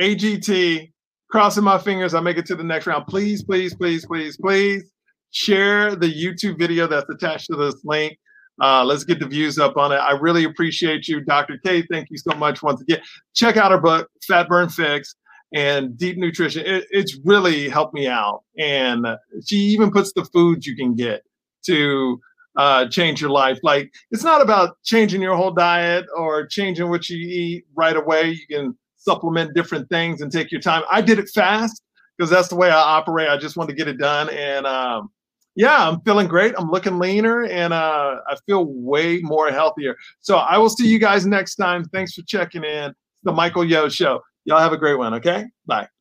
AGT, 0.00 0.92
crossing 1.28 1.64
my 1.64 1.78
fingers, 1.78 2.14
I 2.14 2.20
make 2.20 2.38
it 2.38 2.46
to 2.46 2.54
the 2.54 2.62
next 2.62 2.86
round. 2.86 3.08
Please, 3.08 3.42
please, 3.42 3.74
please, 3.74 4.06
please, 4.06 4.36
please 4.36 4.92
share 5.32 5.96
the 5.96 6.06
YouTube 6.06 6.58
video 6.58 6.86
that's 6.86 7.10
attached 7.10 7.48
to 7.48 7.56
this 7.56 7.84
link. 7.84 8.16
Uh, 8.60 8.84
let's 8.84 9.02
get 9.02 9.18
the 9.18 9.26
views 9.26 9.58
up 9.58 9.76
on 9.76 9.90
it. 9.92 9.96
I 9.96 10.12
really 10.12 10.44
appreciate 10.44 11.08
you, 11.08 11.20
Dr. 11.20 11.58
K. 11.64 11.82
Thank 11.90 12.08
you 12.10 12.18
so 12.18 12.36
much 12.36 12.62
once 12.62 12.80
again. 12.80 13.00
Check 13.34 13.56
out 13.56 13.72
our 13.72 13.80
book, 13.80 14.08
Fat 14.26 14.48
Burn 14.48 14.68
Fix 14.68 15.16
and 15.54 15.96
deep 15.96 16.16
nutrition. 16.16 16.64
It, 16.64 16.86
it's 16.90 17.18
really 17.24 17.68
helped 17.68 17.94
me 17.94 18.06
out. 18.06 18.42
And 18.58 19.06
she 19.46 19.56
even 19.56 19.90
puts 19.90 20.12
the 20.12 20.24
foods 20.26 20.66
you 20.66 20.76
can 20.76 20.94
get 20.94 21.22
to 21.66 22.20
uh, 22.56 22.88
change 22.88 23.20
your 23.20 23.30
life. 23.30 23.58
Like 23.62 23.92
it's 24.10 24.24
not 24.24 24.42
about 24.42 24.76
changing 24.82 25.22
your 25.22 25.36
whole 25.36 25.50
diet 25.52 26.06
or 26.16 26.46
changing 26.46 26.88
what 26.90 27.08
you 27.08 27.18
eat 27.18 27.64
right 27.74 27.96
away. 27.96 28.30
You 28.30 28.46
can 28.48 28.78
supplement 28.96 29.54
different 29.54 29.88
things 29.88 30.20
and 30.20 30.30
take 30.30 30.52
your 30.52 30.60
time. 30.60 30.82
I 30.90 31.00
did 31.00 31.18
it 31.18 31.28
fast 31.30 31.82
because 32.16 32.30
that's 32.30 32.48
the 32.48 32.56
way 32.56 32.70
I 32.70 32.78
operate. 32.78 33.28
I 33.28 33.36
just 33.36 33.56
want 33.56 33.70
to 33.70 33.76
get 33.76 33.88
it 33.88 33.98
done. 33.98 34.28
And 34.30 34.66
um, 34.66 35.10
yeah, 35.54 35.88
I'm 35.88 36.00
feeling 36.02 36.28
great. 36.28 36.54
I'm 36.56 36.70
looking 36.70 36.98
leaner 36.98 37.44
and 37.44 37.72
uh, 37.72 38.16
I 38.26 38.36
feel 38.46 38.64
way 38.66 39.20
more 39.20 39.50
healthier. 39.50 39.96
So 40.20 40.36
I 40.36 40.58
will 40.58 40.70
see 40.70 40.88
you 40.88 40.98
guys 40.98 41.26
next 41.26 41.56
time. 41.56 41.84
Thanks 41.86 42.14
for 42.14 42.22
checking 42.22 42.64
in. 42.64 42.94
the 43.22 43.32
Michael 43.32 43.64
Yo 43.64 43.88
Show. 43.88 44.20
Y'all 44.44 44.58
have 44.58 44.72
a 44.72 44.78
great 44.78 44.98
one. 44.98 45.14
Okay. 45.14 45.46
Bye. 45.66 45.91